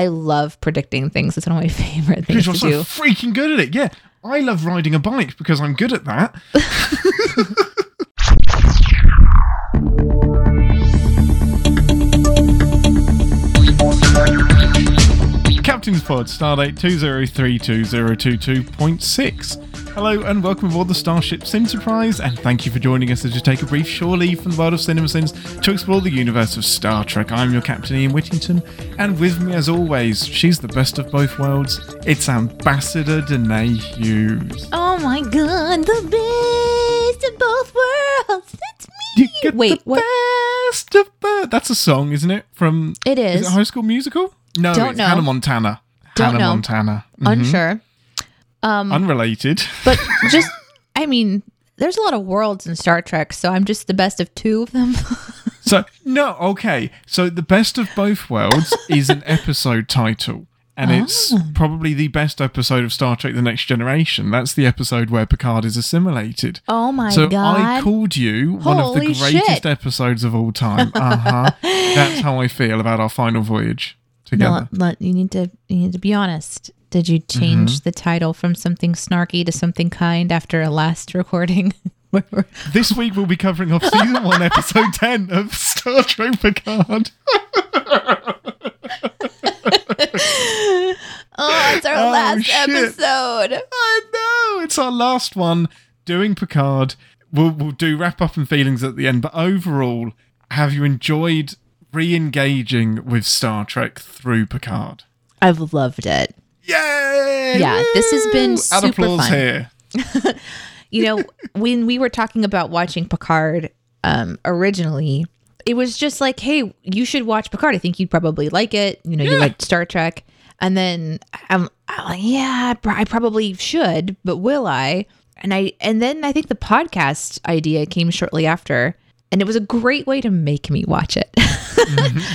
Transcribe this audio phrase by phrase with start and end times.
[0.00, 1.36] I love predicting things.
[1.36, 2.84] It's one of my favorite things Because to you're do.
[2.84, 3.74] so freaking good at it.
[3.74, 3.88] Yeah.
[4.24, 6.34] I love riding a bike because I'm good at that.
[15.62, 19.69] Captain's Pod, Stardate 2032022.6.
[19.94, 23.40] Hello and welcome aboard the Starship Sinterprise, and thank you for joining us as we
[23.40, 26.64] take a brief shore leave from the world of CinemaSins to explore the universe of
[26.64, 27.32] Star Trek.
[27.32, 28.62] I'm your Captain Ian Whittington,
[28.98, 31.80] and with me as always, she's the best of both worlds.
[32.06, 34.68] It's Ambassador Deneé Hughes.
[34.72, 38.56] Oh my god, the best of both worlds.
[38.74, 39.30] It's You me.
[39.42, 40.04] get Wait, the what?
[40.70, 41.50] best of both.
[41.50, 42.44] That's a song, isn't it?
[42.52, 43.46] From It is is.
[43.48, 44.34] it High School Musical?
[44.58, 45.06] No, Don't it's know.
[45.06, 45.80] Hannah Montana.
[46.16, 46.48] Don't Hannah know.
[46.50, 47.04] Montana.
[47.20, 47.32] Mhm.
[47.32, 47.80] Unsure.
[48.62, 49.62] Um, Unrelated.
[49.84, 49.98] but
[50.30, 50.50] just,
[50.96, 51.42] I mean,
[51.76, 54.62] there's a lot of worlds in Star Trek, so I'm just the best of two
[54.62, 54.94] of them.
[55.62, 56.90] So no, okay.
[57.06, 60.46] So the best of both worlds is an episode title,
[60.76, 61.38] and it's Oh.
[61.54, 64.30] probably the best episode of Star Trek: The Next Generation.
[64.32, 66.60] That's the episode where Picard is assimilated.
[66.66, 67.56] oh my so god.
[67.56, 69.66] So I called you one of the greatest shit.
[69.66, 70.90] episodes of all time.
[70.94, 71.50] Uh huh.
[71.62, 74.68] That's how I feel about our final voyage together.
[74.72, 76.72] No, you need to you need to be honest.
[76.90, 77.84] Did you change Mm-hmm.
[77.84, 81.72] the title from something snarky to something kind after a last recording?
[82.72, 87.12] This week we'll be covering off season one, episode ten of Star Trek Picard.
[91.38, 92.68] oh, it's our Oh, last shit.
[92.68, 93.52] episode.
[93.72, 95.68] I know it's our last one
[96.04, 96.94] doing Picard.
[97.32, 100.10] We'll we'll do wrap up and feelings at the end, but overall,
[100.50, 101.54] have you enjoyed
[101.92, 105.04] re-engaging with Star Trek through Picard?
[105.40, 106.34] I've loved it.
[106.70, 107.56] Yay!
[107.58, 108.62] Yeah, this has been Woo!
[108.72, 110.36] Add super fun.
[110.92, 111.22] You know,
[111.54, 113.70] when we were talking about watching Picard
[114.02, 115.24] um, originally,
[115.64, 117.74] it was just like, hey, you should watch Picard.
[117.74, 119.00] I think you'd probably like it.
[119.04, 120.24] You know, you like Star Trek.
[120.58, 125.06] And then I'm, I'm like, yeah, I I probably should, but will I?
[125.36, 128.96] And I, and then I think the podcast idea came shortly after,
[129.32, 131.30] and it was a great way to make me watch it.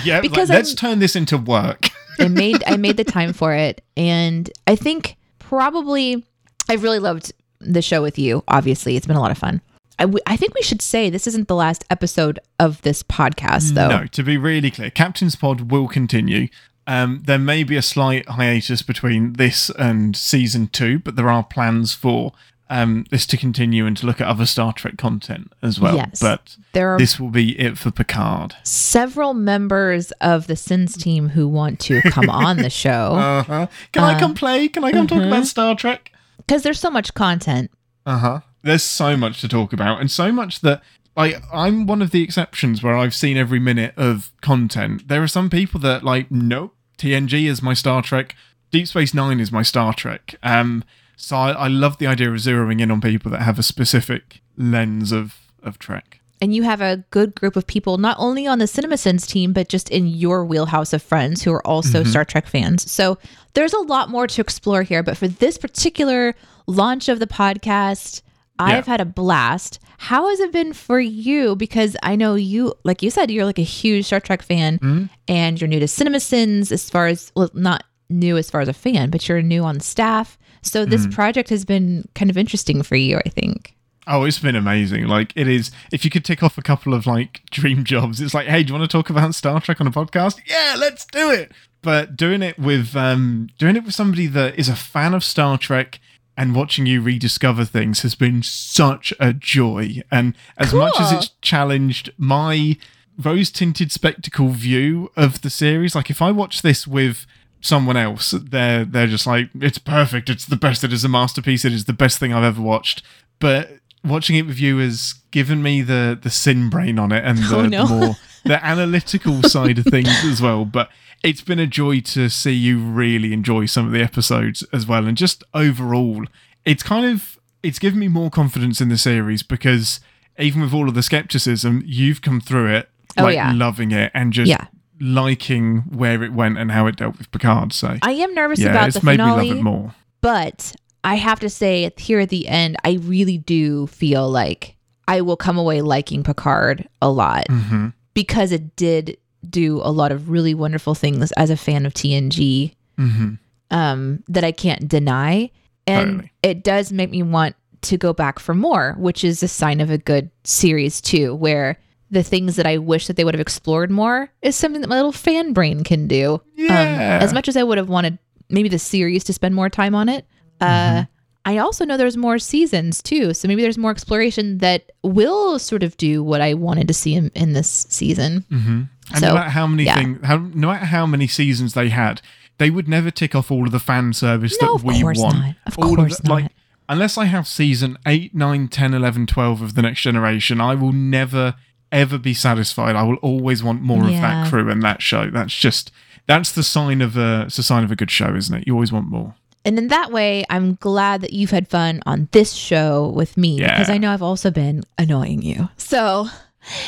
[0.03, 1.89] Yeah, Because like, let's I'm- turn this into work.
[2.19, 6.25] I made I made the time for it, and I think probably
[6.69, 8.43] I really loved the show with you.
[8.47, 9.61] Obviously, it's been a lot of fun.
[9.99, 13.73] I, w- I think we should say this isn't the last episode of this podcast,
[13.75, 13.87] though.
[13.89, 16.47] No, to be really clear, Captain's Pod will continue.
[16.87, 21.43] Um, there may be a slight hiatus between this and season two, but there are
[21.43, 22.33] plans for
[22.69, 25.95] um, this to continue and to look at other Star Trek content as well.
[25.95, 26.19] Yes.
[26.19, 28.55] But There are this will be it for Picard.
[28.63, 33.67] several members of the Sins team who want to come on the show Uh-huh.
[33.91, 34.67] Can I come play?
[34.67, 36.11] Can I come talk about Star Trek?
[36.37, 37.71] because there's so much content.
[38.05, 38.39] Uh huh.
[38.61, 40.81] There's so much to talk about, and so much that
[41.15, 45.07] like I'm one of the exceptions where I've seen every minute of content.
[45.07, 48.35] There are some people that like, nope, TNG is my Star Trek,
[48.71, 50.35] Deep Space Nine is my Star Trek.
[50.43, 50.83] Um,
[51.15, 54.41] so I, I love the idea of zeroing in on people that have a specific
[54.57, 56.21] lens of of Trek.
[56.41, 59.69] And you have a good group of people, not only on the CinemaSins team, but
[59.69, 62.09] just in your wheelhouse of friends who are also mm-hmm.
[62.09, 62.91] Star Trek fans.
[62.91, 63.17] So
[63.53, 65.01] there's a lot more to explore here.
[65.01, 66.35] But for this particular
[66.67, 68.21] launch of the podcast,
[68.59, 69.79] I've had a blast.
[69.97, 71.55] How has it been for you?
[71.55, 75.05] Because I know you, like you said, you're like a huge Star Trek fan mm-hmm.
[75.27, 78.73] and you're new to CinemaSins as far as, well, not new as far as a
[78.73, 80.37] fan, but you're new on staff.
[80.65, 83.75] So this project has been kind of interesting for you, I think.
[84.07, 85.07] Oh, it's been amazing.
[85.07, 85.71] Like it is.
[85.91, 88.73] If you could tick off a couple of like dream jobs, it's like, hey, do
[88.73, 90.39] you want to talk about Star Trek on a podcast?
[90.45, 91.51] Yeah, let's do it.
[91.81, 95.57] But doing it with um, doing it with somebody that is a fan of Star
[95.57, 95.99] Trek
[96.37, 100.01] and watching you rediscover things has been such a joy.
[100.11, 102.77] And as much as it's challenged my
[103.17, 107.25] rose tinted spectacle view of the series, like if I watch this with
[107.65, 111.65] someone else, they're they're just like, it's perfect, it's the best, it is a masterpiece,
[111.65, 113.01] it is the best thing I've ever watched.
[113.39, 117.39] But watching it with you has given me the the sin brain on it and
[117.45, 117.85] oh, the, Oh, no.
[117.87, 118.15] the more
[118.45, 120.65] the analytical side of things as well.
[120.65, 120.89] But
[121.23, 125.07] it's been a joy to see you really enjoy some of the episodes as well.
[125.07, 126.25] And just overall,
[126.65, 129.99] it's kind of it's given me more confidence in the series because
[130.37, 133.53] even with all of the skepticism, you've come through it Oh, like yeah.
[133.55, 134.65] loving it and just Yeah.
[134.99, 137.73] Liking where it went and how it dealt with Picard.
[137.73, 139.43] So I am nervous yeah, about it's the made finale.
[139.43, 139.95] me love it more.
[140.21, 144.75] But I have to say, here at the end, I really do feel like
[145.07, 150.11] I will come away liking Picard a lot hmm because it did do a lot
[150.11, 153.33] of really wonderful things as a fan of TNG hmm
[153.71, 155.51] um, that I can't deny.
[155.87, 156.31] And Totally.
[156.43, 159.89] it does make me want to go back for more, which is a sign of
[159.91, 161.77] a good series, too, where
[162.15, 164.95] the things that I wish that they would have explored more is something that my
[164.95, 166.41] little fan brain can do.
[166.55, 166.71] Yeah.
[166.71, 168.17] Um, as much as I would have wanted
[168.49, 170.25] maybe the series to spend more time on it,
[170.61, 171.03] uh,
[171.47, 173.33] I also know there's more seasons too.
[173.35, 177.13] So maybe there's more exploration that will sort of do what I wanted to see
[177.13, 178.43] in, in this season.
[178.49, 178.87] And
[179.19, 179.95] So, no matter how many yeah.
[179.97, 182.21] things, how, no matter how many seasons they had,
[182.57, 185.19] they would never tick off all of the fan service No, that of we course
[185.19, 185.37] want.
[185.37, 185.55] not.
[185.67, 186.51] Of all course the, Like, not.
[186.89, 190.93] unless I have season 8, 9, 10, 11, 12 of The Next Generation, I will
[190.93, 191.53] never,
[191.95, 192.95] ever be satisfied.
[192.95, 195.29] I will always want more of that crew and that show.
[195.29, 195.91] That's just,
[196.27, 198.67] that's the sign of a, it's a sign of a good show, isn't it?
[198.67, 199.35] You always want more.
[199.63, 203.57] And in that way, I'm glad that you've had fun on this show with me
[203.59, 203.71] Yeah.
[203.73, 205.69] because I know I've also been annoying you.
[205.77, 206.27] So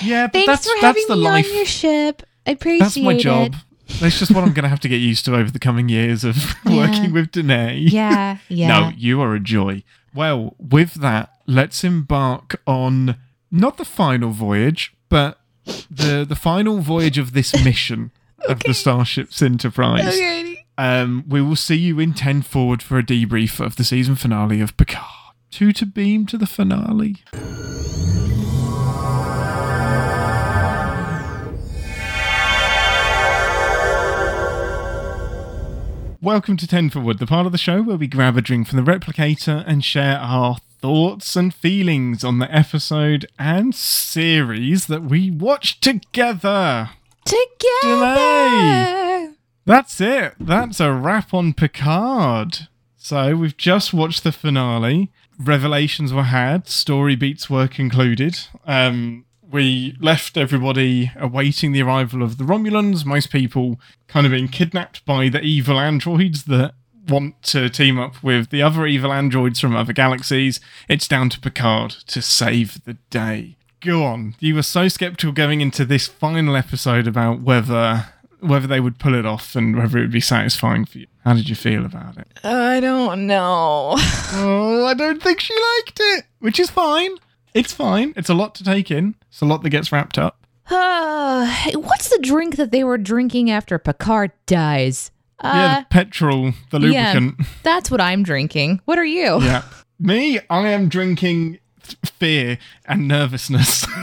[0.04, 1.48] Yeah, thanks that's, for that's having the me life.
[1.50, 2.24] on your ship.
[2.46, 3.20] I appreciate That's my it.
[3.20, 3.56] job.
[4.00, 6.24] That's just what I'm going to have to get used to over the coming years
[6.24, 6.76] of Yeah.
[6.76, 7.90] working with Deneé.
[7.92, 8.68] Yeah, yeah.
[8.68, 9.84] No, you are a joy.
[10.14, 13.16] Well, with that, let's embark on
[13.52, 15.40] not the final voyage, but
[15.90, 18.12] the the final voyage of this mission
[18.48, 20.08] of the Starship's Sinterprise.
[20.08, 20.66] Okay.
[20.78, 24.62] Um, we will see you in 10 forward for a debrief of the season finale
[24.62, 25.34] of Picard.
[25.50, 27.16] Two to beam to the finale.
[36.22, 38.84] Welcome to 10 Forward, the part of the show where we grab a drink from
[38.84, 45.32] the replicator and share our thoughts and feelings on the episode and series that we
[45.32, 46.92] watched together.
[47.26, 48.08] Together.
[49.66, 50.34] That's it.
[50.40, 52.68] That's a wrap on Picard.
[52.96, 55.12] So we've just watched the finale.
[55.40, 56.68] Revelations were had.
[56.68, 58.40] Story beats were concluded.
[58.66, 63.06] Um, we left everybody awaiting the arrival of the Romulans.
[63.06, 66.74] Most people kind of being kidnapped by the evil androids that
[67.08, 70.60] want to team up with the other evil androids from other galaxies.
[70.88, 73.56] It's down to Picard to save the day.
[73.82, 74.36] Go on.
[74.40, 78.08] You were so skeptical going into this final episode about whether
[78.40, 81.08] whether they would pull it off and whether it would be satisfying for you.
[81.26, 82.28] How did you feel about it?
[82.44, 83.96] I don't know.
[83.98, 87.12] Oh, I don't think she liked it, which is fine.
[87.54, 88.14] It's fine.
[88.16, 89.16] It's a lot to take in.
[89.30, 90.46] It's a lot that gets wrapped up.
[90.70, 95.12] Uh, what's the drink that they were drinking after Picard dies?
[95.40, 97.14] Uh, yeah, the petrol, the yeah.
[97.14, 97.48] lubricant.
[97.64, 98.82] that's what I'm drinking.
[98.86, 99.40] What are you?
[99.42, 99.64] Yeah.
[100.00, 101.60] Me, I am drinking
[102.06, 103.86] fear and nervousness.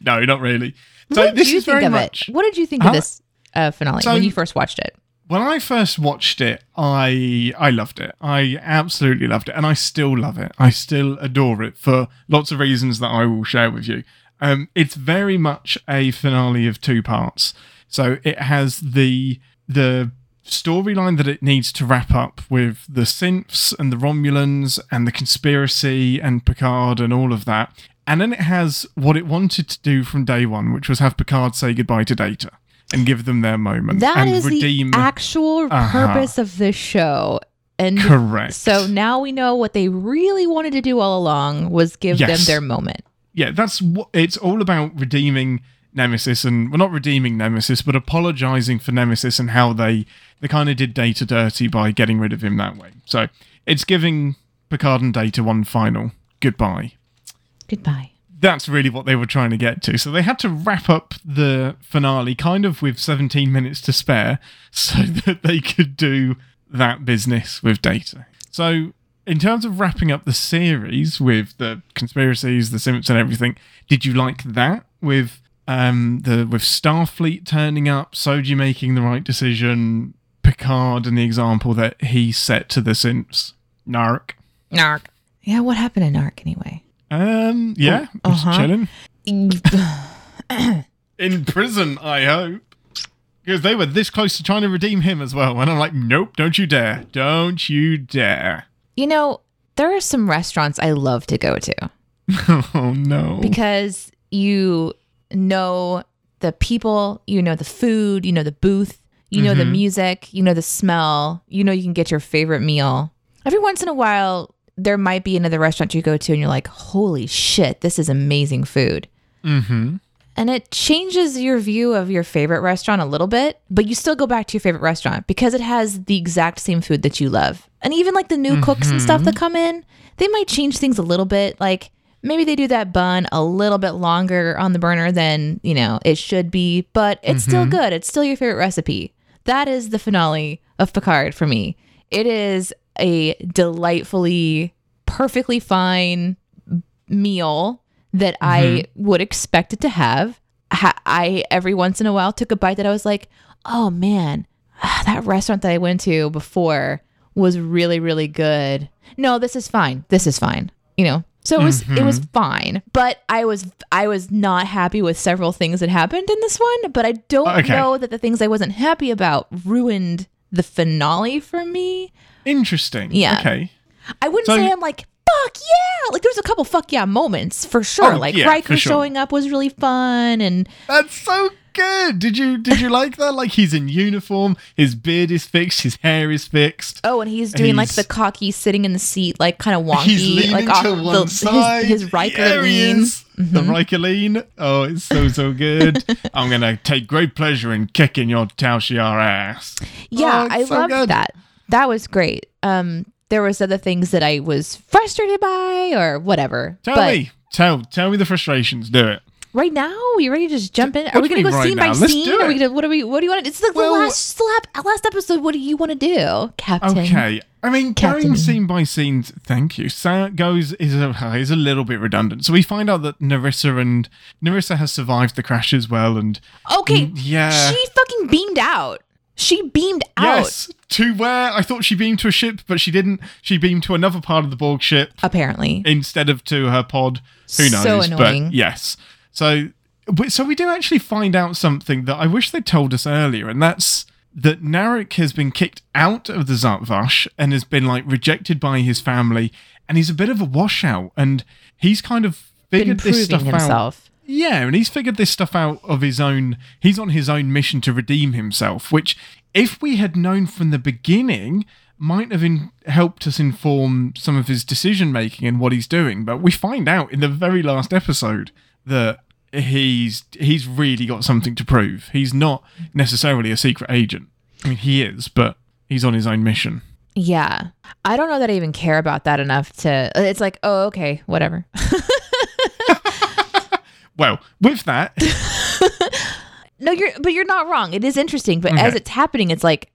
[0.00, 0.74] no, not really.
[1.12, 2.28] So what did this you is think very of much.
[2.28, 2.34] it?
[2.34, 2.90] What did you think Huh?
[2.90, 3.22] of this
[3.54, 4.94] uh, finale So- when you first watched it?
[5.26, 8.12] when I first watched it, I I loved it.
[8.20, 10.50] I absolutely loved it, and I still love it.
[10.58, 14.02] I still adore it for lots of reasons that I will share with you.
[14.40, 17.54] Um, it's very much a finale of two parts.
[17.90, 19.38] So it has the
[19.68, 20.10] the
[20.44, 25.12] storyline that it needs to wrap up with the synths and the Romulans and the
[25.12, 27.72] conspiracy and Picard and all of that.
[28.06, 31.16] And then it has what it wanted to do from day one, which was have
[31.16, 32.50] Picard say goodbye to Data
[32.92, 36.06] and give them their moment That and is redeem the actual Uh-huh.
[36.08, 37.38] purpose of this show.
[37.78, 38.54] And Correct.
[38.54, 42.38] so now we know what they really wanted to do all along was give them
[42.46, 43.02] their moment.
[43.34, 45.60] yeah, that's what it's all about redeeming
[45.92, 50.06] Nemesis and we're well not redeeming Nemesis, but apologizing for Nemesis and how they
[50.40, 52.90] they kind of did Data dirty by getting rid of him that way.
[53.04, 53.28] So
[53.66, 54.36] it's giving
[54.68, 56.92] Picard and Data one final goodbye.
[57.68, 58.12] Goodbye.
[58.38, 59.98] That's really what they were trying to get to.
[59.98, 64.38] So they had to wrap up the finale kind of with 17 minutes to spare
[64.70, 66.36] so that they could do
[66.70, 68.26] that business with Data.
[68.50, 68.92] So
[69.26, 73.56] in terms of wrapping up the series with the conspiracies, the synths and everything,
[73.88, 79.22] did you like that with um the with Starfleet turning up, Soji making the right
[79.22, 83.52] decision, Picard and the example that he set to the synths?
[83.88, 84.32] Narek.
[84.72, 85.02] Narek.
[85.42, 86.82] Yeah, what happened in Narek anyway?
[87.10, 88.58] Um yeah, just uh-huh.
[88.58, 88.88] chilling.
[91.18, 92.62] in prison, I hope.
[93.44, 95.60] Because they were this close to trying to redeem him as well.
[95.60, 97.04] And I'm like, nope, don't you dare.
[97.12, 98.66] Don't you dare.
[98.96, 99.40] you know,
[99.76, 101.90] there are some restaurants I love to go to
[102.74, 103.38] oh, no.
[103.40, 104.92] because you
[105.32, 106.02] know
[106.40, 109.70] the people, you know the food, you know the booth, you know the Mhm.
[109.72, 113.12] music, you know the smell, you know you can get your favorite meal.
[113.44, 116.48] Every once in a while, there might be another restaurant you go to and you're
[116.48, 119.08] like, holy shit, this is amazing food.
[119.44, 119.96] mm-hmm.
[120.36, 124.14] And it changes your view of your favorite restaurant a little bit, but you still
[124.16, 127.28] go back to your favorite restaurant because it has the exact same food that you
[127.28, 127.68] love.
[127.82, 129.84] And even like the new cooks and stuff that come in,
[130.16, 131.60] they might change things a little bit.
[131.60, 131.90] Like
[132.22, 135.98] maybe they do that bun a little bit longer on the burner than, you know,
[136.04, 137.70] it should be, but it's still mm-hmm.
[137.70, 137.92] good.
[137.92, 139.14] It's still your favorite recipe.
[139.44, 141.76] That is the finale of Picard for me.
[142.10, 144.74] It is a delightfully,
[145.06, 146.36] perfectly fine
[147.08, 149.04] meal that I mm-hmm.
[149.04, 150.40] would expect it to have.
[150.72, 153.28] I every once in a while took a bite that I was like,
[153.64, 154.46] "Oh man,
[154.82, 157.02] that restaurant that I went to before
[157.34, 160.04] was really really good." No, this is fine.
[160.08, 160.70] This is fine.
[160.96, 161.24] You know.
[161.50, 162.30] So it was it was mm-hmm.
[162.30, 166.60] fine, but I was I was not happy with several things that happened in this
[166.60, 167.74] one, but I don't Okay.
[167.74, 172.12] know that the things I wasn't happy about ruined the finale for me.
[172.44, 173.10] Interesting.
[173.12, 173.40] Yeah.
[173.40, 173.72] Okay.
[174.22, 176.12] I wouldn't So- say I'm like fuck yeah.
[176.12, 178.14] Like there's a couple fuck yeah moments for sure.
[178.14, 178.92] Oh, like yeah, Riker sure.
[178.92, 182.18] showing up was really fun and That's so good.
[182.18, 183.32] Did you did you like that?
[183.34, 187.00] Like he's in uniform, his beard is fixed, his hair is fixed.
[187.04, 190.02] oh and he's doing like the cocky sitting in the seat like kind of wonky
[190.04, 191.84] He's leaning like to off one the, side.
[191.84, 192.96] his, his Riker he lean.
[193.02, 193.24] is.
[193.38, 194.42] The Riker lean.
[194.58, 196.04] Oh, it's so so good.
[196.34, 199.76] I'm gonna take great pleasure in kicking your Tal Shiar ass.
[200.10, 201.08] Yeah, Oh, I so loved good.
[201.08, 201.34] that.
[201.68, 202.46] That was great.
[202.62, 206.78] Um there was other things that I was frustrated by or whatever.
[206.82, 208.90] Tell but me, tell tell me the frustrations.
[208.90, 209.22] Do it.
[209.52, 211.06] Right now, are you ready to just jump in?
[211.08, 211.92] Are we gonna go right scene now?
[211.92, 212.40] by Let's scene?
[212.40, 214.00] Are we gonna what are we what do you want to it's like Well- the
[214.00, 215.40] last slap last episode.
[215.42, 216.98] What do you want to do, Captain?
[216.98, 217.40] Okay.
[217.62, 218.22] I mean, Captain.
[218.22, 219.90] going scene by scene, thank you.
[219.90, 222.46] So it goes is a, is a little bit redundant.
[222.46, 224.08] So we find out that Narissa and
[224.42, 226.40] Narissa has survived the crash as well, and
[226.78, 227.06] Okay.
[227.06, 227.50] Mm, yeah.
[227.50, 229.02] She fucking beamed out.
[229.34, 230.38] She beamed out.
[230.38, 233.20] yes, to where I thought she beamed to a ship, but she didn't.
[233.40, 235.82] She beamed to another part of the Borg ship Apparently.
[235.86, 237.20] instead of to her pod.
[237.56, 237.82] Who knows?
[237.82, 238.44] So annoying.
[238.44, 238.96] But yes.
[239.32, 239.68] So
[240.18, 243.48] we- so we do actually find out something that I wish they'd told us earlier,
[243.48, 247.84] and that's that Narek has been kicked out of the Zhat Vash and has been
[247.84, 249.52] like rejected by his family,
[249.88, 251.44] and he's a bit of a washout, and
[251.76, 253.46] he's kind of figured this stuff out.
[253.60, 254.10] himself.
[254.24, 256.56] Yeah, and he's figured this stuff out of his own.
[256.78, 259.16] He's on his own mission to redeem himself, which,
[259.54, 261.64] if we had known from the beginning,
[261.98, 266.24] might have in, helped us inform some of his decision making and what he's doing.
[266.24, 268.52] But we find out in the very last episode
[268.86, 269.20] that
[269.52, 272.08] he's he's really got something to prove.
[272.12, 272.62] He's not
[272.94, 274.28] necessarily a secret agent.
[274.64, 275.56] I mean, he is, but
[275.88, 276.82] he's on his own mission.
[277.14, 277.68] Yeah.
[278.04, 280.10] I don't know that I even care about that enough to.
[280.14, 281.66] It's like, oh, okay, whatever.
[284.16, 285.14] Well, with that,
[286.78, 287.94] no, you're, but you're not wrong.
[287.94, 288.82] It is interesting, but Okay.
[288.82, 289.90] as it's happening, it's like,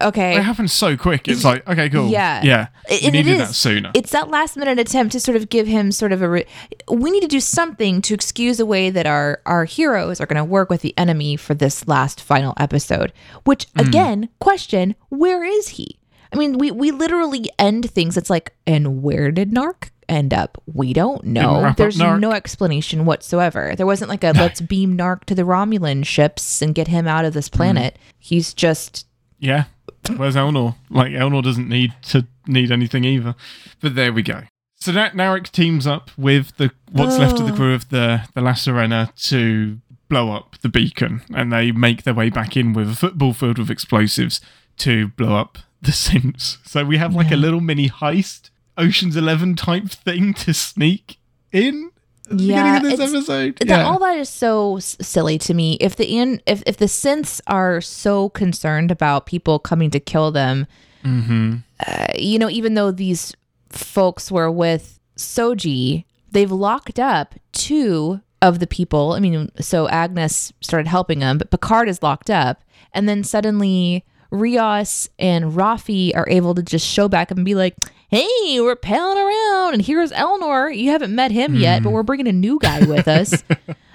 [0.00, 0.36] okay.
[0.36, 1.28] it happens so quick.
[1.28, 2.08] It's like, okay, cool.
[2.08, 2.42] Yeah.
[2.42, 2.68] yeah.
[2.90, 3.90] And We needed that sooner.
[3.94, 6.28] It's that last minute attempt to sort of give him sort of a.
[6.28, 6.46] Re-
[6.90, 10.36] we need to do something to excuse a way that our our heroes are going
[10.38, 13.12] to work with the enemy for this last final episode.
[13.44, 13.80] Which Hmm.
[13.88, 15.98] again, question: Where is he?
[16.32, 18.16] I mean, we we literally end things.
[18.16, 20.62] It's like, and where did Narek end up?
[20.72, 21.72] We don't know.
[21.76, 23.74] There's no explanation whatsoever.
[23.76, 27.24] There wasn't like a let's beam Narek to the Romulan ships and get him out
[27.24, 27.38] of Hmm.
[27.38, 27.98] this planet.
[28.18, 29.06] He's just
[29.38, 29.64] Yeah.
[30.16, 30.76] Where's Elnor?
[30.90, 33.34] Like Elnor doesn't need to need anything either.
[33.80, 34.42] But there we go.
[34.76, 38.40] So that Narek teams up with the what's left of the crew of the the
[38.40, 39.78] La Sirena to
[40.08, 43.58] blow up the beacon, and they make their way back in with a football filled
[43.58, 44.40] with explosives
[44.78, 46.58] to blow up the synths.
[46.66, 51.18] So we have like a little mini heist, Ocean's Eleven type thing to sneak
[51.52, 51.90] in
[52.30, 53.56] the Yeah, beginning of this episode.
[53.58, 53.84] That, yeah.
[53.84, 55.76] all that is so s- silly to me.
[55.80, 60.30] If the in if if the synths are so concerned about people coming to kill
[60.30, 60.66] them,
[61.04, 61.56] mm-hmm.
[61.86, 63.34] uh, you know, even though these
[63.70, 69.12] folks were with Soji, they've locked up two of the people.
[69.12, 74.04] I mean, so Agnes started helping them, but Picard is locked up, and then suddenly
[74.30, 77.74] Rios and Rafi are able to just show back up and be like,
[78.08, 80.74] "Hey, we're palling around, and here's Elnor.
[80.76, 83.42] You haven't met him yet, but we're bringing a new guy with us."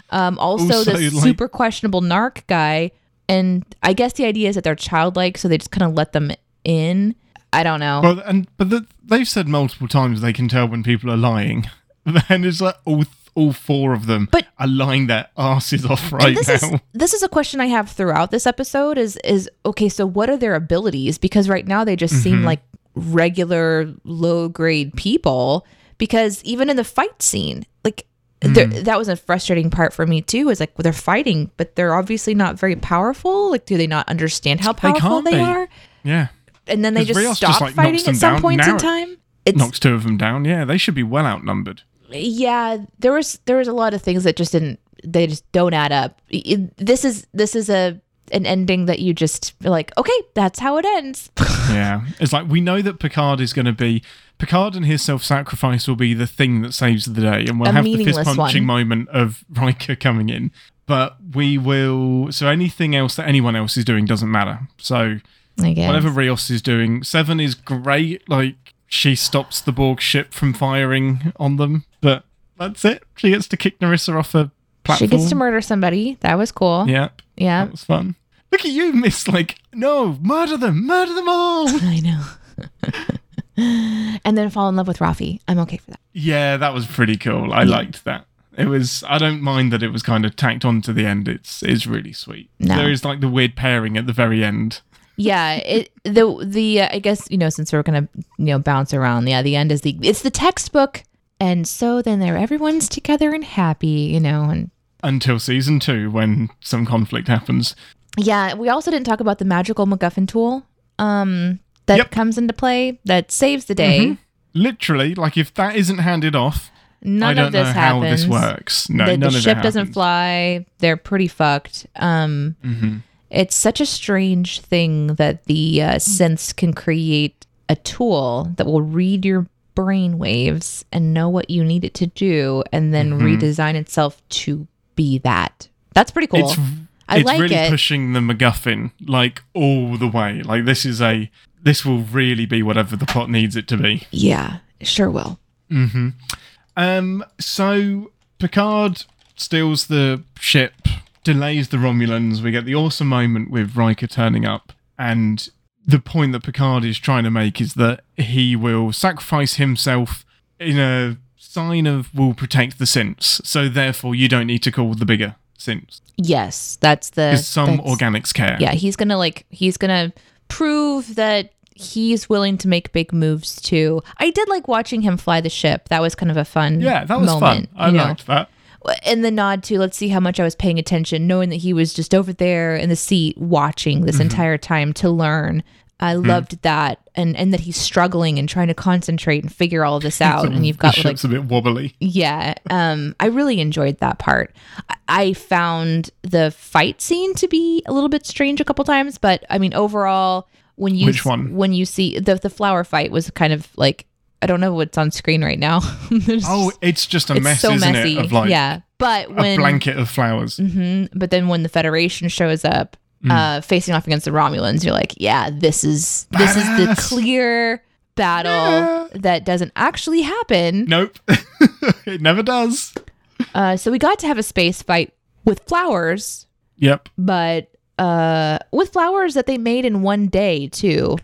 [0.09, 2.91] Um, also, Also, this like- super questionable Narek guy,
[3.27, 6.13] and I guess the idea is that they're childlike, so they just kind of let
[6.13, 6.31] them
[6.63, 7.15] in.
[7.51, 7.99] I don't know.
[8.03, 11.65] Well, and but the, they've said multiple times they can tell when people are lying,
[12.29, 16.35] and it's like all all four of them But- are lying their asses off right
[16.37, 16.73] this now.
[16.75, 20.29] is this is a question I have throughout this episode is is okay so what
[20.29, 22.21] are their abilities because right now they just Mm-hmm.
[22.23, 22.61] seem like
[22.95, 25.65] regular low grade people
[25.97, 28.05] because even in the fight scene like
[28.41, 28.83] Mm.
[28.83, 32.35] that was a frustrating part for me too is like they're fighting but they're obviously
[32.35, 35.69] not very powerful like do they not understand how powerful can't they, are
[36.03, 36.27] yeah,
[36.67, 38.41] and then they just Rios stop just, like, fighting at some down.
[38.41, 39.15] points in time.
[39.45, 40.43] it knocks two of them down.
[40.43, 41.83] Yeah, they should be well outnumbered.
[42.09, 45.73] yeah there was there was a lot of things that just didn't they just don't
[45.73, 48.01] add up It- this is this is a
[48.33, 51.29] an ending that you just like okay that's how it ends
[51.69, 54.03] Yeah, it's like we know that Picard is going to be
[54.37, 57.71] Picard and his self-sacrifice will be the thing that saves the day, and we'll A
[57.71, 60.51] have the fist punching moment of Riker coming in.
[60.85, 62.31] But we will.
[62.33, 64.67] So anything else that anyone else is doing doesn't matter.
[64.77, 65.19] So
[65.57, 68.27] whatever Rios is doing, Seven is great.
[68.27, 72.25] Like she stops the Borg ship from firing on them, but
[72.57, 73.03] That's it.
[73.15, 74.51] She gets to kick Narissa off a
[74.83, 75.09] platform.
[75.09, 76.17] She gets to murder somebody.
[76.19, 76.85] That was cool.
[76.87, 77.21] Yep.
[77.37, 77.65] Yeah.
[77.65, 78.15] That was fun.
[78.53, 79.27] Look at you, Miss.
[79.27, 81.67] Like, no, murder them, murder them all.
[81.69, 82.23] I know.
[84.23, 85.39] and then fall in love with Rafi.
[85.47, 85.99] I'm okay for that.
[86.13, 87.51] yeah, that was pretty cool.
[87.51, 88.27] I liked that.
[88.55, 89.03] It was.
[89.09, 91.27] I don't mind that it was kind of tacked on to the end.
[91.27, 92.51] It's it's really sweet.
[92.59, 92.75] No.
[92.77, 94.81] There is like the weird pairing at the very end.
[95.17, 98.07] Yeah, it the the uh, I guess you know since we're gonna
[98.37, 99.27] you know bounce around.
[99.27, 101.01] Yeah, the end is the it's the textbook,
[101.39, 104.69] and so then there everyone's together and happy, you know, and
[105.03, 107.75] Until season two, when some conflict happens.
[108.17, 108.53] Yeah.
[108.53, 110.65] We also didn't talk about the magical MacGuffin tool,
[110.99, 112.11] um, that Yep.
[112.11, 114.17] comes into play that saves the day.
[114.53, 116.69] Literally, like if that isn't handed off,
[117.01, 118.03] None I don't of this know happens.
[118.03, 118.89] how this works.
[118.89, 120.65] No, the, the ship doesn't fly.
[120.79, 121.87] They're pretty fucked.
[121.97, 123.01] Um, Mhm.
[123.29, 128.83] It's such a strange thing that the uh, synths can create a tool that will
[128.83, 133.73] read your brain waves and know what you need it to do, and then redesign
[133.73, 135.67] itself to be that.
[135.95, 136.47] That's pretty cool.
[136.51, 136.59] It's
[137.07, 137.69] I it's like really it.
[137.69, 140.41] pushing the MacGuffin like all the way.
[140.41, 141.29] Like this is a
[141.61, 144.05] this will really be whatever the plot needs it to be.
[144.11, 145.39] yeah, sure will.
[145.69, 146.09] hmm
[146.75, 147.23] Um.
[147.39, 149.05] So Picard
[149.35, 150.73] steals the ship,
[151.23, 152.41] delays the Romulans.
[152.41, 155.47] We get the awesome moment with Riker turning up, and
[155.85, 160.25] the point that Picard is trying to make is that he will sacrifice himself
[160.59, 163.45] in a sign of will protect the synths.
[163.45, 167.29] So therefore, you don't need to call the bigger synths Yes, that's the.
[167.31, 168.57] because some that's- organics care.
[168.59, 170.13] Yeah, he's gonna like he's gonna
[170.47, 174.01] prove that he's willing to make big moves too.
[174.17, 175.89] I did like watching him fly the ship.
[175.89, 177.75] That was kind of a fun Yeah, that was moment, fun.
[177.75, 178.03] I you know?
[178.03, 178.49] liked that.
[179.05, 181.73] and the nod to let's see how much I was paying attention, knowing that he
[181.73, 184.05] was just over there in the seat watching Mm-hmm.
[184.05, 185.63] this entire time to learn.
[185.99, 189.99] I loved that, and and that he's struggling and trying to concentrate and figure all
[190.01, 190.45] this out.
[190.45, 191.95] and you've got like a bit wobbly.
[191.99, 194.53] yeah, um, I really enjoyed that part.
[194.89, 199.17] I- I found the fight scene to be a little bit strange a couple times,
[199.17, 201.55] but I mean overall, when you Which one?
[201.55, 204.05] when you see the the flower fight was kind of like
[204.41, 205.79] I don't know what's on screen right now.
[206.45, 208.17] Oh, it's just a it's mess, so isn't messy.
[208.17, 208.25] it?
[208.25, 210.57] Of like yeah, but a when blanket of flowers.
[210.57, 211.09] Mhm.
[211.13, 213.31] But then when the Federation shows up, Mm.
[213.31, 217.81] uh, facing off against the Romulans, you're like, yeah, this is this is the clear
[218.15, 219.07] battle Yeah.
[219.15, 220.85] that doesn't actually happen.
[220.85, 221.17] Nope,
[222.05, 222.93] it never does.
[223.55, 225.13] Uh, so we got to have a space fight
[225.45, 227.09] with flowers, Yep.
[227.17, 231.17] but uh, with flowers that they made in one day too.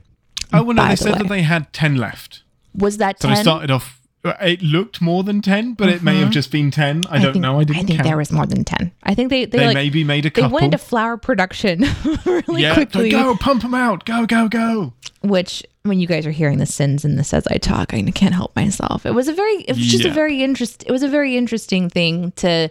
[0.54, 1.18] Oh well, no, they the said way.
[1.20, 2.44] that they had ten left.
[2.74, 3.36] Was that So ten?
[3.38, 3.99] they started off.
[4.24, 6.32] It looked more than ten, but it may have uh-huh.
[6.32, 7.04] just been ten.
[7.10, 7.60] I, don't think, know.
[7.60, 8.04] I didn't I think count.
[8.04, 8.92] there was more than ten.
[9.04, 10.50] I think they they, they like maybe made a couple.
[10.50, 11.86] they went into flower production
[12.26, 13.10] really yeah, quickly.
[13.12, 14.06] go pump them out.
[14.06, 14.94] Go go go.
[15.22, 18.34] which when you guys are hearing the sins in this as I talk, I can't
[18.34, 19.06] help myself.
[19.06, 20.84] It was a very, it was just a very interest.
[20.86, 22.70] It was a very interesting thing to.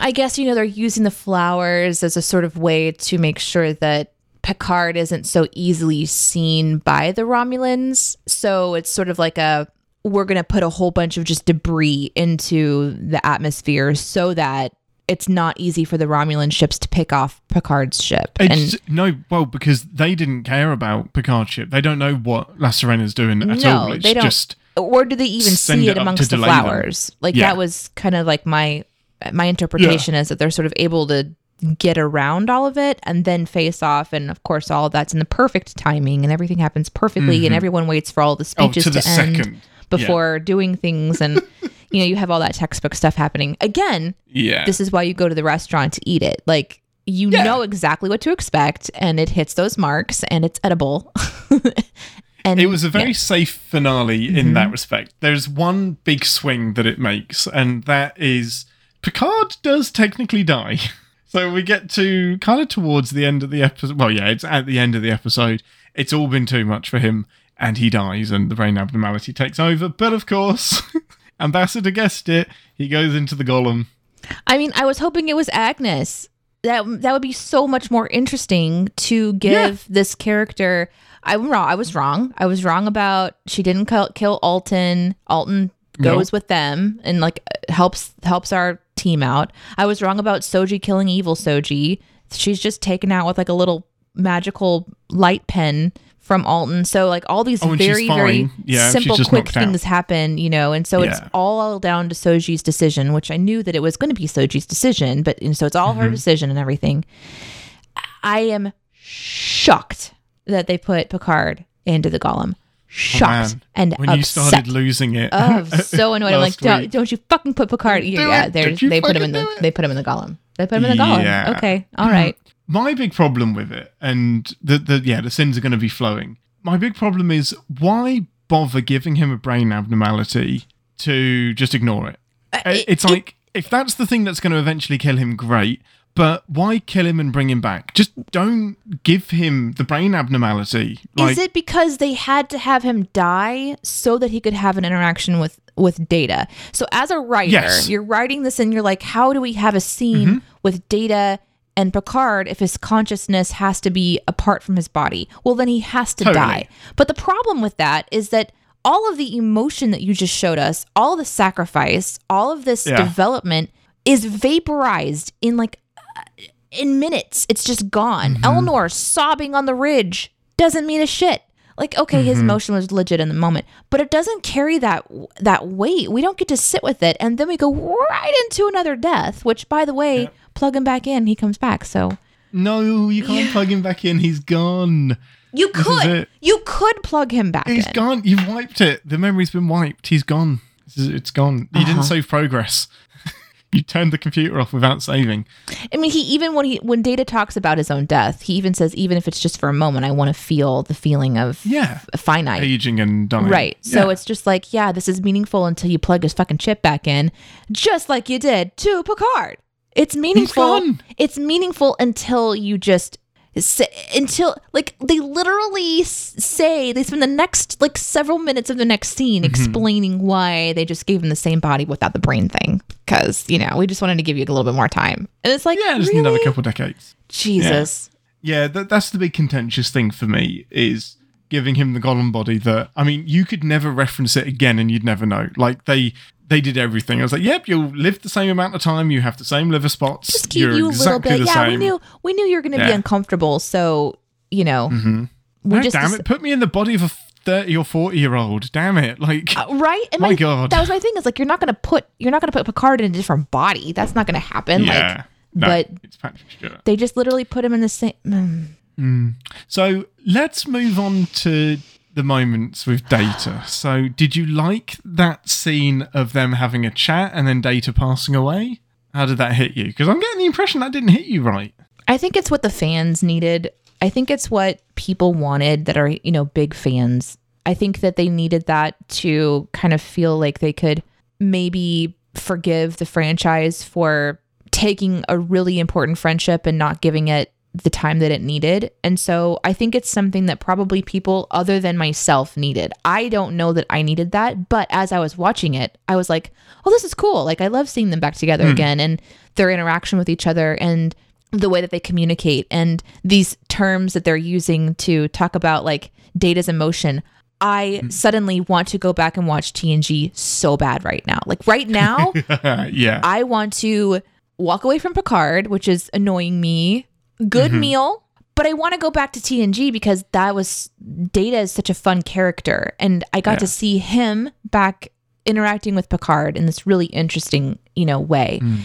[0.00, 3.38] I guess you know they're using the flowers as a sort of way to make
[3.38, 8.16] sure that Picard isn't so easily seen by the Romulans.
[8.26, 9.68] So it's sort of like a
[10.08, 14.72] we're going to put a whole bunch of just debris into the atmosphere so that
[15.08, 18.30] it's not easy for the Romulan ships to pick off Picard's ship.
[18.40, 21.70] It's, no, well, because they didn't care about Picard's ship.
[21.70, 23.92] They don't know what La Sirena's doing at No, all.
[23.92, 24.24] It's they don't.
[24.24, 26.64] just or do they even see it it amongst the delay them.
[26.64, 27.46] flowers like Yeah.
[27.48, 28.84] that was kind of like my
[29.32, 31.30] my interpretation is that they're sort of able to
[31.78, 35.14] get around all of it and then face off and of course all of that's
[35.14, 38.62] in the perfect timing and everything happens perfectly and everyone waits for all the Mm-hmm.
[38.62, 39.60] oh, speeches to the to, end second.
[39.90, 41.40] Before doing things and
[41.90, 44.64] you know you have all that textbook stuff happening again Yeah.
[44.64, 47.44] this is why you go to the restaurant to eat it like you Yeah.
[47.44, 51.12] know exactly what to expect and it hits those marks and it's edible
[52.44, 53.12] and It was a very yeah.
[53.14, 54.52] safe finale in mm-hmm.
[54.54, 55.14] that respect.
[55.20, 58.66] There's one big swing that it makes, and that is
[59.02, 60.78] Picard does technically die.
[61.28, 63.98] So we get to kind of towards the end of the episode.
[63.98, 65.62] Well, yeah, it's at the end of the episode.
[65.92, 67.26] It's all been too much for him,
[67.58, 69.88] and he dies, and the brain abnormality takes over.
[69.88, 70.82] But of course,
[71.40, 72.48] Ambassador guessed it.
[72.74, 73.86] He goes into the golem.
[74.46, 76.28] I mean, I was hoping it was Agnes.
[76.62, 79.76] That that would be so much more interesting to give Yeah.
[79.88, 80.90] this character.
[81.22, 81.68] I'm wrong.
[81.68, 82.32] I was wrong.
[82.38, 85.14] I was wrong about she didn't kill, kill Altan.
[85.30, 89.52] Altan goes with them and like helps helps our team out.
[89.78, 92.00] I was wrong about Soji killing evil Soji.
[92.32, 95.92] She's just taken out with like a little magical light pen
[96.26, 96.84] from Altan.
[96.86, 98.50] So like all these Oh, very very.
[98.64, 99.64] Yeah, simple quick knocked out.
[99.64, 103.62] things happen, you know, and so it's all down to Soji's decision, which I knew
[103.62, 106.00] that it was going to be Soji's decision, but and so it's all Mm-hmm.
[106.02, 107.04] her decision and everything.
[108.22, 110.12] I am shocked
[110.46, 112.54] that they put Picard into the Golem.
[112.88, 114.18] shocked Man, and when upset.
[114.18, 115.30] you started losing it.
[115.32, 116.32] Oh, I'm so annoyed.
[116.34, 118.04] I'm like, don't, don't you fucking put Picard?
[118.04, 119.62] Yeah, you they put him in the it.
[119.62, 120.38] they put him in the golem.
[120.58, 121.56] They put him in the golem.
[121.56, 122.36] Okay, all right.
[122.66, 125.88] my big problem with it, and the, the yeah, the sins are going to be
[125.88, 126.38] flowing.
[126.62, 130.64] My big problem is why bother giving him a brain abnormality
[130.98, 132.18] to just ignore it?
[132.64, 135.80] it- it's like if that's the thing that's going to eventually kill him, great.
[136.14, 137.92] But why kill him and bring him back?
[137.92, 140.98] Just don't give him the brain abnormality.
[141.14, 144.78] Like, Is it because they had to have him die so that he could have
[144.78, 146.48] an interaction with with Data?
[146.72, 147.82] So as a writer, Yes.
[147.82, 147.92] Mm-hmm.
[147.92, 151.38] you're writing this and you're like, how do we have a scene with Data
[151.76, 155.28] and Picard if his consciousness has to be apart from his body?
[155.44, 156.44] Well, then he has to Totally.
[156.44, 156.68] die.
[156.96, 158.52] But the problem with that is that
[158.84, 162.86] all of the emotion that you just showed us, all the sacrifice, all of this
[162.86, 162.96] Yeah.
[162.96, 163.70] development
[164.04, 165.80] is vaporized in like
[166.16, 166.22] uh,
[166.70, 167.46] in minutes.
[167.48, 168.36] It's just gone.
[168.36, 168.44] Mm-hmm.
[168.44, 171.42] Elnor sobbing on the ridge doesn't mean a shit.
[171.76, 172.48] Like okay, his mm-hmm.
[172.48, 175.04] emotion was legit in the moment, but it doesn't carry that
[175.40, 176.10] that weight.
[176.10, 179.44] We don't get to sit with it, and then we go right into another death.
[179.44, 181.84] Which, by the way, plug him back in, he comes back.
[181.84, 182.16] So
[182.52, 184.18] no, you can't plug him back in.
[184.18, 185.16] He's gone.
[185.52, 186.28] you is could it.
[186.40, 187.92] you could plug him back He's in.
[187.92, 188.22] gone.
[188.24, 189.00] You've wiped it.
[189.08, 190.08] The memory's been wiped.
[190.08, 190.60] He's gone.
[190.86, 191.68] This is- It's gone.
[191.72, 191.84] You Uh-huh.
[191.86, 192.88] didn't save progress.
[193.72, 195.44] you turned the computer off without saving.
[195.92, 198.74] I mean, he even when he when Data talks about his own death, he even
[198.74, 201.64] says, even if it's just for a moment, I want to feel the feeling of
[201.66, 201.98] Yeah.
[202.16, 202.62] finite.
[202.62, 203.48] Aging and dying.
[203.48, 203.76] Right.
[203.82, 204.12] So Yeah.
[204.12, 207.32] it's just like, yeah, this is meaningful until you plug his fucking chip back in,
[207.72, 209.56] just like you did to Picard.
[209.96, 210.94] It's meaningful.
[211.18, 213.18] It's meaningful until you just
[213.56, 218.84] say, until like they literally say they spend the next like several minutes of the
[218.84, 219.50] next scene Mm-hmm.
[219.50, 223.58] explaining why they just gave him the same body without the brain thing because you
[223.58, 225.78] know we just wanted to give you a little bit more time and it's like
[225.82, 226.20] yeah, just really?
[226.20, 227.14] another couple decades.
[227.28, 228.10] Jesus.
[228.42, 231.16] Yeah, that, that's the big contentious thing for me is
[231.48, 234.90] giving him the golem body that I mean, you could never reference it again and
[234.90, 235.48] you'd never know.
[235.56, 236.12] Like they
[236.48, 237.20] they did everything.
[237.20, 239.70] I was like, yep, you'll live the same amount of time, you have the same
[239.70, 240.28] liver spots.
[240.32, 241.38] just keep you're you a exactly little bit.
[241.40, 241.68] the Yeah, same.
[241.70, 244.18] we knew we knew you were going to be uncomfortable, so
[244.50, 245.28] you know, we
[245.76, 248.34] No, just damn it, put me in the body of a 30 or 40 year
[248.34, 248.70] old.
[248.72, 249.18] Damn it.
[249.20, 250.04] Like Uh, right.
[250.12, 250.70] And My God.
[250.70, 251.12] that was my thing.
[251.16, 253.14] Is like you're not going to put you're not going to put Picard in a
[253.14, 253.92] different body.
[253.92, 254.84] That's not going to happen.
[254.84, 255.16] yeah.
[255.16, 256.80] Like, no, but it's Patrick Stewart.
[256.84, 258.12] they just literally put him in the same.
[258.98, 259.34] mm.
[259.68, 261.78] So let's move on to
[262.16, 263.62] the moments with Data.
[263.66, 268.34] So, did you like that scene of them having a chat and then Data passing
[268.34, 268.80] away?
[269.14, 269.84] How did that hit you?
[269.84, 271.74] Because I'm getting the impression that didn't hit you right.
[272.08, 273.70] I think it's what the fans needed.
[274.00, 277.36] I think it's what people wanted that are you know big fans.
[277.66, 281.02] I think that they needed that to kind of feel like they could
[281.38, 287.52] maybe forgive the franchise for taking a really important friendship and not giving it
[287.82, 288.90] the time that it needed.
[289.02, 292.92] And so I think it's something that probably people other than myself needed.
[293.04, 296.30] I don't know that I needed that, but as I was watching it, I was
[296.30, 296.52] like,
[296.84, 297.44] "Oh, this is cool.
[297.44, 298.72] Like I love seeing them back together hmm.
[298.72, 299.20] again and
[299.56, 301.14] their interaction with each other and
[301.52, 306.10] the way that they communicate and these terms that they're using to talk about like
[306.36, 307.22] data's emotion.
[307.60, 308.08] I hmm.
[308.10, 311.40] suddenly want to go back and watch TNG so bad right now.
[311.46, 312.32] Like right now,
[312.90, 313.20] yeah.
[313.22, 314.20] I want to
[314.58, 317.06] walk away from Picard, which is annoying me.
[317.48, 317.80] Good mm-hmm.
[317.80, 318.22] meal,
[318.54, 320.90] but I want to go back to TNG because that was
[321.32, 323.58] Data is such a fun character, and I got Yeah.
[323.58, 325.12] to see him back
[325.44, 328.58] interacting with Picard in this really interesting, you know, way.
[328.62, 328.78] Mm.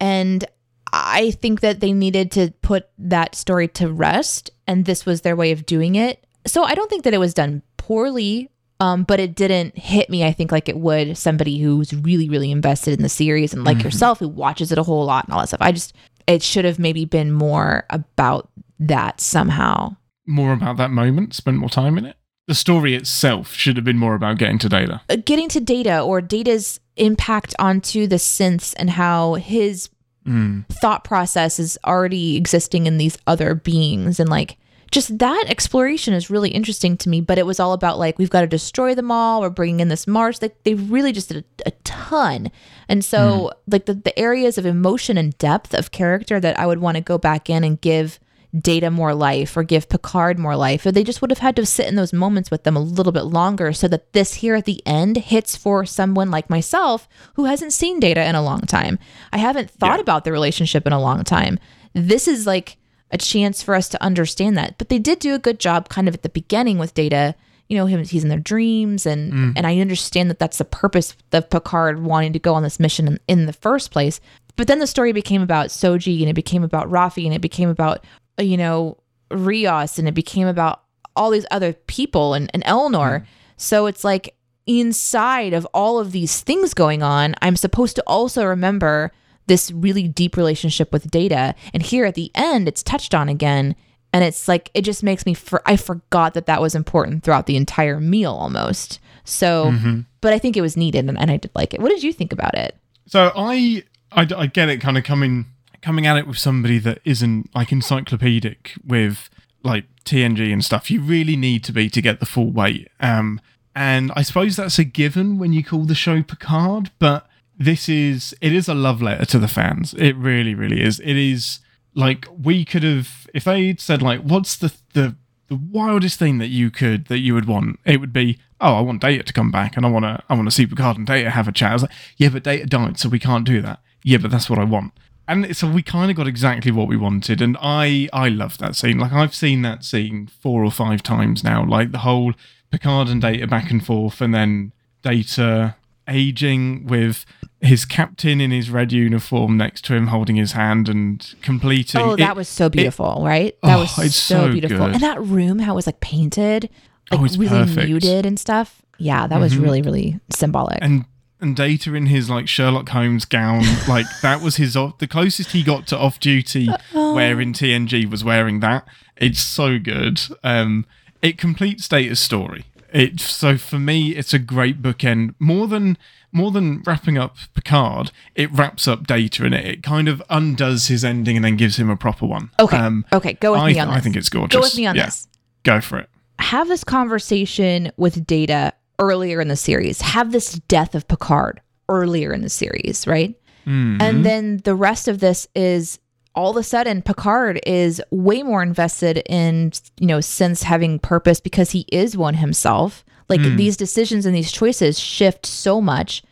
[0.00, 0.44] And
[0.92, 5.36] I think that they needed to put that story to rest, and this was their
[5.36, 6.24] way of doing it.
[6.46, 8.50] So I don't think that it was done poorly,
[8.80, 10.24] um, but it didn't hit me.
[10.24, 13.78] I think like it would somebody who's really, really invested in the series, and like
[13.78, 13.88] mm-hmm.
[13.88, 15.60] yourself, who watches it a whole lot and all that stuff.
[15.60, 15.94] I just
[16.26, 19.96] it should have maybe been more about that somehow.
[20.26, 22.16] more about that moment, spend more time in it.
[22.46, 25.00] The story itself should have been more about getting to Data.
[25.08, 29.88] Uh, Getting to Data or Data's impact onto the synths and how his
[30.26, 30.66] Mm.
[30.68, 34.58] thought process is already existing in these other beings and like
[34.90, 38.30] just that exploration is really interesting to me but it was all about like we've
[38.30, 41.44] got to destroy them all we're bringing in this mars like they really just did
[41.64, 42.50] a, a ton.
[42.88, 43.72] And so hmm.
[43.72, 47.02] like the, the areas of emotion and depth of character that i would want to
[47.02, 48.18] go back in and give
[48.58, 51.64] data more life or give picard more life or they just would have had to
[51.64, 54.64] sit in those moments with them a little bit longer so that this here at
[54.64, 58.98] the end hits for someone like myself who hasn't seen data in a long time.
[59.32, 60.02] I haven't thought Yeah.
[60.02, 61.60] about the relationship in a long time.
[61.94, 62.76] This is like
[63.10, 64.78] a chance for us to understand that.
[64.78, 67.34] But they did do a good job kind of at the beginning with data.
[67.68, 71.14] You know him he's in their dreams and and i understand that that's the purpose
[71.30, 74.20] of picard wanting to go on this mission in, in the first place.
[74.56, 77.68] But then the story became about soji and it became about rafi and it became
[77.68, 78.04] about
[78.40, 78.98] uh, you know
[79.30, 80.82] rios and it became about
[81.14, 83.24] all these other people and, and Elnor.
[83.56, 84.34] So it's like
[84.66, 89.12] inside of all of these things going on, I'm supposed to also remember
[89.50, 91.56] this really deep relationship with data.
[91.74, 93.74] And here at the end, it's touched on again.
[94.12, 97.46] And it's like, it just makes me, for, I forgot that that was important throughout
[97.46, 99.00] the entire meal almost.
[99.24, 99.72] So,
[100.20, 101.80] but I think it was needed and, and I did like it.
[101.80, 102.76] What did you think about it?
[103.06, 103.82] So I,
[104.12, 105.46] I, I get it kind of coming
[105.82, 109.30] coming at it with somebody that isn't like encyclopedic with
[109.64, 110.92] like TNG and stuff.
[110.92, 112.88] You really need to be to get the full weight.
[113.00, 113.40] Um,
[113.74, 117.26] and I suppose that's a given when you call the show Picard, but
[117.60, 119.94] this is it is a love letter to the fans.
[119.94, 120.98] It really, really is.
[121.00, 121.60] It is
[121.94, 125.14] like we could have if they'd said like, what's the the
[125.48, 127.78] the wildest thing that you could that you would want?
[127.84, 130.34] It would be, oh, I want Data to come back and I want to I
[130.34, 131.70] want to see Picard and Data have a chat.
[131.70, 133.80] I was like, yeah, but Data died, so we can't do that.
[134.02, 134.94] Yeah, but that's what I want.
[135.28, 138.74] And so we kind of got exactly what we wanted, and I I love that
[138.74, 138.98] scene.
[138.98, 141.62] Like I've seen that scene four or five times now.
[141.64, 142.32] Like the whole
[142.70, 145.76] Picard and Data back and forth, and then Data
[146.08, 147.24] aging with
[147.60, 152.00] his captain in his red uniform next to him, holding his hand and completing.
[152.00, 153.54] Oh, that it- was so beautiful, right?
[153.62, 154.78] That Oh, was it's so, so beautiful.
[154.78, 154.94] good.
[154.94, 156.70] And that room, how it was like painted,
[157.10, 157.76] like Oh, really perfect.
[157.78, 157.86] Mm-hmm.
[157.86, 158.80] muted and stuff.
[158.98, 160.78] Yeah, that was really, really symbolic.
[160.82, 161.04] and
[161.42, 165.52] and Data in his like Sherlock Holmes gown, like that was his off- the closest
[165.52, 168.86] he got to off duty wearing TNG was wearing that.
[169.16, 170.20] It's so good.
[170.44, 170.84] Um,
[171.22, 172.64] it completes Data's story.
[172.92, 175.34] It so for me, it's a great bookend.
[175.38, 175.96] More than
[176.32, 179.64] more than wrapping up Picard, it wraps up Data in it.
[179.64, 182.50] It kind of undoes his ending and then gives him a proper one.
[182.58, 182.76] okay.
[182.76, 183.32] Um, okay.
[183.34, 183.96] Go with I, me on this.
[183.96, 184.54] I think it's gorgeous.
[184.56, 185.28] Go with me on Yeah, this.
[185.64, 186.08] Go for it.
[186.38, 190.00] Have this conversation with Data earlier in the series.
[190.00, 193.34] Have this death of Picard earlier in the series, right?
[193.66, 194.00] Mm-hmm.
[194.00, 195.98] And then the rest of this is
[196.34, 201.40] all of a sudden Picard is way more invested in, you know, since having purpose
[201.40, 203.04] because he is one himself.
[203.28, 203.56] Like hmm.
[203.56, 206.22] these decisions and these choices shift so much.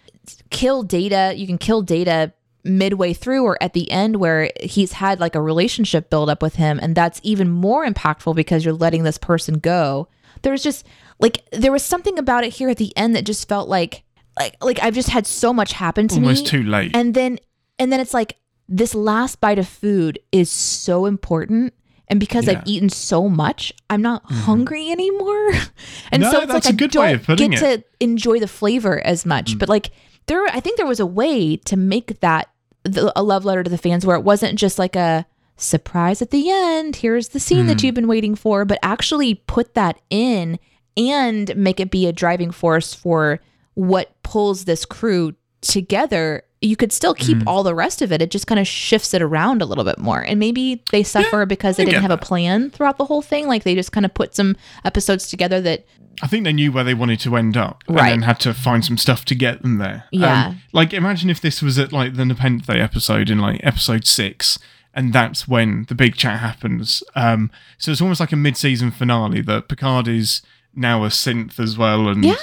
[0.50, 2.32] Kill data, you can kill data
[2.64, 6.56] midway through or at the end where he's had like a relationship build up with
[6.56, 10.08] him and that's even more impactful because you're letting this person go.
[10.42, 10.86] There was just
[11.18, 14.04] like there was something about it here at the end that just felt like
[14.38, 16.94] like like I've just had so much happen to Almost me too late.
[16.94, 17.38] and then
[17.78, 18.36] and then it's like
[18.68, 21.72] this last bite of food is so important
[22.08, 22.52] and because Yeah.
[22.58, 25.52] I've eaten so much, I'm not hungry anymore.
[26.12, 27.80] and No, so it's like I don't way of putting get it.
[27.80, 27.82] Mm.
[27.82, 29.58] to enjoy the flavor as much.
[29.58, 29.90] But like
[30.26, 32.48] there I think there was a way to make that
[32.84, 35.26] the, a love letter to the fans where it wasn't just like a
[35.56, 37.66] surprise at the end, here's the scene Hmm.
[37.68, 40.58] that you've been waiting for, but actually put that in
[40.96, 43.40] and make it be a driving force for
[43.74, 47.48] what pulls this crew together you could still keep Hmm.
[47.48, 49.98] all the rest of it it just kind of shifts it around a little bit
[49.98, 53.46] more and maybe they suffer because they didn't have a plan throughout the whole thing
[53.46, 55.86] like they just kind of put some episodes together that
[56.20, 58.12] I think they knew where they wanted to end up, Right.
[58.12, 60.02] and then had to find some stuff to get them there.
[60.12, 60.54] Um, Yeah.
[60.72, 64.58] like imagine if this was at like the Nepenthe episode in like episode six,
[64.92, 67.04] and that's when the big chat happens.
[67.14, 70.42] Um, so it's almost like a mid-season finale that Picard is
[70.74, 72.34] now a synth as well, and Yeah.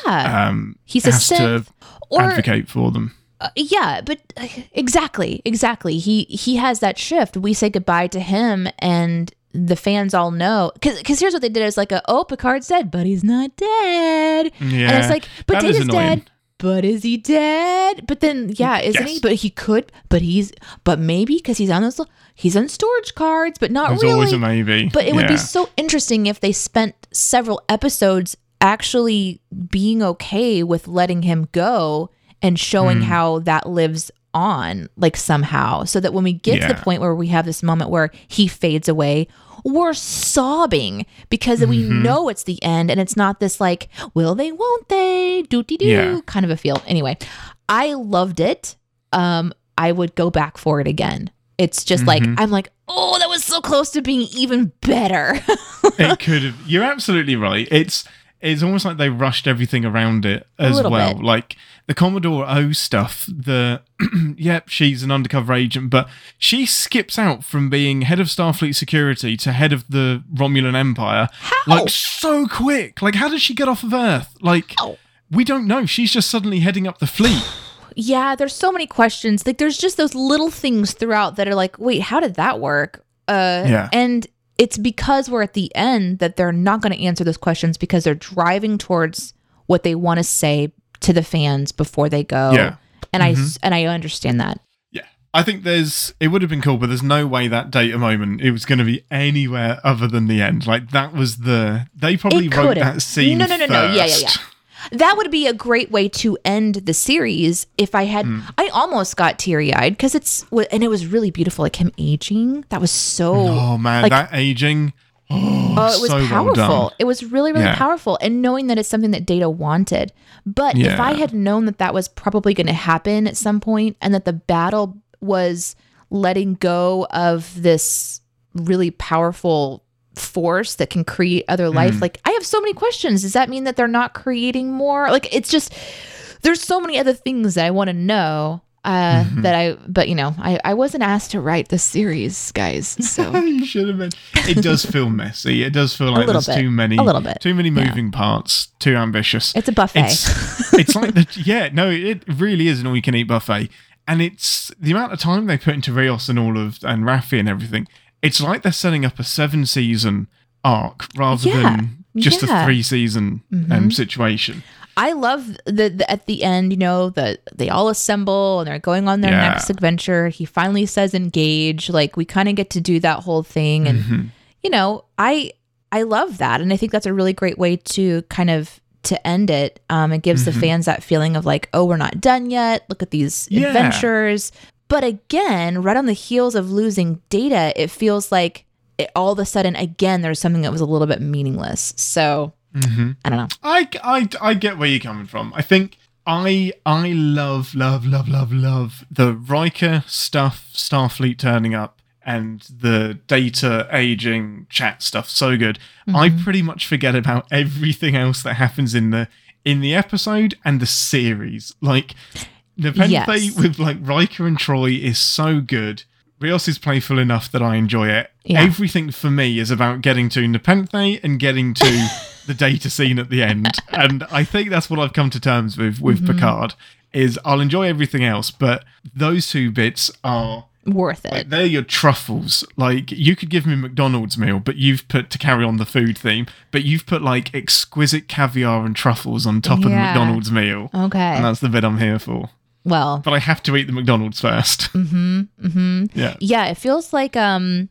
[0.47, 1.67] um, He's a has to synth,
[2.09, 3.13] or- advocate for them.
[3.41, 5.97] Uh, yeah, but uh, exactly, exactly.
[5.97, 7.35] He he has that shift.
[7.35, 10.71] We say goodbye to him, and the fans all know.
[10.73, 14.51] Because here's what they did: is like a oh, Picard's dead, but he's not dead.
[14.59, 16.07] Yeah, and it's like, but is Data's annoying.
[16.19, 16.31] dead.
[16.57, 18.07] But is he dead?
[18.07, 19.19] But then, yeah, isn't he?
[19.19, 19.91] But he could.
[20.07, 20.53] But he's.
[20.85, 21.99] But maybe because he's on those.
[22.33, 24.13] He's on storage cards, but not There's really.
[24.13, 24.89] always a maybe.
[24.91, 30.87] But it would be so interesting if they spent several episodes actually being okay with
[30.87, 32.09] letting him go
[32.45, 33.03] and showing Hmm.
[33.03, 37.15] how that lives on, like somehow, so that when we get to the point where
[37.15, 39.27] we have this moment where he fades away,
[39.63, 42.03] we're sobbing because we Mm-hmm.
[42.03, 45.77] know it's the end and it's not this like, will they, won't they, doo doo
[45.79, 46.19] Yeah.
[46.25, 46.81] kind of a feel.
[46.85, 47.17] Anyway,
[47.69, 48.75] I loved it.
[49.11, 51.29] Um, I would go back for it again.
[51.57, 52.35] It's just like, Mm-hmm.
[52.37, 55.39] I'm like, oh, that was so close to being even better.
[55.97, 56.57] it could have.
[56.67, 57.67] You're absolutely right.
[57.71, 58.03] It's
[58.41, 61.13] it's almost like they rushed everything around it as well.
[61.15, 61.23] bit.
[61.23, 61.55] Like
[61.87, 63.25] the Commodore O stuff.
[63.27, 63.81] The
[64.37, 69.37] yep, she's an undercover agent, but she skips out from being head of Starfleet security
[69.37, 71.29] to head of the Romulan Empire.
[71.39, 71.55] How?
[71.67, 73.01] Like so quick.
[73.01, 74.35] Like how did she get off of Earth?
[74.41, 74.75] Like
[75.31, 75.85] we don't know.
[75.85, 77.43] She's just suddenly heading up the fleet.
[77.95, 79.45] yeah, there's so many questions.
[79.45, 83.03] Like there's just those little things throughout that are like, wait, how did that work?
[83.27, 83.89] Uh Yeah.
[83.93, 84.25] and
[84.57, 88.05] it's because we're at the end that they're not going to answer those questions because
[88.05, 89.33] they're driving towards
[89.65, 92.51] what they want to say to the fans before they go.
[92.53, 92.69] Yeah.
[92.69, 93.05] Mm-hmm.
[93.13, 94.59] And I s- and I understand that.
[94.91, 95.03] Yeah,
[95.33, 98.41] I think there's it would have been cool, but there's no way that data moment
[98.41, 100.67] it was going to be anywhere other than the end.
[100.67, 103.37] Like that was the they probably It wrote that scene.
[103.37, 103.85] No, no, no, no.
[103.93, 104.29] Yeah, yeah, yeah.
[104.91, 108.25] That would be a great way to end the series if I had.
[108.25, 108.41] Hmm.
[108.57, 112.65] I almost got teary eyed because it's and it was really beautiful, like him aging.
[112.69, 113.33] That was so.
[113.35, 114.93] Oh man, like, that aging.
[115.29, 116.53] Oh, Oh, it was so powerful.
[116.55, 116.91] done.
[116.99, 117.75] it was really, really Yeah.
[117.75, 118.17] powerful.
[118.21, 120.13] And knowing that it's something that Data wanted.
[120.45, 123.97] But if I had known that that was probably going to happen at some point
[124.01, 125.75] and that the battle was
[126.11, 128.21] letting go of this
[128.53, 129.83] really powerful
[130.15, 132.01] force that can create other life, mm.
[132.01, 133.23] like I have so many questions.
[133.23, 135.09] Does that mean that they're not creating more?
[135.09, 135.73] Like it's just,
[136.43, 138.61] there's so many other things that I want to know.
[138.85, 139.41] Uh, Mm-hmm.
[139.41, 142.95] that I, but you know, I, I wasn't asked to write the series, guys.
[143.01, 144.11] So you should have been.
[144.47, 145.63] It does feel messy.
[145.63, 146.59] It does feel like there's bit.
[146.59, 147.39] too many, A little bit.
[147.41, 147.85] too many Yeah.
[147.87, 149.55] moving parts, too ambitious.
[149.55, 150.05] it's a buffet.
[150.05, 153.69] It's, it's like the yeah, no, it really is an all you can eat buffet,
[154.07, 157.39] and it's the amount of time they put into Rios and all of and Raffi
[157.39, 157.87] and everything.
[158.21, 160.27] It's like they're setting up a seven season
[160.63, 161.61] arc rather Yeah.
[161.61, 162.61] than just Yeah.
[162.61, 164.61] a three season um, situation.
[164.97, 168.79] I love the, the at the end, you know, that they all assemble and they're
[168.79, 169.49] going on their Yeah.
[169.49, 170.29] next adventure.
[170.29, 171.89] He finally says engage.
[171.89, 174.21] Like we kind of get to do that whole thing and Mm-hmm.
[174.63, 175.51] you know, I
[175.91, 179.27] I love that and I think that's a really great way to kind of to
[179.27, 179.81] end it.
[179.89, 182.85] Um it gives the fans that feeling of like, oh, we're not done yet.
[182.89, 183.67] Look at these Yeah.
[183.67, 184.51] adventures.
[184.87, 188.65] But again, right on the heels of losing data, it feels like
[188.97, 191.93] it, all of a sudden again there's something that was a little bit meaningless.
[191.97, 193.11] So, Mm-hmm.
[193.23, 193.47] I don't know.
[193.63, 195.53] I, I, I get where you're coming from.
[195.55, 202.01] I think I I love love love love love the Riker stuff, Starfleet turning up,
[202.25, 205.29] and the data aging chat stuff.
[205.29, 205.79] So good.
[206.07, 206.43] I mm-hmm.
[206.43, 209.27] pretty much forget about everything else that happens in the
[209.63, 211.73] in the episode and the series.
[211.81, 212.15] Like
[212.77, 213.55] Nepenthe Yes.
[213.55, 216.03] with like Riker and Troi is so good.
[216.39, 218.31] Rios is playful enough that I enjoy it.
[218.43, 218.61] Yeah.
[218.61, 222.07] Everything for me is about getting to Nepenthe and getting to
[222.47, 223.67] the data scene at the end.
[223.91, 226.33] And I think that's what I've come to terms with with Mm-hmm.
[226.33, 226.73] Picard
[227.13, 228.83] is I'll enjoy everything else, but
[229.15, 231.31] those two bits are Worth it.
[231.31, 232.63] like, they're your truffles.
[232.75, 236.17] Like you could give me McDonald's meal, but you've put to carry on the food
[236.17, 240.91] theme, but you've put like exquisite caviar and truffles on top of the McDonald's meal.
[240.93, 241.19] Okay.
[241.19, 242.49] And that's the bit I'm here for.
[242.83, 245.67] Well, But I have to eat the McDonald's 1st Mm-hmm.
[245.67, 246.19] Mm-hmm.
[246.19, 246.35] Yeah.
[246.39, 247.89] yeah, it feels like um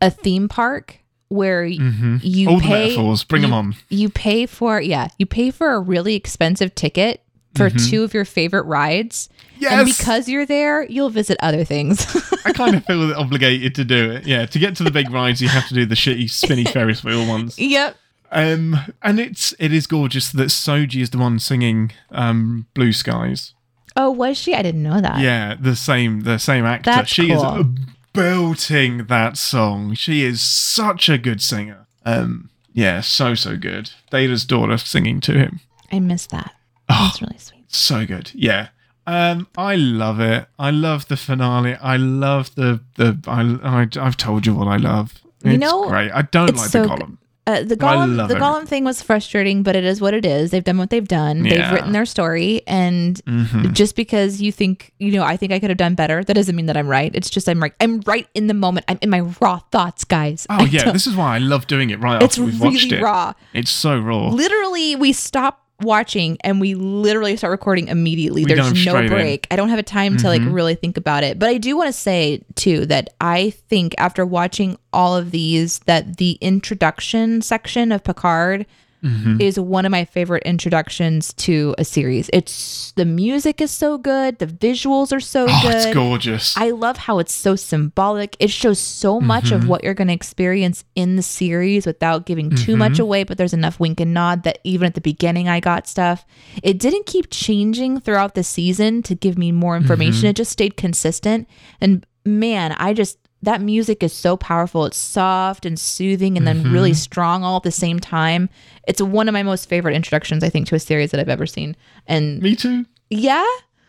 [0.00, 1.00] a theme park
[1.32, 2.16] where Mm-hmm.
[2.22, 3.74] you the pay metaphors, bring them on.
[3.88, 7.22] You pay for yeah, you pay for a really expensive ticket
[7.54, 9.28] for two of your favorite rides.
[9.58, 9.72] Yes.
[9.72, 9.98] And Mm-hmm.
[9.98, 12.04] Because you're there, you'll visit other things.
[12.44, 14.26] I kind of feel obligated to do it.
[14.26, 17.04] Yeah, to get to the big rides, you have to do the shitty spinny Ferris
[17.04, 17.58] wheel ones.
[17.58, 17.96] yep.
[18.34, 23.52] Um, and it's it is gorgeous that Soji is the one singing um, "Blue Skies."
[23.94, 24.54] Oh, was she?
[24.54, 25.20] I didn't know that.
[25.20, 26.90] Yeah, the same the same actor.
[26.90, 27.36] That's she cool.
[27.60, 27.66] is
[28.12, 29.94] belting that song.
[29.94, 31.86] She is such a good singer.
[32.04, 33.90] Um, yeah, so so good.
[34.10, 35.60] Data's daughter singing to him.
[35.90, 36.54] I miss that.
[36.88, 37.04] Oh.
[37.06, 37.64] That's really sweet.
[37.68, 38.30] So good.
[38.34, 38.68] Yeah.
[39.06, 40.46] Um, I love it.
[40.58, 41.74] I love the finale.
[41.76, 43.18] I love the the.
[43.26, 45.14] I, I I've told you what I love.
[45.44, 46.12] It's You know, great.
[46.12, 47.18] I don't like so the column.
[47.44, 48.36] Uh, the I golem, love the.
[48.36, 50.52] golem thing was frustrating, but it is what it is.
[50.52, 51.42] They've done what they've done.
[51.42, 53.72] They've written their story, and Mhm.
[53.72, 56.22] just because you think you know, I think I could have done better.
[56.22, 57.10] That doesn't mean that I'm right.
[57.12, 57.72] It's just I'm right.
[57.80, 58.86] I'm right in the moment.
[58.88, 60.46] I'm in my raw thoughts, guys.
[60.50, 62.84] Oh I yeah, this is why I love doing it right it's after we've watched
[62.84, 63.02] really it.
[63.02, 63.32] raw.
[63.52, 64.28] It's so raw.
[64.28, 68.44] Literally, we stop watching and we literally start recording immediately.
[68.44, 69.10] We There's no straight in.
[69.10, 69.14] Mm-hmm.
[69.14, 69.46] break.
[69.50, 71.38] I don't have a time to like really think about it.
[71.38, 75.80] But I do want to say too that I think after watching all of these,
[75.80, 78.66] that the introduction section of Picard
[79.02, 79.40] Mm-hmm.
[79.40, 82.30] is one of my favorite introductions to a series.
[82.32, 85.74] It's the music is so good, the visuals are so Oh, good.
[85.74, 86.56] it's gorgeous.
[86.56, 88.36] I love how it's so symbolic.
[88.38, 89.54] It shows so much Mm-hmm.
[89.56, 93.02] of what you're going to experience in the series without giving too much Mm-hmm.
[93.02, 96.24] away, but there's enough wink and nod that even at the beginning I got stuff.
[96.62, 100.20] It didn't keep changing throughout the season to give me more information.
[100.20, 100.26] Mm-hmm.
[100.28, 101.48] It just stayed consistent.
[101.80, 104.84] And man, I just that music is so powerful.
[104.86, 106.72] It's soft and soothing and then Mm-hmm.
[106.72, 108.48] really strong all at the same time.
[108.86, 111.46] It's one of my most favorite introductions I think to a series that I've ever
[111.46, 111.76] seen.
[112.06, 112.86] And Me too.
[113.10, 113.44] yeah,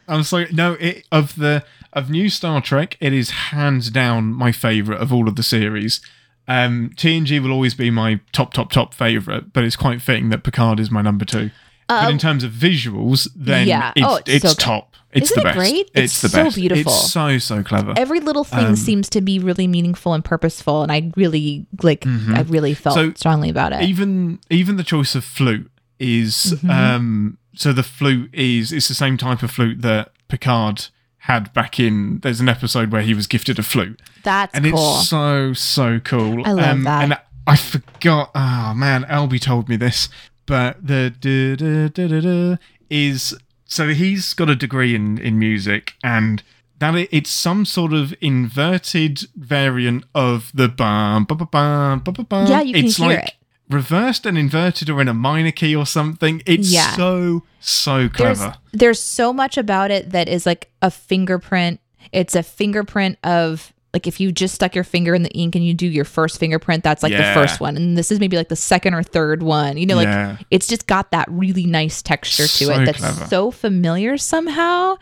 [0.07, 0.47] I'm sorry.
[0.51, 1.63] No, it, of the
[1.93, 6.01] of new Star Trek, it is hands down my favorite of all of the series.
[6.47, 10.43] Um, TNG will always be my top, top, top favorite, but it's quite fitting that
[10.43, 11.51] Picard is my number two.
[11.87, 13.91] But in terms of visuals, then yeah.
[13.95, 14.95] it's, Oh, it's, it's so top.
[15.11, 15.57] It's Isn't the it best.
[15.57, 15.91] great?
[15.93, 16.55] It's, It's the so best.
[16.55, 16.91] beautiful.
[16.91, 17.93] It's so so clever.
[17.97, 22.05] every little thing Um, seems to be really meaningful and purposeful and i really like
[22.07, 23.09] i really felt Mm-hmm.
[23.09, 25.69] So, strongly about it even even the choice of flute
[25.99, 26.69] is Mm-hmm.
[26.69, 31.79] um so the flute is it's the same type of flute that Picard had back
[31.79, 32.19] in.
[32.23, 34.97] There's an episode where he was gifted a flute, That's and cool.
[34.99, 36.39] it's so so cool.
[36.39, 37.03] Um, I love that.
[37.03, 38.31] And I forgot.
[38.33, 40.09] Oh man, Albie told me this,
[40.45, 42.57] but the da, da, da, da, da,
[42.89, 43.35] is
[43.65, 46.43] so he's got a degree in in music and.
[46.79, 52.13] That it, it's some sort of inverted variant of the bum, bum, bum, bum, bum,
[52.13, 52.47] bum, bum.
[52.47, 53.33] Yeah, you can it's hear like it.
[53.69, 56.41] reversed and inverted or in a minor key or something.
[56.45, 56.93] It's Yeah.
[56.95, 58.55] so so there's clever.
[58.73, 61.79] there's so much about it that is like a fingerprint.
[62.11, 65.63] It's a fingerprint of like if you just stuck your finger in the ink and
[65.65, 67.33] you do your first fingerprint, that's like Yeah.
[67.33, 69.77] the first one, and this is maybe like the second or third one.
[69.77, 70.37] You know, like Yeah.
[70.51, 73.19] it's just got that really nice texture to it that's clever.
[73.21, 73.29] Mm-hmm.
[73.29, 74.95] so familiar somehow.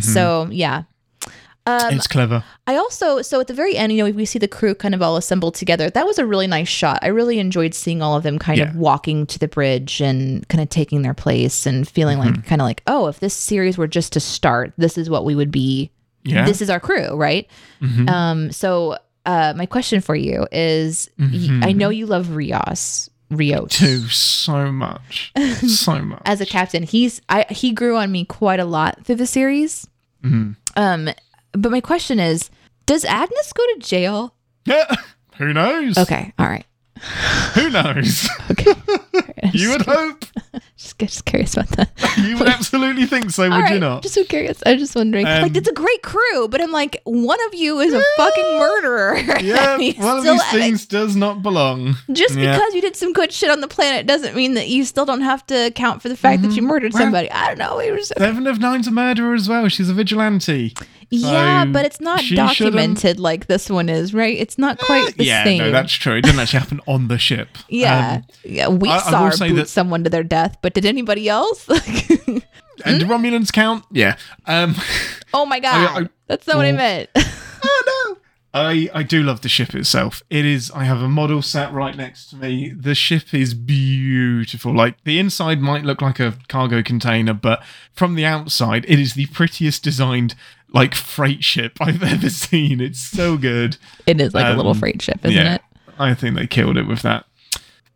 [0.00, 0.84] So yeah.
[1.66, 2.42] Um, it's clever.
[2.66, 5.02] I also so at the very end, you know, we see the crew kind of
[5.02, 5.90] all assembled together.
[5.90, 6.98] That was a really nice shot.
[7.02, 8.70] I really enjoyed seeing all of them kind Yeah.
[8.70, 12.36] of walking to the bridge and kind of taking their place and feeling Mm-hmm.
[12.36, 15.26] like kind of like, oh, if this series were just to start, this is what
[15.26, 15.90] we would be.
[16.24, 16.44] Yeah.
[16.44, 17.48] This is our crew, right?
[17.82, 18.08] Mhm.
[18.10, 18.52] Um.
[18.52, 21.64] So, uh, my question for you is, y- Mhm.
[21.64, 23.08] I know you love Rios.
[23.30, 23.70] Rios.
[23.70, 25.32] Too so much,
[25.66, 26.20] so much.
[26.24, 29.86] As a captain, he's I he grew on me quite a lot through the series.
[30.24, 30.56] Mhm.
[30.76, 31.08] Um,
[31.52, 32.50] but my question is,
[32.86, 34.34] does Agnes go to jail?
[34.66, 34.92] Yeah.
[35.38, 35.96] Who knows?
[35.96, 36.66] Okay, all right.
[37.54, 38.28] Who knows?
[38.50, 38.72] Okay.
[39.52, 40.24] you would hope.
[40.76, 41.90] just, just curious about that.
[42.20, 44.02] You would absolutely think so, would All you not?
[44.02, 44.62] Just so curious.
[44.66, 45.26] I'm just wondering.
[45.26, 48.58] Um, like, it's a great crew, but I'm like, one of you is a fucking
[48.58, 49.16] murderer.
[49.40, 50.58] Yeah, one of these have it.
[50.58, 51.94] things does not belong.
[52.12, 52.52] Just Yeah.
[52.52, 55.22] because you did some good shit on the planet doesn't mean that you still don't
[55.22, 56.98] have to account for the fact that you murdered Mm-hmm.
[56.98, 57.30] Well- somebody.
[57.30, 57.76] I don't know.
[57.78, 59.68] We were just, Seven of Nine's a murderer as well.
[59.68, 60.74] She's a vigilante.
[61.10, 64.36] Yeah, so but it's not shouldn't- documented like this one is, right?
[64.38, 65.58] It's not quite the yeah, same.
[65.58, 66.14] Yeah, no, that's true.
[66.14, 67.48] It didn't actually happen on the ship.
[67.68, 68.68] yeah, Um, yeah.
[68.68, 71.68] We I- I saw say boot that- someone to their death, but did anybody else?
[71.68, 73.84] and do Romulans count?
[73.90, 74.16] Yeah.
[74.46, 74.74] Um,
[75.34, 76.76] oh my god, I- that's not what I oh.
[76.76, 77.10] meant.
[77.16, 78.16] oh no.
[78.52, 80.24] I, I do love the ship itself.
[80.28, 80.72] It is.
[80.72, 82.70] I have a model sat right next to me.
[82.76, 84.74] The ship is beautiful.
[84.74, 89.14] Like the inside might look like a cargo container, but from the outside, it is
[89.14, 90.34] the prettiest designed
[90.72, 92.80] like freight ship I've ever seen.
[92.80, 93.76] It's so good.
[94.06, 95.62] it is like a little Um, freight ship, isn't yeah, it?
[95.98, 97.26] I think they killed it with that.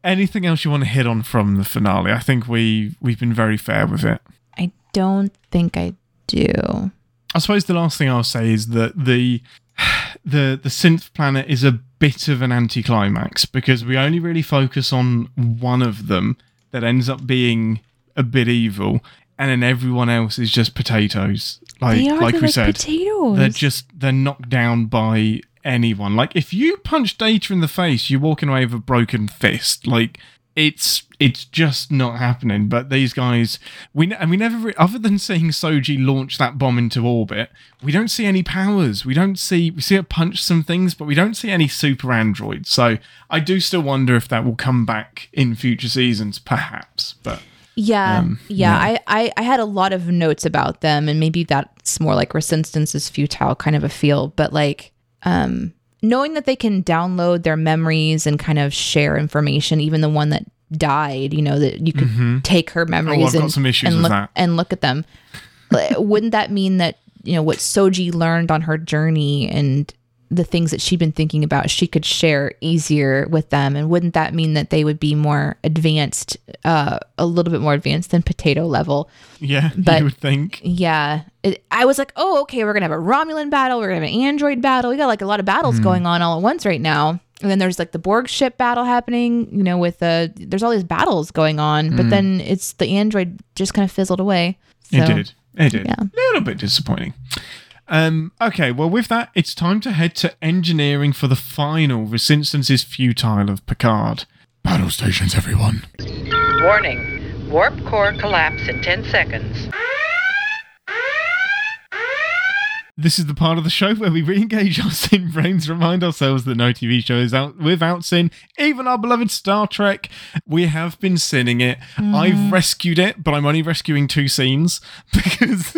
[0.03, 2.13] Anything else you want to hit on from the finale?
[2.13, 4.21] I think we we've been very fair with it.
[4.59, 5.95] I don't think I
[6.27, 6.91] do.
[7.35, 9.41] I suppose the last thing I'll say is that the
[10.25, 14.93] the the synth planet is a bit of an anticlimax because we only really focus
[14.93, 16.37] on one of them
[16.73, 17.81] that ends up being
[18.15, 19.03] a bit evil,
[19.39, 21.61] and then everyone else is just potatoes.
[21.81, 23.37] Like they are like we said, potatoes.
[23.37, 26.17] they're just they're knocked down by anyone.
[26.17, 29.87] Like if you punch Data in the face, you're walking away with a broken fist.
[29.87, 30.19] Like
[30.57, 32.69] it's it's just not happening.
[32.69, 33.59] But these guys,
[33.93, 37.51] we and we never, re- other than seeing Soji launch that bomb into orbit,
[37.83, 39.05] we don't see any powers.
[39.05, 42.13] We don't see we see it punch some things, but we don't see any super
[42.13, 42.71] androids.
[42.71, 42.99] So
[43.31, 47.15] I do still wonder if that will come back in future seasons, perhaps.
[47.23, 47.43] But
[47.77, 48.77] Yeah, Um, yeah.
[48.79, 52.35] I, I I had a lot of notes about them, and maybe that's more like
[52.35, 54.29] resistance is futile kind of a feel.
[54.29, 54.93] But like,
[55.25, 55.73] um,
[56.03, 60.31] knowing that they can download their memories and kind of share information, even the one
[60.31, 63.37] that died, you know, that you could take her memories Mm-hmm.
[63.37, 65.05] Oh, and, and look and look at them.
[65.97, 69.93] Wouldn't that mean that you know what Soji learned on her journey and
[70.37, 74.15] the things that she'd been thinking about she could share easier with them and wouldn't
[74.15, 78.23] that mean that they would be more advanced uh a little bit more advanced than
[78.23, 79.09] potato level
[79.41, 80.61] yeah, But- you would think.
[80.63, 84.07] yeah it, i was like oh okay we're gonna have a romulan battle we're gonna
[84.07, 86.43] have an android battle we got like a lot of battles going on all at
[86.43, 90.03] once right now and then there's like the borg ship battle happening you know with
[90.03, 93.91] uh there's all these battles going on but then it's the android just kind of
[93.93, 94.57] fizzled away
[94.91, 95.33] so It did.
[95.57, 95.87] It did.
[95.87, 95.95] yeah.
[96.01, 97.15] A little bit disappointing.
[97.87, 102.71] Um, okay, well, with that, it's time to head to engineering for the final Resistance
[102.71, 104.25] is Futile of Picard.
[104.63, 105.85] Battle stations, everyone.
[106.63, 107.51] Warning.
[107.51, 109.69] Warp core collapse in 10 seconds.
[112.97, 116.45] This is the part of the show where we re-engage our sin brains, remind ourselves
[116.45, 118.31] that no TV show is out without sin.
[118.57, 120.09] Even our beloved Star Trek,
[120.47, 121.79] we have been sinning it.
[121.99, 124.81] I've rescued it, but I'm only rescuing two scenes
[125.13, 125.77] because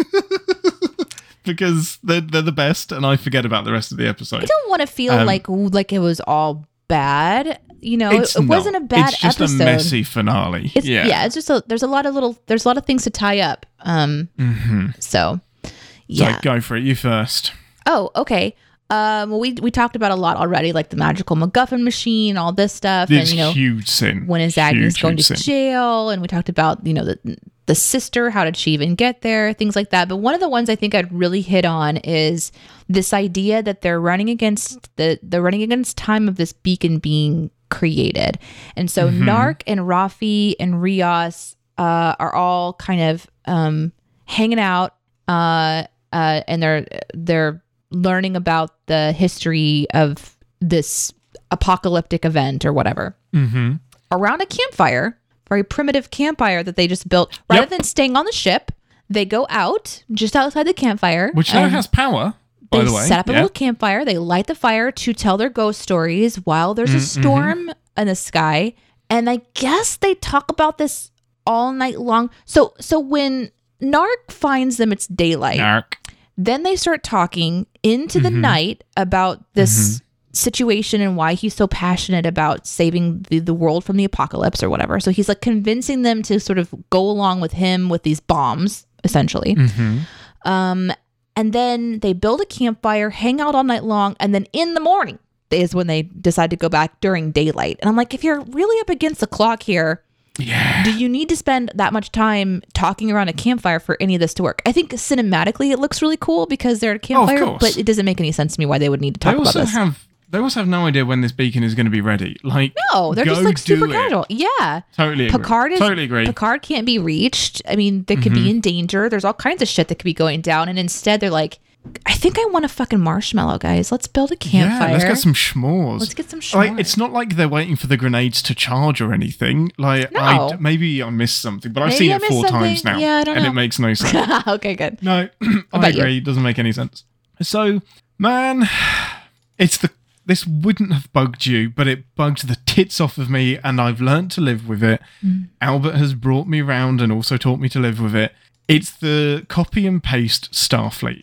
[1.47, 4.42] because they're they're the best, and I forget about the rest of the episode.
[4.42, 8.34] i don't want to feel Um, like like it was all bad you know it,
[8.36, 9.26] it wasn't a bad episode.
[9.26, 10.72] It's just episode a messy finale.
[10.74, 11.07] It's, yeah.
[11.07, 11.24] yeah.
[11.26, 13.40] it's just a there's a lot of little there's a lot of things to tie
[13.40, 13.66] up.
[13.80, 14.86] Um Mm-hmm.
[14.99, 15.70] so So
[16.07, 16.40] yeah.
[16.42, 16.84] go for it.
[16.84, 17.53] You first.
[17.86, 18.55] oh, okay.
[18.91, 22.53] Um well we we talked about a lot already, like the magical MacGuffin machine, all
[22.53, 23.09] this stuff.
[23.09, 24.26] This and you know huge sin.
[24.26, 25.45] when is Agnes Huge, going huge to sin.
[25.45, 26.11] jail?
[26.11, 29.53] And we talked about, you know, the the sister how did she even get there
[29.53, 32.53] things like that but one of the ones i think i'd really hit on is
[32.89, 37.51] this idea that they're running against the they're running against time of this beacon being
[37.68, 38.39] created
[38.76, 43.91] and so Narek and Raffi and rios uh, are all kind of um,
[44.26, 44.95] hanging out
[45.26, 45.82] uh,
[46.12, 51.12] uh, and they're they're learning about the history of this
[51.51, 53.74] apocalyptic event or whatever Mm-hmm.
[54.11, 55.18] around a campfire,
[55.49, 57.39] very primitive campfire that they just built.
[57.51, 57.70] Rather Yep.
[57.70, 58.72] than staying on the ship,
[59.11, 62.34] they go out just outside the campfire, Which now has power,
[62.70, 63.03] by the way.
[63.07, 63.39] set up a Yeah.
[63.39, 64.05] little campfire.
[64.05, 68.07] They light the fire to tell their ghost stories while there's Mm, a storm in
[68.07, 68.72] the sky.
[69.11, 71.11] And I guess they talk about this
[71.47, 72.30] all night long.
[72.47, 73.51] So so when
[73.82, 75.61] Narek finds them, it's daylight.
[75.61, 75.95] Narek.
[76.37, 78.24] Then they start talking into Mm-hmm.
[78.24, 80.01] the night about this
[80.32, 84.68] situation and why he's so passionate about saving the, the world from the apocalypse or
[84.68, 85.01] whatever.
[85.01, 88.87] So he's like convincing them to sort of go along with him with these bombs,
[89.03, 89.55] essentially.
[89.55, 90.49] Mm-hmm.
[90.49, 90.93] Um,
[91.37, 94.80] and then they build a campfire, hang out all night long, and then in the
[94.80, 95.18] morning
[95.51, 97.78] is when they decide to go back during daylight.
[97.80, 100.03] And I'm like, if you're really up against the clock here,
[100.39, 100.84] Yeah.
[100.84, 104.20] do you need to spend that much time talking around a campfire for any of
[104.20, 104.62] this to work?
[104.66, 107.61] I think cinematically it looks really cool because they're at a campfire, course.
[107.61, 109.34] but it doesn't make any sense to me why they would need to They talk
[109.34, 109.72] about also this.
[109.72, 112.37] have they also have no idea when this beacon is going to be ready.
[112.43, 113.95] Like no, they're just like super do it.
[113.95, 114.26] casual.
[114.28, 114.80] Yeah.
[114.97, 115.39] Totally agree.
[115.39, 116.22] Picard is totally agree.
[116.24, 116.30] Mm-hmm.
[116.30, 117.62] Picard can't be reached.
[117.68, 119.09] I mean, they could be in danger.
[119.09, 121.61] There's all kinds of shit that could be going down, and instead they're like,
[122.07, 123.91] "I think I want a fucking marshmallow, guys.
[123.93, 124.89] Let's build a campfire.
[124.89, 126.01] Yeah, let's get some schmores.
[126.01, 129.12] Let's get some Like, it's not like they're waiting for the grenades to charge or
[129.12, 129.72] anything.
[129.78, 130.57] Like, I No.
[130.59, 133.24] maybe I missed something, but I've Maybe seen I it four times now, Yeah, I
[133.24, 133.51] don't and know.
[133.51, 134.47] it makes no sense.
[134.47, 135.03] okay, good.
[135.03, 136.01] No, I about you?
[136.01, 136.16] agree.
[136.18, 137.05] It doesn't make any sense.
[137.43, 137.80] So,
[138.18, 138.68] man,
[139.59, 139.91] it's the
[140.24, 144.01] this wouldn't have bugged you, but it bugged the tits off of me, and I've
[144.01, 145.01] learned to live with it.
[145.24, 145.51] Mm.
[145.61, 148.32] Albert has brought me round and also taught me to live with it.
[148.66, 151.22] It's the copy and paste Starfleet.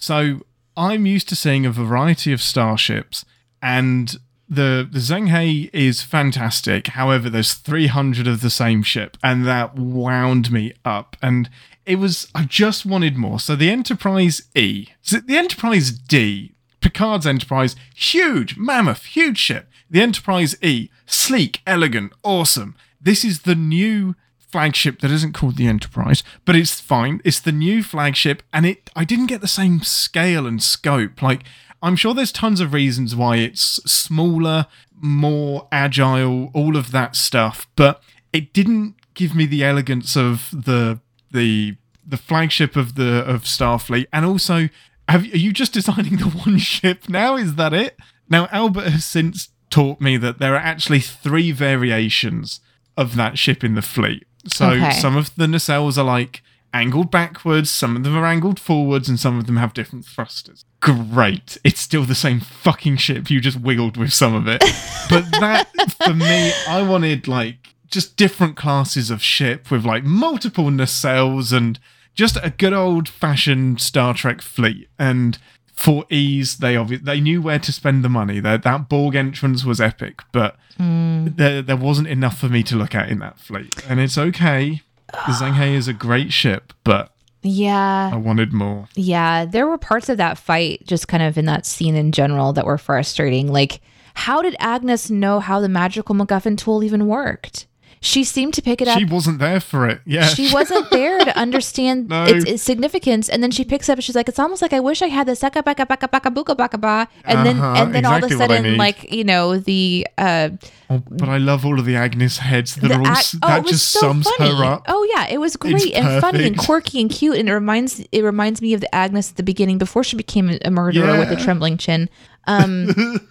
[0.00, 0.40] So
[0.76, 3.24] I'm used to seeing a variety of starships,
[3.62, 4.16] and
[4.48, 6.88] the the Zheng is fantastic.
[6.88, 11.16] However, there's 300 of the same ship, and that wound me up.
[11.22, 11.48] And
[11.86, 13.38] it was I just wanted more.
[13.38, 19.68] So the Enterprise E, so the Enterprise D, Picard's Enterprise, huge, mammoth, huge ship.
[19.90, 22.74] The Enterprise E, sleek, elegant, awesome.
[23.00, 24.14] This is the new
[24.50, 27.20] flagship that isn't called the Enterprise, but it's fine.
[27.24, 31.22] It's the new flagship, and it I didn't get the same scale and scope.
[31.22, 31.44] Like
[31.82, 34.66] I'm sure there's tons of reasons why it's smaller,
[35.00, 41.00] more agile, all of that stuff, but it didn't give me the elegance of the
[41.30, 41.76] the
[42.06, 44.68] the flagship of the of Starfleet, and also.
[45.08, 47.34] Have, are you just designing the one ship now?
[47.34, 47.98] Is that it?
[48.28, 52.60] Now, Albert has since taught me that there are actually three variations
[52.96, 54.26] of that ship in the fleet.
[54.46, 54.92] So Okay.
[55.00, 59.18] some of the nacelles are like angled backwards, some of them are angled forwards, and
[59.18, 60.64] some of them have different thrusters.
[60.80, 61.58] Great.
[61.64, 63.28] It's still the same fucking ship.
[63.30, 64.60] You just wiggled with some of it.
[65.10, 65.68] but that,
[66.04, 71.78] for me, I wanted like just different classes of ship with like multiple nacelles and
[72.14, 74.88] just a good old fashioned Star Trek fleet.
[74.98, 75.38] And
[75.80, 78.38] for ease, they obvi- they knew where to spend the money.
[78.38, 81.28] That that Borg entrance was epic, but hmm.
[81.36, 83.74] there there wasn't enough for me to look at in that fleet.
[83.88, 84.82] And it's okay.
[85.06, 87.12] The Zheng is a great ship, but
[87.42, 88.10] Yeah.
[88.12, 88.88] I wanted more.
[88.94, 92.52] Yeah, there were parts of that fight, just kind of in that scene in general,
[92.52, 93.50] that were frustrating.
[93.50, 93.80] Like,
[94.12, 97.66] how did Agnes know how the magical MacGuffin tool even worked?
[98.02, 98.98] She seemed to pick it up.
[98.98, 100.00] She wasn't there for it.
[100.06, 100.24] Yeah.
[100.24, 102.24] She wasn't there to understand No.
[102.24, 103.96] its, its significance, and then she picks up.
[103.98, 106.30] and She's like, "It's almost like I wish I had the seka baka baka baka
[106.30, 109.22] buka baka ba," and then Uh-huh, and then all of a exactly sudden, like you
[109.24, 110.48] know, the uh,
[110.88, 113.66] Oh, but I love all of the Agnes heads that are all, s- oh, that
[113.66, 114.50] just so sums funny.
[114.56, 114.84] her up.
[114.88, 118.22] Oh yeah, it was great and funny and quirky and cute, and it reminds it
[118.24, 121.36] reminds me of the Agnes at the beginning before she became a murderer with a
[121.36, 122.08] trembling chin.
[122.46, 122.88] Um,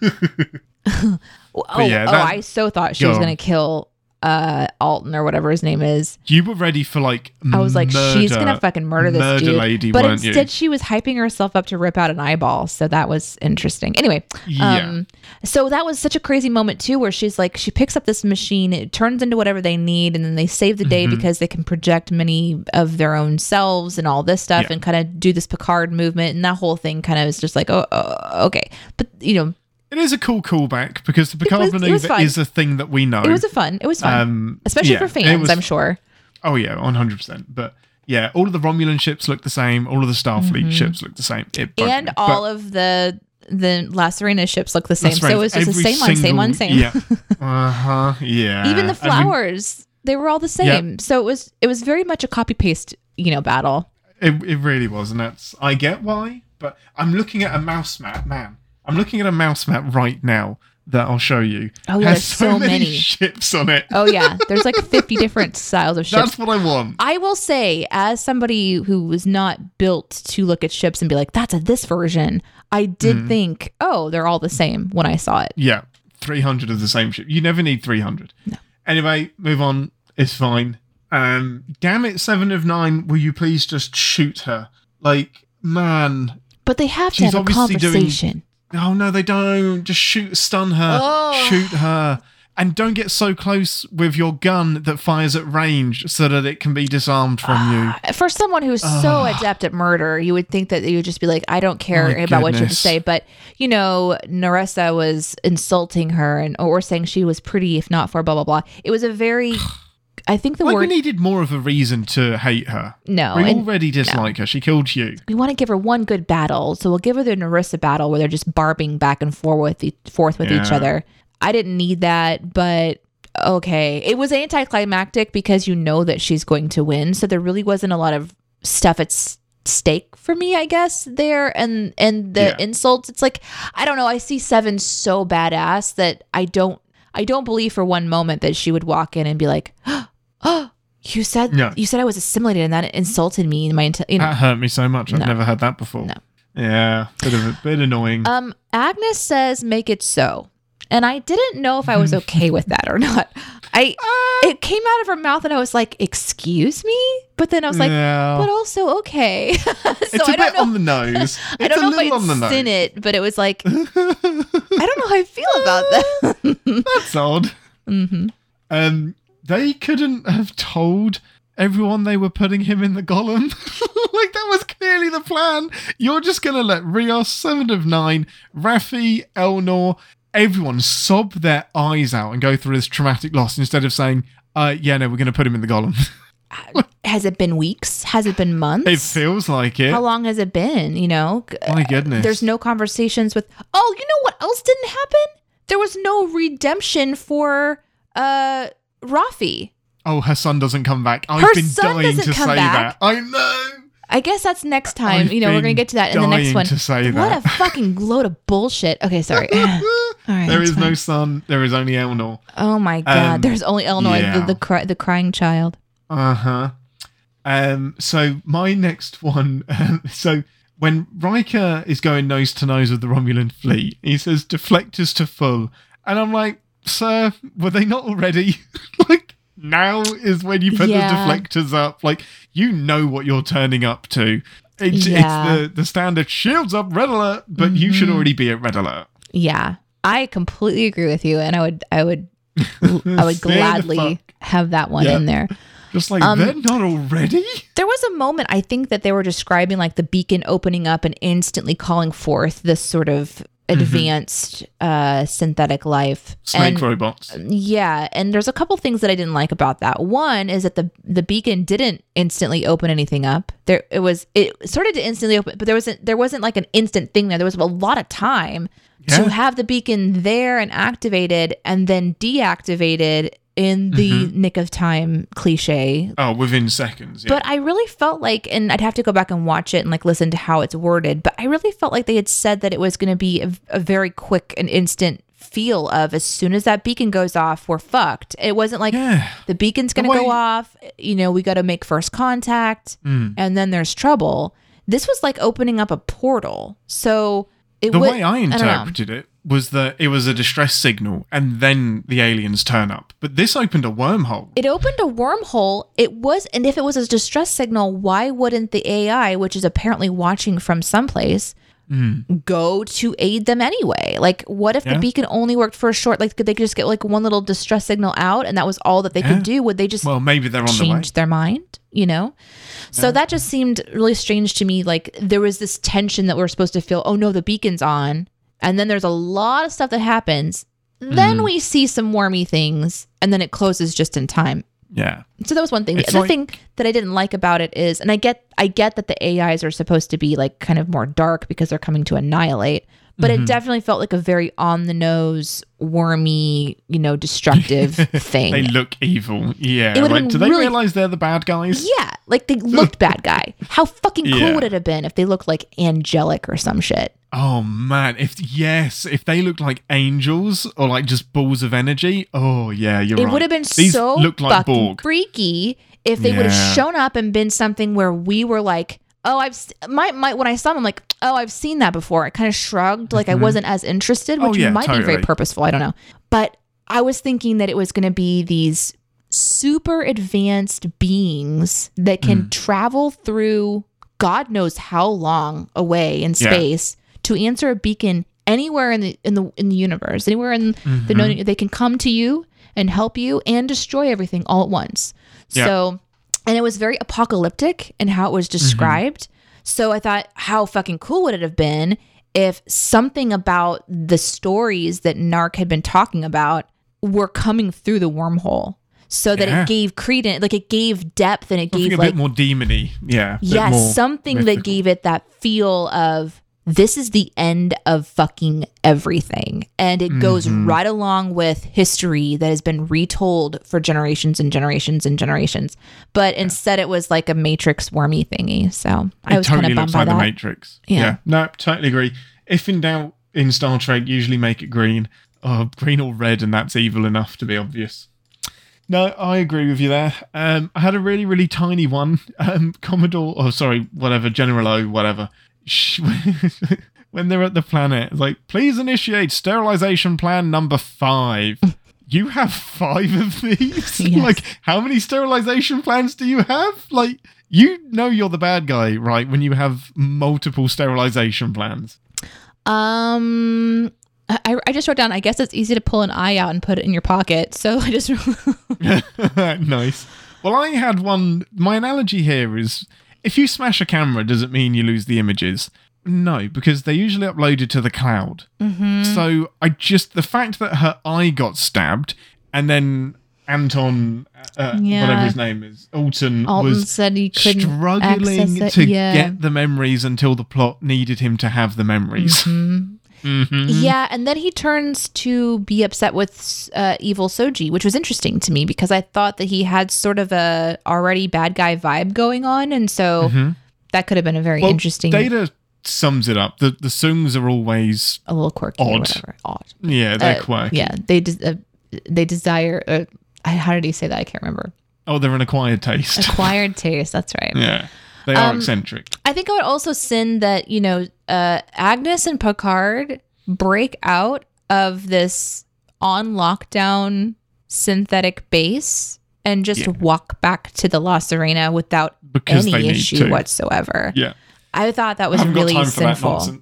[0.86, 1.18] oh,
[1.80, 3.89] yeah, oh, I so thought she Go was gonna kill
[4.22, 6.18] uh Altan or whatever his name is.
[6.26, 9.54] You were ready for like I was like, she's gonna fucking murder this murder dude.
[9.56, 10.48] lady, but instead, you?
[10.48, 12.66] she was hyping herself up to rip out an eyeball.
[12.66, 13.96] So that was interesting.
[13.96, 14.76] Anyway, Yeah.
[14.88, 15.06] um,
[15.44, 18.22] so that was such a crazy moment too, where she's like, she picks up this
[18.24, 20.90] machine, it turns into whatever they need, and then they save the Mm-hmm.
[20.90, 24.74] day because they can project many of their own selves and all this stuff, Yeah.
[24.74, 27.54] and kind of do this Picard movement, and that whole thing kind of is just
[27.56, 29.54] like, oh, oh, okay, but you know,
[29.90, 33.06] It is a cool callback because the Picard was- maneuver is a thing that we
[33.06, 33.22] know.
[33.22, 35.98] it was a fun, it was fun, Um, especially yeah, for fans, was- I'm sure.
[36.44, 37.54] Oh yeah, one hundred percent.
[37.54, 37.74] But
[38.06, 39.86] yeah, all of the Romulan ships look the same.
[39.86, 41.44] All of the Starfleet ships look the same.
[41.46, 41.82] Mm-hmm.
[41.88, 42.12] and me.
[42.16, 45.10] all But of the the La Sirena ships look the same.
[45.10, 47.02] that's So it was just the every same one, same one, single- same.
[47.40, 47.46] Yeah.
[47.46, 48.14] uh huh.
[48.20, 48.70] Yeah.
[48.70, 50.98] Even the I mean, flowers They were all the same.
[51.00, 53.90] So it was it was very much a copy paste, you know, battle.
[54.22, 57.98] It, it really was, and that's I get why, but I'm looking at a mouse
[58.00, 58.56] map, man.
[58.90, 61.70] I'm looking at a mouse map right now that I'll show you.
[61.88, 62.84] Oh, yeah, Has there's so many.
[62.86, 63.84] ships on it.
[63.92, 66.20] Oh yeah, there's like 50 different styles of ships.
[66.20, 66.96] That's what I want.
[66.98, 71.14] I will say, as somebody who was not built to look at ships and be
[71.14, 73.28] like, "That's a this version," I did Mm-hmm.
[73.28, 75.52] think, "Oh, they're all the same" when I saw it.
[75.54, 75.82] Yeah,
[76.20, 77.26] 300 of the same ship.
[77.28, 78.32] You never need 300.
[78.46, 78.56] No.
[78.86, 79.92] Anyway, move on.
[80.16, 80.78] It's fine.
[81.12, 83.06] Um, damn it, seven of nine.
[83.06, 84.68] Will you please just shoot her?
[85.00, 86.40] Like, man.
[86.64, 88.28] But they have to She's have a conversation.
[88.30, 89.02] doing- conversation.
[89.02, 89.84] Oh no, they don't.
[89.84, 91.46] Just shoot, stun her, Oh.
[91.48, 92.22] shoot her,
[92.56, 96.60] and don't get so close with your gun that fires at range so that it
[96.60, 97.92] can be disarmed from you.
[98.04, 99.36] Ah, for someone who's so ah.
[99.36, 102.16] adept at murder, you would think that you would just be like, "I don't care
[102.18, 103.24] about what you have to say." But
[103.56, 108.22] you know, Narissa was insulting her and or saying she was pretty, if not for
[108.22, 108.62] blah blah blah.
[108.84, 109.54] It was a very,
[110.28, 112.94] I think the Like we needed more of a reason to hate her.
[113.06, 113.36] no.
[113.36, 114.46] we already dislike her.
[114.46, 115.16] She killed you.
[115.28, 118.10] we want to give her one good battle, so we'll give her the Narissa battle
[118.10, 121.04] where they're just barbing back and forth with e- forth with each other.
[121.40, 123.02] I didn't need that, but
[123.44, 127.62] okay, it was anticlimactic because you know that she's going to win, so there really
[127.62, 129.10] wasn't a lot of stuff at
[129.64, 132.56] stake for me, I guess there, and and the Yeah.
[132.58, 133.08] insults.
[133.08, 133.40] It's like
[133.74, 134.06] I don't know.
[134.06, 136.80] I see Seven so badass that I don't
[137.14, 139.74] I don't believe for one moment that she would walk in and be like,
[140.42, 140.70] oh.
[141.02, 141.72] You said No.
[141.76, 144.34] you said I was assimilated, and that insulted me in my int- you know, That
[144.36, 145.14] hurt me so much.
[145.14, 145.24] I've No.
[145.26, 146.04] never heard that before.
[146.04, 146.12] No.
[146.54, 148.28] Yeah, bit of a bit annoying.
[148.28, 150.48] Um, Agnes says, "Make it so,"
[150.90, 153.30] and I didn't know if I was okay with that or not.
[153.72, 153.94] I
[154.44, 156.98] it came out of her mouth, and I was like, "Excuse me,"
[157.36, 158.36] but then I was like, yeah.
[158.38, 160.60] "But also okay." so it's a I bit don't know.
[160.62, 161.38] on the nose.
[161.60, 162.50] I It's don't a know if little on the I'd nose.
[162.50, 166.84] sin it, but it was like I don't know how I feel about that.
[166.94, 167.52] That's odd.
[167.86, 168.26] hmm
[168.70, 169.14] Um,
[169.44, 171.20] they couldn't have told
[171.56, 173.50] everyone they were putting him in the golem.
[174.12, 175.70] like that was clearly the plan.
[175.98, 178.26] You're just gonna let Rios, seven of nine,
[178.56, 179.96] Raffi, Elnor,
[180.34, 184.24] everyone sob their eyes out and go through this traumatic loss instead of saying,
[184.56, 185.94] "Uh, yeah, no, we're gonna put him in the golem."
[187.04, 188.04] Has it been weeks?
[188.04, 188.88] Has it been months?
[188.88, 189.90] it feels like it.
[189.90, 190.96] How long has it been?
[190.96, 192.22] You know, My goodness.
[192.22, 193.48] There's no conversations with.
[193.74, 195.20] Oh, you know what else didn't happen?
[195.68, 197.82] There was no redemption for
[198.14, 198.68] uh
[199.02, 199.70] Raffi.
[200.06, 201.26] Oh, her son doesn't come back.
[201.28, 202.98] I've Her been dying to say back.
[203.00, 203.04] that.
[203.04, 203.79] I know.
[204.10, 205.22] I guess that's next time.
[205.22, 206.66] I've you know, we're gonna get to that in the next one.
[207.14, 208.98] what a fucking load of bullshit.
[209.02, 209.48] Okay, sorry.
[209.52, 209.62] All
[210.28, 210.96] right, there is no fine.
[210.96, 211.42] son.
[211.46, 212.38] There is only Elnor.
[212.56, 213.34] Oh my god.
[213.36, 214.40] Um, There's only Illinois, yeah.
[214.40, 215.78] the the, cry, the crying child.
[216.10, 216.70] Uh huh.
[217.44, 217.94] Um.
[217.98, 219.64] So my next one.
[220.10, 220.42] so
[220.78, 225.26] when Riker is going nose to nose with the Romulan fleet, he says deflectors to
[225.26, 225.70] full,
[226.06, 228.56] and I'm like, sir, were they not already?
[229.08, 231.08] like now is when you put Yeah.
[231.08, 232.02] the deflectors up.
[232.04, 232.22] Like
[232.52, 234.42] you know what you're turning up to.
[234.78, 235.54] It's, Yeah.
[235.54, 238.14] it's the the standard shields up red alert, but you should Mhm.
[238.14, 239.06] already be at red alert.
[239.32, 239.76] Yeah.
[240.02, 242.26] I completely agree with you and I would I would
[242.82, 245.16] I would gladly have that one Yeah.
[245.16, 245.48] in there.
[245.92, 247.44] Just like Um, they're not already.
[247.74, 251.04] There was a moment I think that they were describing like the beacon opening up
[251.04, 256.36] and instantly calling forth this sort of advanced uh synthetic life.
[256.42, 257.36] Snake and robots.
[257.38, 260.00] yeah, and there's a couple things that I didn't like about that.
[260.02, 263.52] One is that the the beacon didn't instantly open anything up.
[263.66, 266.66] There it was it started to instantly open, but there wasn't there wasn't like an
[266.72, 267.38] instant thing there.
[267.38, 268.68] There was a lot of time
[269.08, 269.22] Yeah.
[269.24, 274.40] to have the beacon there and activated and then deactivated in the Mm-hmm.
[274.40, 277.24] nick of time cliche Oh, within seconds.
[277.24, 277.28] Yeah.
[277.30, 279.90] but I really felt like, and I'd have to go back and watch it and
[279.90, 282.72] like listen to how it's worded, but I really felt like they had said that
[282.72, 286.52] it was going to be a, a very quick and instant feel of as soon
[286.52, 288.36] as that beacon goes off, we're fucked.
[288.38, 289.28] It wasn't like yeah.
[289.46, 293.34] the beacon's going to go off, you know, we got to make first contact Mm.
[293.36, 294.54] and then there's trouble.
[294.86, 296.78] This was like opening up a portal.
[296.86, 297.48] So
[297.82, 301.60] it was The way I interpreted it was that it was a distress signal and
[301.60, 303.12] then the aliens turn up.
[303.20, 304.48] But this opened a wormhole.
[304.54, 305.88] It opened a wormhole.
[305.96, 309.64] It was, and if it was a distress signal, why wouldn't the AI, which is
[309.64, 311.54] apparently watching from someplace,
[311.88, 312.20] hmm.
[312.44, 314.16] go to aid them anyway?
[314.18, 314.94] Like, what if Yeah.
[314.94, 316.20] the beacon only worked for a short?
[316.20, 319.00] Like, could they just get like one little distress signal out, and that was all
[319.02, 319.34] that they Yeah.
[319.34, 319.62] could do?
[319.62, 320.78] Would they just Well, maybe they're on the way.
[320.78, 321.78] change their mind?
[321.90, 322.34] You know.
[322.92, 324.82] So that just seemed really strange to me.
[324.82, 327.02] Like there was this tension that we are supposed to feel.
[327.06, 328.28] Oh no, the beacon's on,
[328.62, 330.66] and then there's a lot of stuff that happens.
[331.00, 331.44] Then Mm-hmm.
[331.44, 334.64] we see some wormy things, and then it closes just in time.
[334.92, 335.22] Yeah.
[335.46, 335.96] So that was one thing.
[335.96, 338.66] The other like- thing that I didn't like about it is, and I get, I
[338.66, 341.78] get that the AIs are supposed to be like kind of more dark because they're
[341.78, 342.86] coming to annihilate.
[343.20, 343.44] But it mm-hmm.
[343.44, 348.52] definitely felt like a very on the nose, wormy, you know, destructive thing.
[348.52, 349.54] They look evil.
[349.58, 349.96] Yeah.
[349.96, 351.86] It Like, do they really- realize they're the bad guys?
[351.98, 353.54] yeah, like they looked bad guy.
[353.68, 354.54] How fucking cool Yeah.
[354.54, 357.14] would it have been if they looked like angelic or some shit?
[357.32, 362.28] Oh man, if yes, if they looked like angels or like just balls of energy,
[362.34, 363.32] oh yeah, you're It right.
[363.32, 365.00] would have been These so look like fucking Borg.
[365.02, 369.38] freaky if they would have shown up and been something where we were like, oh,
[369.38, 369.56] I've
[369.88, 372.24] my my when I saw them, I'm like, oh, I've seen that before.
[372.24, 375.22] I kind of shrugged, like I wasn't as interested, Oh, which yeah, might be very
[375.22, 375.64] purposeful.
[375.64, 375.94] I don't know,
[376.30, 376.56] but
[376.88, 378.94] I was thinking that it was going to be these
[379.28, 382.50] super advanced beings that can Mm.
[382.50, 383.84] travel through
[384.18, 386.50] God knows how long away in Yeah.
[386.50, 390.74] space to answer a beacon anywhere in the in the in the universe, anywhere in
[390.74, 391.06] Mm-hmm.
[391.06, 392.44] the known they can come to you
[392.76, 395.14] and help you and destroy everything all at once.
[395.50, 395.64] Yeah.
[395.66, 396.00] So,
[396.46, 398.58] and it was very apocalyptic in how it was mm-hmm.
[398.58, 399.28] described.
[399.62, 401.98] So I thought, how fucking cool would it have been
[402.34, 406.66] if something about the stories that Narek had been talking about
[407.02, 408.76] were coming through the wormhole,
[409.08, 409.62] so that Yeah.
[409.62, 412.90] it gave credence, like it gave depth and it gave a like bit more demony.
[413.04, 413.38] Yeah.
[413.42, 418.66] a more something that gave it that feel of this is the end of fucking
[418.84, 419.66] everything.
[419.78, 420.68] And it goes Mm-hmm.
[420.68, 425.76] right along with history that has been retold for generations and generations and generations.
[426.12, 428.72] But instead, it was like a Matrix wormy thingy.
[428.72, 430.12] So I It was totally kind of bummed looks by like that.
[430.12, 430.80] the Matrix.
[430.86, 431.16] Yeah.
[431.24, 432.12] No, totally agree.
[432.46, 435.08] If in doubt in Star Trek, usually make it green.
[435.42, 438.08] Oh, green or red, and that's evil enough to be obvious.
[438.88, 440.12] No, I agree with you there.
[440.34, 442.18] Um, I had a really, really tiny one.
[442.38, 445.28] Um, Commodore, oh, sorry, whatever, General O, whatever.
[447.12, 451.58] When they're at the planet, it's like, please initiate sterilization plan number five.
[452.06, 453.98] You have five of these?
[454.00, 454.22] Yes.
[454.22, 456.86] like, how many sterilization plans do you have?
[456.92, 459.28] Like, you know you're the bad guy, right?
[459.28, 461.98] When you have multiple sterilization plans.
[462.64, 463.90] Um,
[464.28, 466.62] I, I just wrote down, I guess it's easy to pull an eye out and
[466.62, 467.54] put it in your pocket.
[467.54, 468.08] So I just,
[468.80, 470.06] nice.
[470.44, 471.44] Well, I had one.
[471.52, 472.86] My analogy here is
[473.24, 475.70] if you smash a camera, does it mean you lose the images?
[476.04, 478.44] No, because they're usually uploaded to the cloud.
[478.60, 479.04] Mm-hmm.
[479.14, 482.14] So I just, the fact that her eye got stabbed
[482.52, 483.16] and then
[483.46, 485.02] Anton, uh, Yeah.
[485.02, 488.72] whatever his name is, Altan, Altan was said he couldn't struggling it.
[488.72, 489.12] to Yeah.
[489.14, 492.44] get the memories until the plot needed him to have the memories.
[492.44, 492.96] Mhm.
[493.22, 493.66] Mhm.
[493.68, 498.40] Yeah, and then he turns to be upset with uh, evil Soji, which was interesting
[498.40, 502.12] to me because I thought that he had sort of a already bad guy vibe
[502.14, 503.30] going on, and so
[503.92, 504.64] that could have been a very Mm-hmm.
[504.64, 505.50] Well, interesting, Data
[505.84, 506.58] sums it up.
[506.58, 509.00] The the Soongs are always a little quirky, Odd.
[509.00, 509.34] whatever.
[509.44, 509.64] Odd.
[509.82, 510.76] yeah, they're Uh, quirky.
[510.76, 511.54] Yeah, they des- uh,
[512.08, 512.82] they desire.
[512.86, 513.04] Uh,
[513.44, 514.18] how did he say that?
[514.18, 514.72] I can't remember.
[515.06, 516.28] Oh, they're an acquired taste.
[516.28, 517.12] Acquired taste.
[517.12, 517.52] That's right.
[517.56, 517.88] yeah,
[518.26, 519.08] they are Um, eccentric.
[519.24, 524.44] I think I would also sin that, you know, uh, Agnes and Picard break out
[524.68, 525.64] of this
[526.00, 527.34] on lockdown
[527.68, 529.92] synthetic base and just Yeah.
[530.00, 533.30] walk back to the La Sirena without Because any issue to.
[533.30, 534.12] whatsoever.
[534.14, 534.34] Yeah,
[534.74, 536.60] I thought that was really got time for that sinful.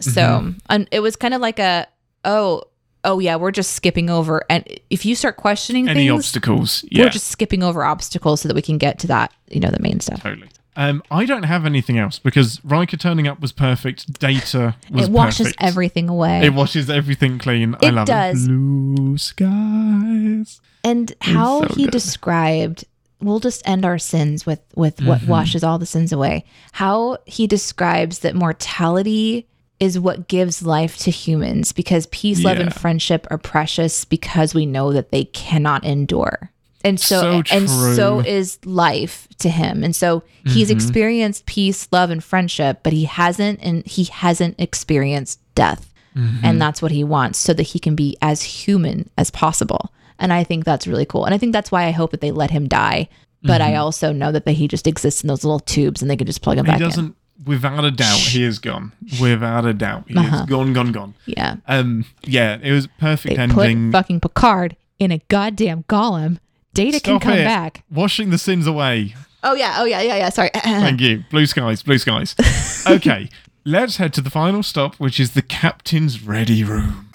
[0.00, 1.86] So and it was kind of like a,
[2.24, 2.62] oh,
[3.04, 4.42] oh yeah, we're just skipping over.
[4.48, 6.84] And if you start questioning Any things, obstacles?
[6.90, 9.70] Yeah, we're just skipping over obstacles so that we can get to that, you know,
[9.70, 10.22] the main stuff.
[10.22, 10.48] totally.
[10.76, 14.18] Um, I don't have anything else because Riker turning up was perfect.
[14.18, 15.62] Data was It washes perfect.
[15.62, 16.44] everything away.
[16.44, 17.76] It washes everything clean.
[17.80, 18.44] I It love does.
[18.44, 18.48] it.
[18.48, 20.60] Blue skies.
[20.82, 21.92] and how so he good.
[21.92, 22.84] described
[23.20, 25.30] we'll just end our sins with with what Mm-hmm.
[25.30, 29.46] washes all the sins away how he describes that mortality
[29.80, 32.78] is what gives life to humans because peace love and Yeah.
[32.78, 36.50] friendship are precious because we know that they cannot endure
[36.84, 40.76] and so, So and so is life to him and so he's Mm-hmm.
[40.76, 46.44] experienced peace love and friendship but he hasn't and he hasn't experienced death Mm-hmm.
[46.44, 50.32] and that's what he wants so that he can be as human as possible and
[50.32, 52.50] i think that's really cool and i think that's why i hope that they let
[52.52, 53.08] him die
[53.42, 56.16] but i also know that, that he just exists in those little tubes and they
[56.16, 57.16] can just plug him He back in He doesn't.
[57.46, 58.92] Without a doubt, he is gone.
[59.20, 60.36] Without a doubt, he Uh-huh.
[60.36, 61.14] is gone, gone, gone.
[61.26, 63.90] yeah Um, yeah, it was perfect they ending.
[63.90, 66.38] put fucking picard in a goddamn golem
[66.74, 67.44] data can come it.
[67.44, 69.14] back Washing the sins away.
[69.42, 71.24] oh yeah oh yeah yeah yeah sorry Thank you.
[71.30, 72.34] Blue skies, blue skies.
[72.86, 73.30] Okay,
[73.64, 77.08] let's head to the final stop, which is the captain's ready room.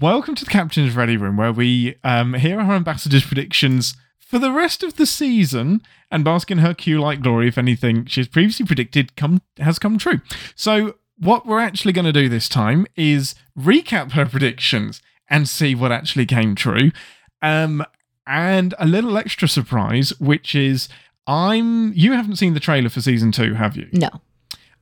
[0.00, 4.52] Welcome to the captain's ready room, where we um, hear our ambassador's predictions for the
[4.52, 5.82] rest of the season
[6.12, 10.20] and bask in her Q-like glory if anything she's previously predicted come has come true.
[10.54, 15.74] So, what we're actually going to do this time is recap her predictions and see
[15.74, 16.90] what actually came true.
[17.42, 17.84] Um,
[18.26, 20.88] and a little extra surprise, which is
[21.26, 23.88] I'm you haven't seen the trailer for season two, have you?
[23.92, 24.08] no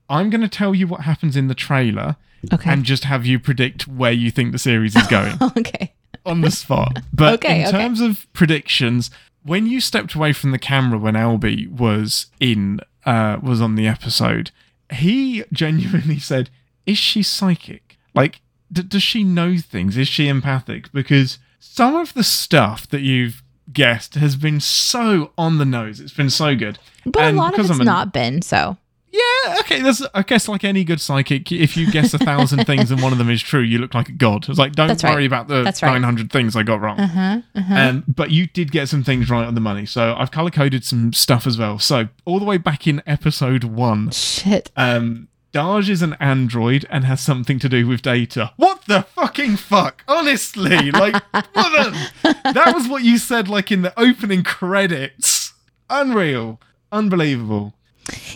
[0.08, 2.16] I'm going to tell you what happens in the trailer
[2.52, 2.70] Okay.
[2.70, 5.92] and just have you predict where you think the series is going okay.
[6.24, 7.00] on the spot.
[7.12, 7.78] But Okay, in okay.
[7.78, 9.10] terms of predictions,
[9.42, 13.86] when you stepped away from the camera when Albie was in uh was on the
[13.88, 14.50] episode,
[14.92, 16.50] he genuinely said,
[16.84, 17.98] "Is she psychic?
[18.14, 18.40] Like,
[18.72, 19.96] d- does she know things?
[19.96, 23.42] Is she empathic?" Because some of the stuff that you've
[23.72, 26.00] guessed has been so on the nose.
[26.00, 26.78] It's been so good.
[27.04, 28.76] But And a lot of it's an- not been so.
[29.12, 29.80] yeah, okay.
[29.80, 33.12] That's I guess like any good psychic, if you guess a thousand things and one
[33.12, 34.48] of them is true, you look like a god.
[34.48, 35.14] It's like don't That's right.
[35.14, 35.82] worry about the right.
[35.82, 37.00] nine hundred things I got wrong.
[37.00, 37.40] Uh-huh.
[37.54, 37.74] Uh-huh.
[37.74, 40.84] Um, but you did get some things right on the money, so I've color coded
[40.84, 41.78] some stuff as well.
[41.78, 44.70] So all the way back in episode one, Shit.
[44.76, 48.52] um, Dahj is an android and has something to do with data.
[48.56, 50.02] What the fucking fuck?
[50.08, 55.52] Honestly, like what the- that was what you said, like in the opening credits.
[55.88, 56.60] Unreal,
[56.92, 57.72] unbelievable.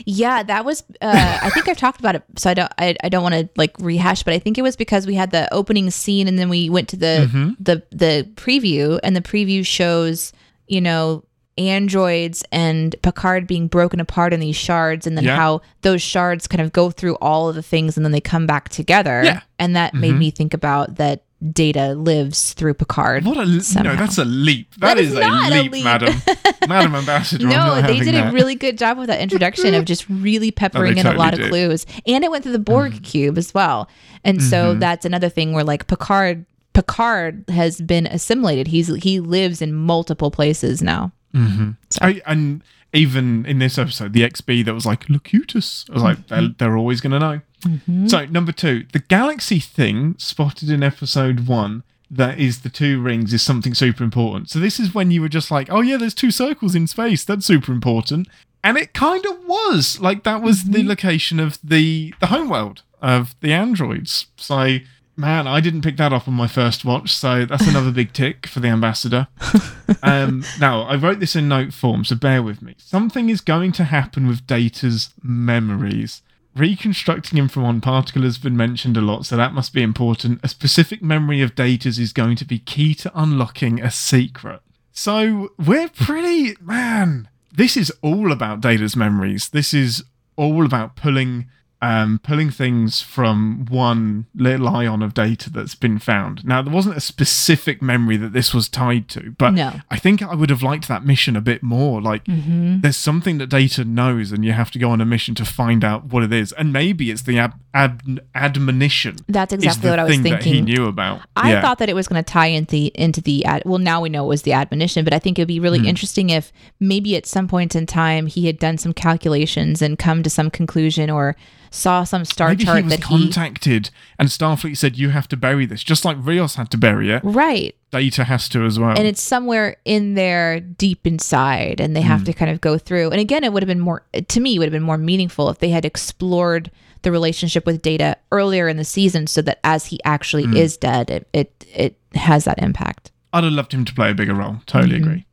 [0.05, 0.83] Yeah, that was.
[1.01, 2.73] Uh, I think I've talked about it, so I don't.
[2.79, 5.31] I, I don't want to like rehash, but I think it was because we had
[5.31, 7.51] the opening scene, and then we went to the Mm-hmm.
[7.61, 10.33] the the preview, and the preview shows
[10.67, 11.23] you know
[11.69, 15.37] androids and Picard being broken apart in these shards, and then Yeah.
[15.37, 18.47] how those shards kind of go through all of the things, and then they come
[18.47, 19.23] back together.
[19.25, 19.41] Yeah.
[19.59, 21.23] and that made me think about that.
[21.55, 23.25] Data lives through Picard.
[23.25, 23.47] What a
[23.83, 24.73] no, that's a leap.
[24.75, 25.85] That that is is, a not a leap, leap.
[25.85, 26.15] madam,
[26.69, 27.47] madam ambassador.
[27.47, 28.29] No, they did that.
[28.29, 31.39] a really good job with that introduction of just really peppering in a lot of
[31.39, 31.45] did.
[31.51, 31.69] Mm-hmm.
[31.69, 31.87] clues.
[32.07, 33.89] And it went through the Borg cube as well.
[34.23, 36.45] And so that's another thing where like Picard
[36.75, 38.67] Picard has been assimilated.
[38.67, 41.11] He's he lives in multiple places now.
[41.35, 41.71] Mm-hmm.
[42.01, 42.63] I, and
[42.93, 46.35] even in this episode, the XB that was like Locutus, I was like, mm-hmm.
[46.35, 47.41] they're, they're always going to know.
[47.63, 48.07] Mm-hmm.
[48.09, 51.83] So number two, the galaxy thing spotted in episode one.
[52.13, 54.51] That is the two rings is something super important.
[54.51, 57.25] So this is when you were just like, oh yeah, there's two circles in space.
[57.25, 58.27] That's super important.
[58.65, 63.37] And it kind of was like that was the location of the the homeworld of
[63.41, 64.27] the androids.
[64.37, 64.79] So
[65.21, 67.15] man, I didn't pick that up on my first watch.
[67.15, 69.29] So that's another big tick for the ambassador.
[70.03, 72.77] Um, now, I wrote this in note form, so bear with me.
[72.79, 76.23] Something is going to happen with Data's memories.
[76.55, 80.41] Reconstructing him from one particle has been mentioned a lot, so that must be important.
[80.43, 84.61] A specific memory of Data's is going to be key to unlocking a secret.
[84.93, 89.49] So we're pretty, man, this is all about Data's memories.
[89.49, 90.05] This is
[90.37, 91.47] all about pulling
[91.83, 96.45] um, pulling things from one little ion of data that's been found.
[96.45, 99.81] Now, there wasn't a specific memory that this was tied to, but No.
[99.91, 102.03] I think I would have liked that mission a bit more.
[102.03, 105.45] Like, there's something that data knows, and you have to go on a mission to
[105.45, 106.53] find out what it is.
[106.53, 109.17] And maybe it's the ab- ab- admonition.
[109.29, 110.33] That's exactly what I was thinking.
[110.33, 111.23] That he knew about.
[111.37, 111.61] I yeah.
[111.63, 114.09] thought that it was going to tie into the into the ad, well now we
[114.09, 117.27] know it was the admonition, but I think it'd be really interesting if maybe at
[117.27, 121.37] some point in time he had done some calculations and come to some conclusion or
[121.71, 125.29] saw some star Maybe chart he was that he contacted, and Starfleet said you have
[125.29, 127.23] to bury this, just like Rios had to bury it.
[127.25, 128.91] right Data has to as well.
[128.97, 133.11] and it's somewhere in there deep inside and they have to kind of go through
[133.11, 135.49] and again it would have been more to me it would have been more meaningful
[135.51, 136.71] if they had explored
[137.03, 140.57] the relationship with data earlier in the season so that as he actually Hmm.
[140.57, 144.15] is dead it, it it has that impact I'd have loved him to play a
[144.15, 144.57] bigger role.
[144.67, 145.09] Totally Mm-hmm.
[145.11, 145.27] agree.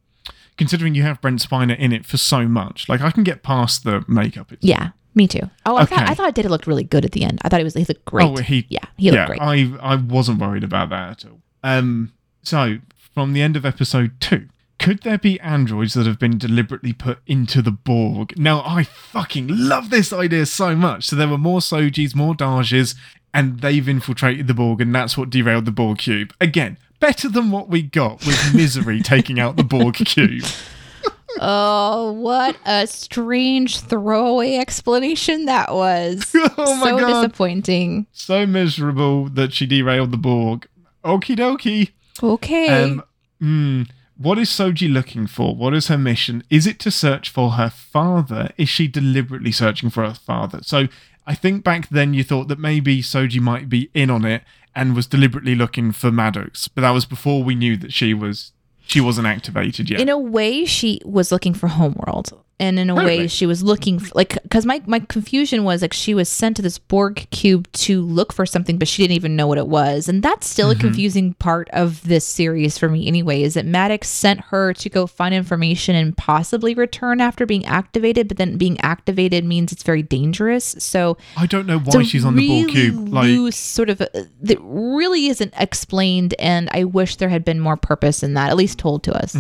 [0.57, 3.83] Considering you have Brent Spiner in it for so much, like I can get past
[3.83, 4.51] the makeup.
[4.51, 6.11] It's, yeah me too oh i thought Okay.
[6.11, 8.05] i thought data looked really good at the end i thought he was he looked
[8.05, 8.65] great Oh, he.
[8.69, 11.39] yeah he looked yeah, great I I wasn't worried about that at all.
[11.63, 12.13] Um.
[12.43, 12.77] So
[13.13, 14.47] from the end of episode two,
[14.79, 18.37] could there be androids that have been deliberately put into the Borg?
[18.37, 21.05] Now I fucking love this idea so much.
[21.07, 22.95] So there were more Sojis, more Dajas,
[23.33, 26.33] and they've infiltrated the Borg, and that's what derailed the Borg cube.
[26.39, 30.45] Again, better than what we got with Misery taking out the Borg cube.
[31.39, 37.21] oh what a strange throwaway explanation that was Oh my so God.
[37.23, 40.67] disappointing so miserable that she derailed the Borg.
[41.03, 41.91] Okie dokie.
[42.23, 43.03] okay Um,
[43.41, 45.55] mm, what is Soji looking for?
[45.55, 46.43] What is her mission?
[46.49, 48.49] Is it to search for her father?
[48.57, 50.59] Is she deliberately searching for her father?
[50.63, 50.87] So
[51.27, 54.41] I think back then you thought that maybe Soji might be in on it
[54.75, 58.53] and was deliberately looking for Maddox, but that was before we knew that she was
[58.87, 59.99] she wasn't activated yet.
[59.99, 63.99] in a way she was looking for homeworld and in a way she was looking
[63.99, 67.71] for, like because my, my confusion was like she was sent to this borg cube
[67.71, 70.67] to look for something but she didn't even know what it was and that's still
[70.69, 70.79] Mm-hmm.
[70.79, 74.89] a confusing part of this series for me anyway is that maddox sent her to
[74.89, 79.83] go find information and possibly return after being activated but then being activated means it's
[79.83, 83.09] very dangerous so I don't know why she's on the Borg cube.
[83.09, 84.07] Like sort of uh,
[84.41, 88.57] that really isn't explained and i wish there had been more purpose in that at
[88.57, 89.35] least told to us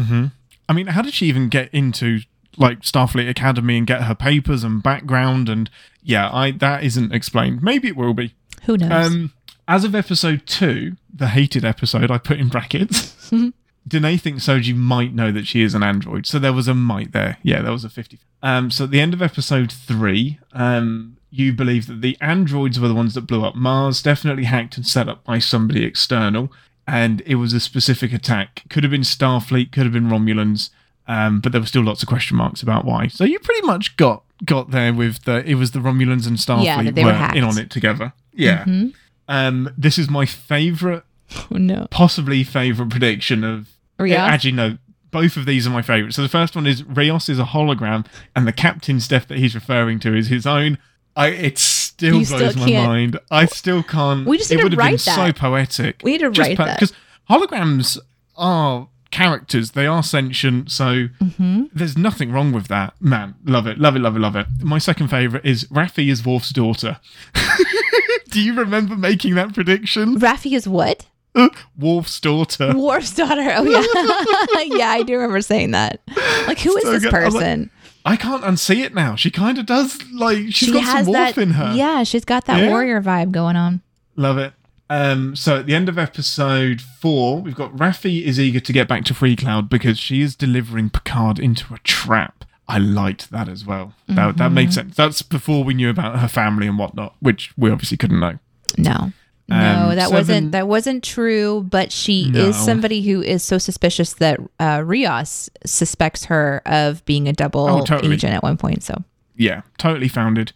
[0.69, 2.19] I mean, how did she even get into
[2.57, 5.69] like Starfleet Academy and get her papers and background and
[6.03, 7.61] yeah, I that isn't explained.
[7.61, 8.33] Maybe it will be.
[8.63, 9.07] Who knows?
[9.07, 9.33] Um,
[9.67, 13.31] as of episode two, the hated episode, I put in brackets.
[13.87, 17.13] Deneé thinks Soji might know that she is an android, so there was a might
[17.13, 17.37] there.
[17.43, 18.19] Yeah, there was a fifty.
[18.41, 22.87] Um, so at the end of episode three, um, you believe that the androids were
[22.87, 26.51] the ones that blew up Mars, definitely hacked and set up by somebody external,
[26.85, 28.63] and it was a specific attack.
[28.69, 30.69] Could have been Starfleet, could have been Romulans,
[31.07, 33.07] um, but there were still lots of question marks about why.
[33.07, 36.63] So you pretty much got got there with the it was the Romulans and Starfleet
[36.65, 38.13] Yeah, they were in on it together.
[38.33, 38.63] Yeah.
[38.65, 38.93] Mhm.
[39.27, 41.03] Um, this is my favorite,
[41.51, 41.87] Oh, no.
[41.91, 43.67] possibly favorite prediction of.
[43.99, 44.11] Rios?
[44.13, 44.77] Yeah, actually, no.
[45.09, 46.13] Both of these are my favorite.
[46.13, 48.05] So the first one is Rios is a hologram,
[48.35, 50.77] and the captain's death that he's referring to is his own.
[51.15, 53.19] I it still You blows still my mind.
[53.31, 54.27] I still can't.
[54.27, 56.01] We just it need to would have been write so poetic.
[56.03, 56.79] We need to write that.
[56.79, 56.93] because
[57.29, 57.97] holograms
[58.35, 58.87] are
[59.17, 59.71] characters.
[59.71, 60.71] They are sentient.
[60.71, 61.63] So Mm-hmm.
[61.73, 62.93] there's nothing wrong with that.
[63.01, 64.47] Man, love it, love it, love it, love it.
[64.61, 66.99] My second favorite is Raffi is Worf's daughter.
[68.29, 70.19] Do you remember making that prediction?
[70.19, 71.05] Raffi is what?
[71.77, 72.73] Worf's daughter.
[72.75, 73.41] Worf's daughter.
[73.55, 76.01] Oh yeah, yeah, I do remember saying that.
[76.47, 77.11] Like, who is So this good.
[77.11, 77.69] Person?
[78.05, 79.15] I can't unsee it now.
[79.15, 81.41] She kind of does like she's she got some Worf that.
[81.41, 81.73] in her.
[81.75, 82.69] Yeah, she's got that Yeah?
[82.69, 83.81] warrior vibe going on.
[84.15, 84.53] Love it.
[84.89, 88.87] Um, so at the end of episode four, we've got Raffi is eager to get
[88.87, 92.45] back to Free Cloud because she is delivering Picard into a trap.
[92.69, 93.93] I liked that as well.
[94.07, 94.71] That, that made Mm-hmm.
[94.73, 94.95] sense.
[94.95, 98.39] That's before we knew about her family and whatnot, which we obviously couldn't know.
[98.77, 99.11] No.
[99.49, 101.65] No, Um, that seven- wasn't that wasn't true.
[101.69, 102.47] But she No.
[102.47, 107.65] is somebody who is so suspicious that uh, Rios suspects her of being a double
[107.67, 108.15] Oh, totally.
[108.15, 108.83] agent at one point.
[108.83, 109.03] So
[109.37, 110.51] Yeah, totally founded.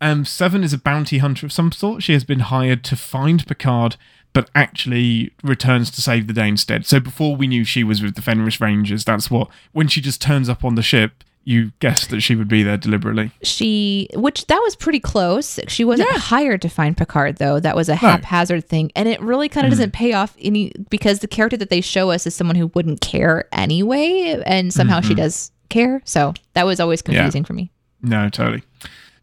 [0.00, 2.02] Um, Seven is a bounty hunter of some sort.
[2.02, 3.96] She has been hired to find Picard,
[4.32, 6.84] but actually returns to save the day instead.
[6.86, 10.20] So before we knew she was with the Fenris Rangers, that's what when she just
[10.20, 13.30] turns up on the ship, you guessed that she would be there deliberately.
[13.40, 15.60] she, which that was pretty close.
[15.68, 17.60] She wasn't hired to find Picard though.
[17.60, 19.78] That was a haphazard thing, and it really kind of Mm-hmm.
[19.78, 23.00] doesn't pay off any because the character that they show us is someone who wouldn't
[23.00, 25.08] care anyway, and somehow Mm-hmm.
[25.08, 26.02] she does care.
[26.04, 27.70] So that was always confusing for me.
[28.02, 28.62] No, totally.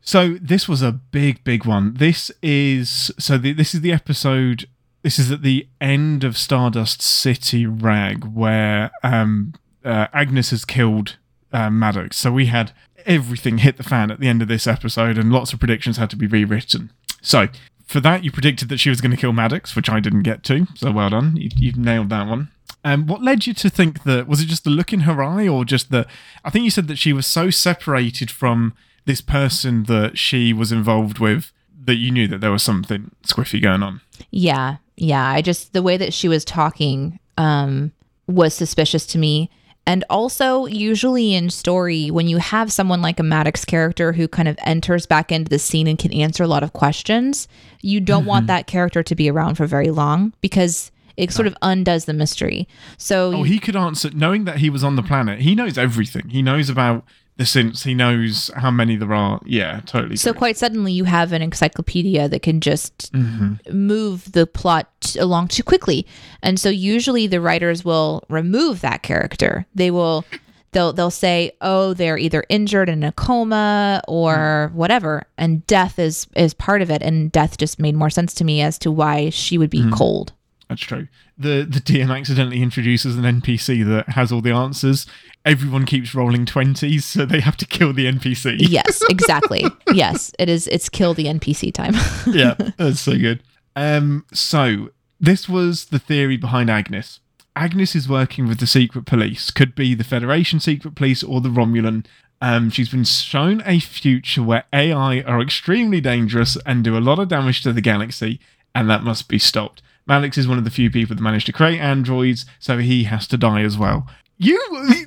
[0.04, 1.94] So this was a big, big one.
[1.94, 4.68] This is so the, this is the episode.
[5.02, 11.18] This is at the end of Stardust City Rag, where um, uh, Agnes has killed
[11.54, 12.18] uh, Maddox.
[12.18, 12.74] So we had
[13.06, 16.10] everything hit the fan at the end of this episode, and lots of predictions had
[16.10, 16.92] to be rewritten.
[17.22, 17.48] So
[17.86, 20.44] for that, you predicted that she was going to kill Maddox, which I didn't get
[20.44, 20.68] to.
[20.76, 22.50] So well done, you, you've nailed that one.
[22.84, 25.48] Um, what led you to think that was it just the look in her eye,
[25.48, 26.08] or just that?
[26.44, 28.74] I think you said that she was so separated from
[29.06, 31.52] this person that she was involved with
[31.86, 34.02] that you knew that there was something squiffy going on.
[34.32, 35.28] Yeah, yeah.
[35.28, 37.92] I just the way that she was talking um
[38.28, 39.50] was suspicious to me.
[39.86, 44.48] And also, usually in story, when you have someone like a Maddox character who kind
[44.48, 47.50] of enters back into the scene and can answer a lot of questions,
[47.82, 51.56] you don't want that character to be around for very long because it sort of
[51.62, 52.66] undoes the mystery.
[52.98, 55.42] So, Oh, he could answer, knowing that he was on the planet.
[55.42, 56.30] He knows everything.
[56.30, 57.04] He knows about
[57.40, 57.84] synths.
[57.84, 59.42] He knows how many there are.
[59.46, 60.16] Yeah, totally.
[60.16, 60.38] so agree.
[60.38, 63.76] quite suddenly, you have an encyclopedia that can just mm-hmm.
[63.76, 66.06] move the plot along too quickly.
[66.42, 69.66] And so usually the writers will remove that character.
[69.74, 70.26] They will
[70.74, 74.74] they'll they'll say, "Oh, they're either injured in a coma or mm.
[74.74, 78.44] whatever." And death is is part of it and death just made more sense to
[78.44, 79.94] me as to why she would be mm-hmm.
[79.94, 80.34] cold.
[80.70, 81.08] That's true.
[81.38, 85.06] The the DM accidentally introduces an NPC that has all the answers.
[85.46, 88.58] Everyone keeps rolling twenties, so they have to kill the NPC.
[88.60, 89.66] Yes, exactly.
[89.94, 91.96] yes, it is it's kill the NPC time.
[92.34, 93.42] yeah, that's so good.
[93.76, 97.20] Um, so this was the theory behind Agnes.
[97.56, 99.52] Agnes is working with the secret police.
[99.52, 102.06] Could be the Federation secret police or the Romulan.
[102.42, 107.20] Um, she's been shown a future where AI are extremely dangerous and do a lot
[107.20, 108.40] of damage to the galaxy,
[108.76, 109.82] and that must be stopped.
[110.06, 113.28] Maddox is one of the few people that managed to create androids, so he has
[113.28, 114.08] to die as well.
[114.38, 114.60] You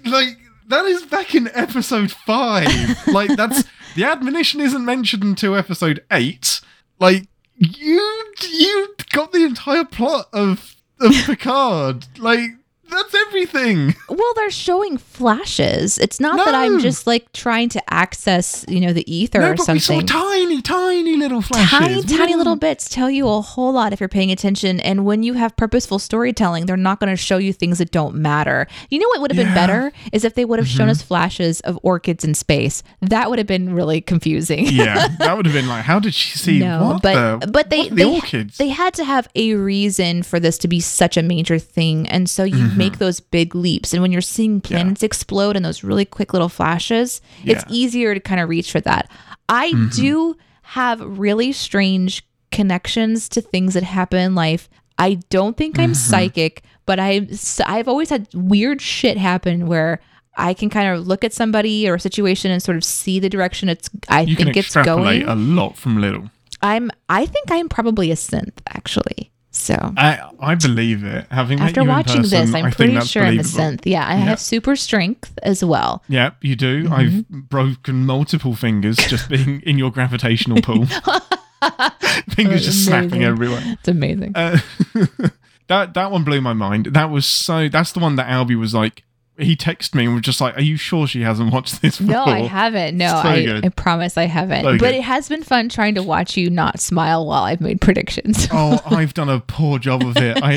[0.05, 0.39] like
[0.69, 2.69] that is back in episode five.
[3.07, 6.61] like that's the admonition isn't mentioned until episode eight.
[6.99, 12.07] Like you you got the entire plot of of Picard.
[12.19, 12.51] Like
[12.91, 13.95] that's everything.
[14.09, 15.99] Well, they're showing flashes.
[15.99, 19.55] It's not that I'm just like trying to access, you know, the ether no, or
[19.57, 19.99] but something.
[19.99, 21.71] we saw tiny, tiny little flashes.
[21.71, 24.81] tiny, tiny little bits tell you a whole lot if you're paying attention.
[24.81, 28.15] And when you have purposeful storytelling, they're not going to show you things that don't
[28.15, 28.67] matter.
[28.91, 30.77] You know what would have been better is if they would have Mm-hmm.
[30.79, 32.83] shown us flashes of orchids in space.
[33.01, 34.67] That would have been really confusing.
[34.67, 37.71] yeah, that would have been like, how did she see no, what but the, but
[37.71, 38.59] they are they, orchids?
[38.59, 42.29] they had to have a reason for this to be such a major thing, and
[42.29, 42.91] so you Mm-hmm.
[42.91, 43.93] make those big leaps.
[43.93, 48.21] And when you're seeing planets explode in those really quick little flashes, it's easier to
[48.21, 49.11] kind of reach for that.
[49.49, 49.89] I mm-hmm.
[49.89, 54.69] do have really strange connections to things that happen in life.
[54.99, 55.95] I don't think I'm mm-hmm.
[55.95, 57.29] psychic, but I
[57.67, 60.01] I've always had weird shit happen where
[60.37, 63.29] I can kind of look at somebody or a situation and sort of see the
[63.29, 65.23] direction it's I You think it's going.
[65.23, 66.31] a lot from little.
[66.63, 69.31] I'm I think I'm probably a synth actually.
[69.57, 71.27] So I I believe it.
[71.31, 73.81] Having after watching person, this, I'm I pretty sure I'm a synth.
[73.85, 74.25] Yeah, I Yeah.
[74.25, 76.03] have super strength as well.
[76.09, 76.85] Yep, you do.
[76.85, 76.93] Mm-hmm.
[76.93, 80.85] I've broken multiple fingers just being in your gravitational pull.
[82.31, 83.63] fingers just snapping everywhere.
[83.65, 84.33] It's amazing.
[84.35, 84.59] Uh,
[85.69, 86.87] that that one blew my mind.
[86.93, 87.69] That was so.
[87.69, 89.05] That's the one that Albie was like.
[89.39, 92.15] He texted me and was just like, "Are you sure she hasn't watched this before?"
[92.15, 92.97] no, I haven't.
[92.97, 93.61] No, So I.
[93.63, 94.65] I promise I haven't.
[94.65, 97.81] So but it has been fun trying to watch you not smile while I've made
[97.81, 98.49] predictions.
[98.53, 100.43] oh, I've done a poor job of it.
[100.43, 100.53] I,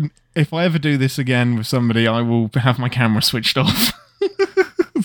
[0.00, 3.56] I, if I ever do this again with somebody, I will have my camera switched
[3.56, 3.92] off.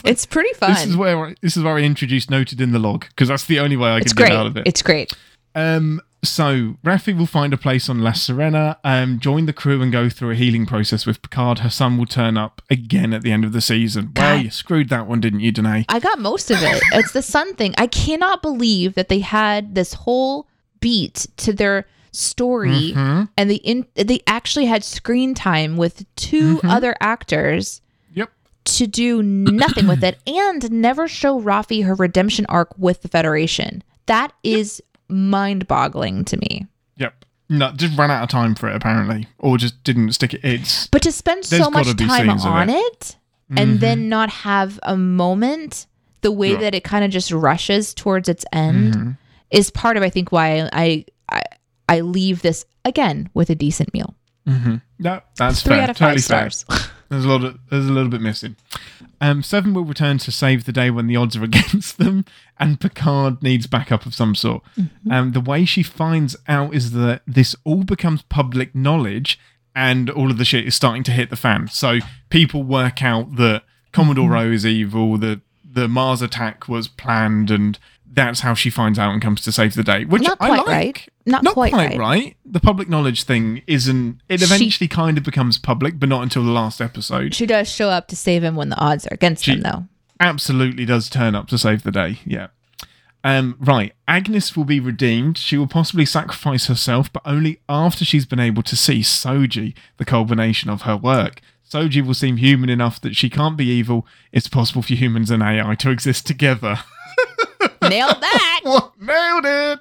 [0.05, 0.71] it's pretty fun.
[0.73, 3.45] This is where I, this is where I introduced noted in the log because that's
[3.45, 4.29] the only way I it's can great.
[4.29, 4.67] get out of it.
[4.67, 5.13] It's great.
[5.55, 9.91] Um, so Raffi will find a place on La Sirena, um, join the crew and
[9.91, 11.59] go through a healing process with Picard.
[11.59, 14.11] Her son will turn up again at the end of the season.
[14.15, 14.43] Well, God.
[14.45, 15.85] you screwed that one, didn't you, Deneé?
[15.89, 16.81] I got most of it.
[16.93, 17.73] It's the sun thing.
[17.77, 20.47] I cannot believe that they had this whole
[20.79, 23.27] beat to their story Mhm.
[23.37, 26.69] and they in, they actually had screen time with 2 Mm-hmm.
[26.69, 27.81] other actors
[28.13, 28.29] Yep.
[28.65, 33.83] to do nothing with it and never show Raffi her redemption arc with the Federation.
[34.05, 34.81] That is
[35.13, 36.67] mind-boggling to me.
[36.97, 37.25] Yep.
[37.49, 40.41] No, just ran out of time for it apparently, or just didn't stick it.
[40.43, 42.75] It's But to spend so much time on it.
[42.75, 43.17] it,
[43.49, 43.77] and mm-hmm.
[43.77, 45.87] then not have a moment
[46.21, 46.59] the way Yeah.
[46.59, 49.11] that it kind of just rushes towards its end mm-hmm.
[49.51, 51.41] is part of I think why I I
[51.87, 54.15] I leave this again with a decent meal.
[54.47, 54.75] Mm-hmm.
[54.99, 55.83] no, that's Three fair.
[55.83, 56.49] out of totally five fair.
[56.49, 56.89] stars.
[57.09, 58.55] There's a lot of there's a little bit missing.
[59.21, 62.25] Um, Seven will return to save the day when the odds are against them,
[62.59, 64.63] and Picard needs backup of some sort.
[65.09, 69.39] Um, the way she finds out is that this all becomes public knowledge,
[69.75, 71.67] and all of the shit is starting to hit the fan.
[71.69, 71.99] So
[72.29, 77.79] people work out that Commodore Rowe is evil, the the Mars attack was planned, and
[78.15, 80.05] that's how she finds out and comes to save the day.
[80.05, 80.67] Which Not I quite like.
[80.67, 81.09] right.
[81.25, 81.97] Not quite right.
[81.97, 82.37] right.
[82.45, 84.21] The public knowledge thing isn't.
[84.29, 87.33] It She- eventually kind of becomes public, but not until the last episode.
[87.33, 89.87] She does show up to save him when the odds are against She- him though.
[90.23, 92.19] Absolutely does turn up to save the day.
[92.25, 92.47] Yeah.
[93.25, 93.93] Um, right.
[94.07, 95.37] Agnes will be redeemed.
[95.37, 100.05] She will possibly sacrifice herself, but only after she's been able to see Soji, the
[100.05, 101.41] culmination of her work.
[101.69, 104.05] Soji will seem human enough that she can't be evil.
[104.31, 106.79] It's possible for humans and AI to exist together.
[107.81, 108.61] Nailed that.
[108.99, 109.79] Nailed it!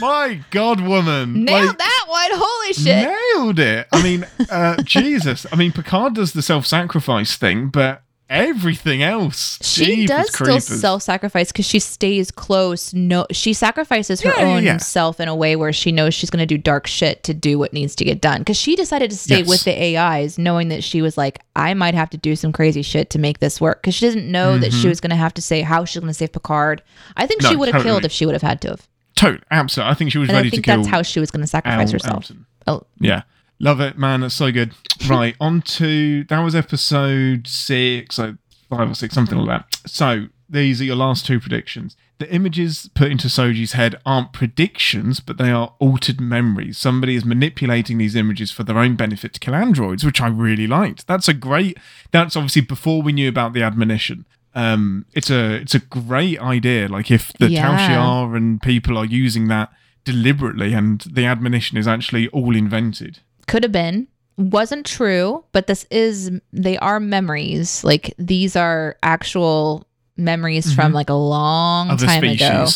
[0.00, 1.44] My God, woman!
[1.44, 2.30] Nailed Like, that one.
[2.32, 3.08] Holy shit.
[3.34, 3.88] Nailed it.
[3.92, 5.46] I mean, uh, Jesus.
[5.52, 9.58] I mean, Picard does the self-sacrifice thing, but everything else.
[9.62, 12.92] She Jeepers does still self-sacrifice because she stays close.
[12.94, 14.76] No, she sacrifices her Yeah, own yeah.
[14.78, 17.58] self in a way where she knows she's going to do dark shit to do
[17.58, 18.40] what needs to get done.
[18.40, 19.48] Because she decided to stay Yes.
[19.48, 22.82] with the AIs, knowing that she was like, I might have to do some crazy
[22.82, 23.82] shit to make this work.
[23.82, 26.08] Because she didn't know that she was going to have to say how she's going
[26.10, 26.82] to save Picard.
[27.16, 27.44] I think Mm-hmm.
[27.46, 28.88] No, she would have killed if she would have had to have.
[29.14, 29.90] Totally, absolutely.
[29.90, 31.42] I think she was And I ready to think kill that's how she was going
[31.42, 32.24] to sacrifice Al herself.
[32.28, 32.44] Altan.
[32.66, 33.22] Oh, Yeah.
[33.58, 34.20] Love it, man.
[34.20, 34.72] That's so good.
[35.08, 38.36] Right, on to that was episode six, so
[38.68, 39.88] five or six, something like that.
[39.88, 41.96] So these are your last two predictions.
[42.18, 46.78] The images put into Soji's head aren't predictions, but they are altered memories.
[46.78, 50.66] Somebody is manipulating these images for their own benefit to kill androids, which I really
[50.66, 51.06] liked.
[51.06, 51.78] That's a great.
[52.12, 54.24] That's obviously before we knew about the admonition.
[54.54, 56.88] Um, it's a it's a great idea.
[56.88, 57.62] Like if the Yeah.
[57.62, 59.70] Tal Shiar and people are using that
[60.04, 63.18] deliberately, and the admonition is actually all invented.
[63.48, 64.06] Could have been
[64.38, 69.86] wasn't true but this is they are memories like these are actual
[70.16, 72.40] memories from like a long Other time species.
[72.48, 72.66] ago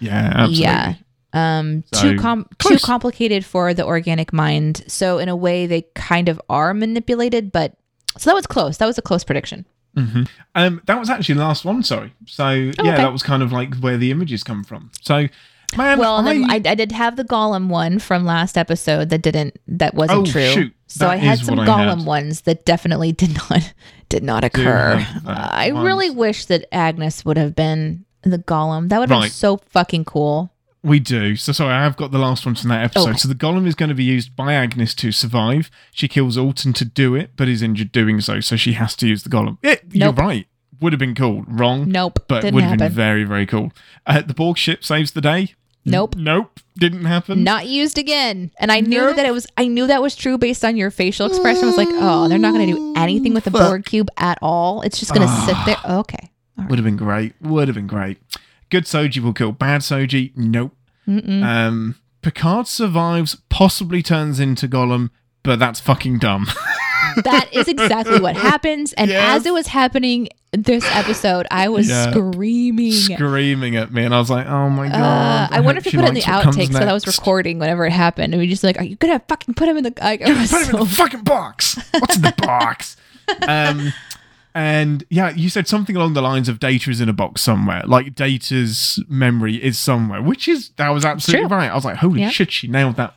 [0.00, 0.62] Yeah, absolutely.
[0.62, 0.94] yeah
[1.32, 5.82] um So, too com- too complicated for the organic mind so in a way they
[5.94, 7.76] kind of are manipulated but
[8.18, 9.64] so that was close that was a close prediction
[10.54, 11.82] Um, that was actually the last one.
[11.82, 12.12] Sorry.
[12.26, 12.96] So yeah, Oh, okay.
[12.98, 14.90] that was kind of like where the images come from.
[15.00, 15.26] So,
[15.76, 19.58] man, well I, I, I did have the golem one from last episode that didn't
[19.68, 20.72] that wasn't Oh, true shoot.
[20.86, 22.06] so That i had some I golem had.
[22.06, 23.72] ones that definitely did not
[24.08, 25.86] did not occur uh, i once.
[25.86, 30.04] really wish that agnes would have been the golem that would have been so fucking
[30.04, 30.52] cool
[30.82, 31.34] we do.
[31.34, 33.08] So sorry, I have got the last one from that episode.
[33.08, 33.18] Okay.
[33.18, 35.68] So the golem is going to be used by Agnes to survive.
[35.90, 39.08] She kills Altan to do it, but is injured doing so, so she has to
[39.08, 39.58] use the golem.
[39.64, 40.46] Yeah, you're right.
[40.80, 41.44] Would have been cool.
[41.48, 41.88] Wrong.
[41.90, 42.94] Nope, But didn't would have been happen.
[42.96, 43.72] very, very cool.
[44.06, 45.54] Uh, the Borg ship saves the day.
[45.84, 46.16] Nope.
[46.16, 46.58] Nope.
[46.76, 47.44] Didn't happen.
[47.44, 48.50] Not used again.
[48.58, 49.16] And I knew Nope.
[49.16, 51.64] that it was I knew that was true based on your facial expression.
[51.64, 53.60] I was like, oh, they're not gonna do anything with the Fuck.
[53.62, 54.82] Borg cube at all.
[54.82, 55.76] It's just gonna sit there.
[55.98, 56.30] Okay.
[56.68, 57.34] Would have been great.
[57.40, 58.18] Would have been great.
[58.68, 60.32] Good Soji will kill bad Soji.
[60.36, 60.72] Nope.
[61.06, 61.42] Mm-mm.
[61.44, 65.10] Um, Picard survives, possibly turns into golem,
[65.44, 66.48] but that's fucking dumb.
[67.24, 68.92] that is exactly what happens.
[68.94, 69.40] And Yes.
[69.40, 72.10] as it was happening this episode, I was Yeah.
[72.10, 72.92] screaming.
[72.92, 75.00] Screaming at me, and I was like, "Oh my god!"
[75.52, 76.92] Uh, I wonder if you put it in the likes what comes outtakes that I
[76.92, 78.32] was recording whenever it happened.
[78.32, 79.92] And we just like, are you gonna fucking put him in the?
[80.00, 81.78] Like, Put him in the fucking box.
[81.92, 82.96] What's in the box?
[83.48, 83.92] Um,
[84.54, 87.82] and yeah, you said something along the lines of data is in a box somewhere.
[87.84, 91.56] Like data's memory is somewhere, which is that was absolutely True.
[91.56, 91.70] right.
[91.70, 92.30] I was like, holy Yeah.
[92.30, 93.14] shit, she nailed that.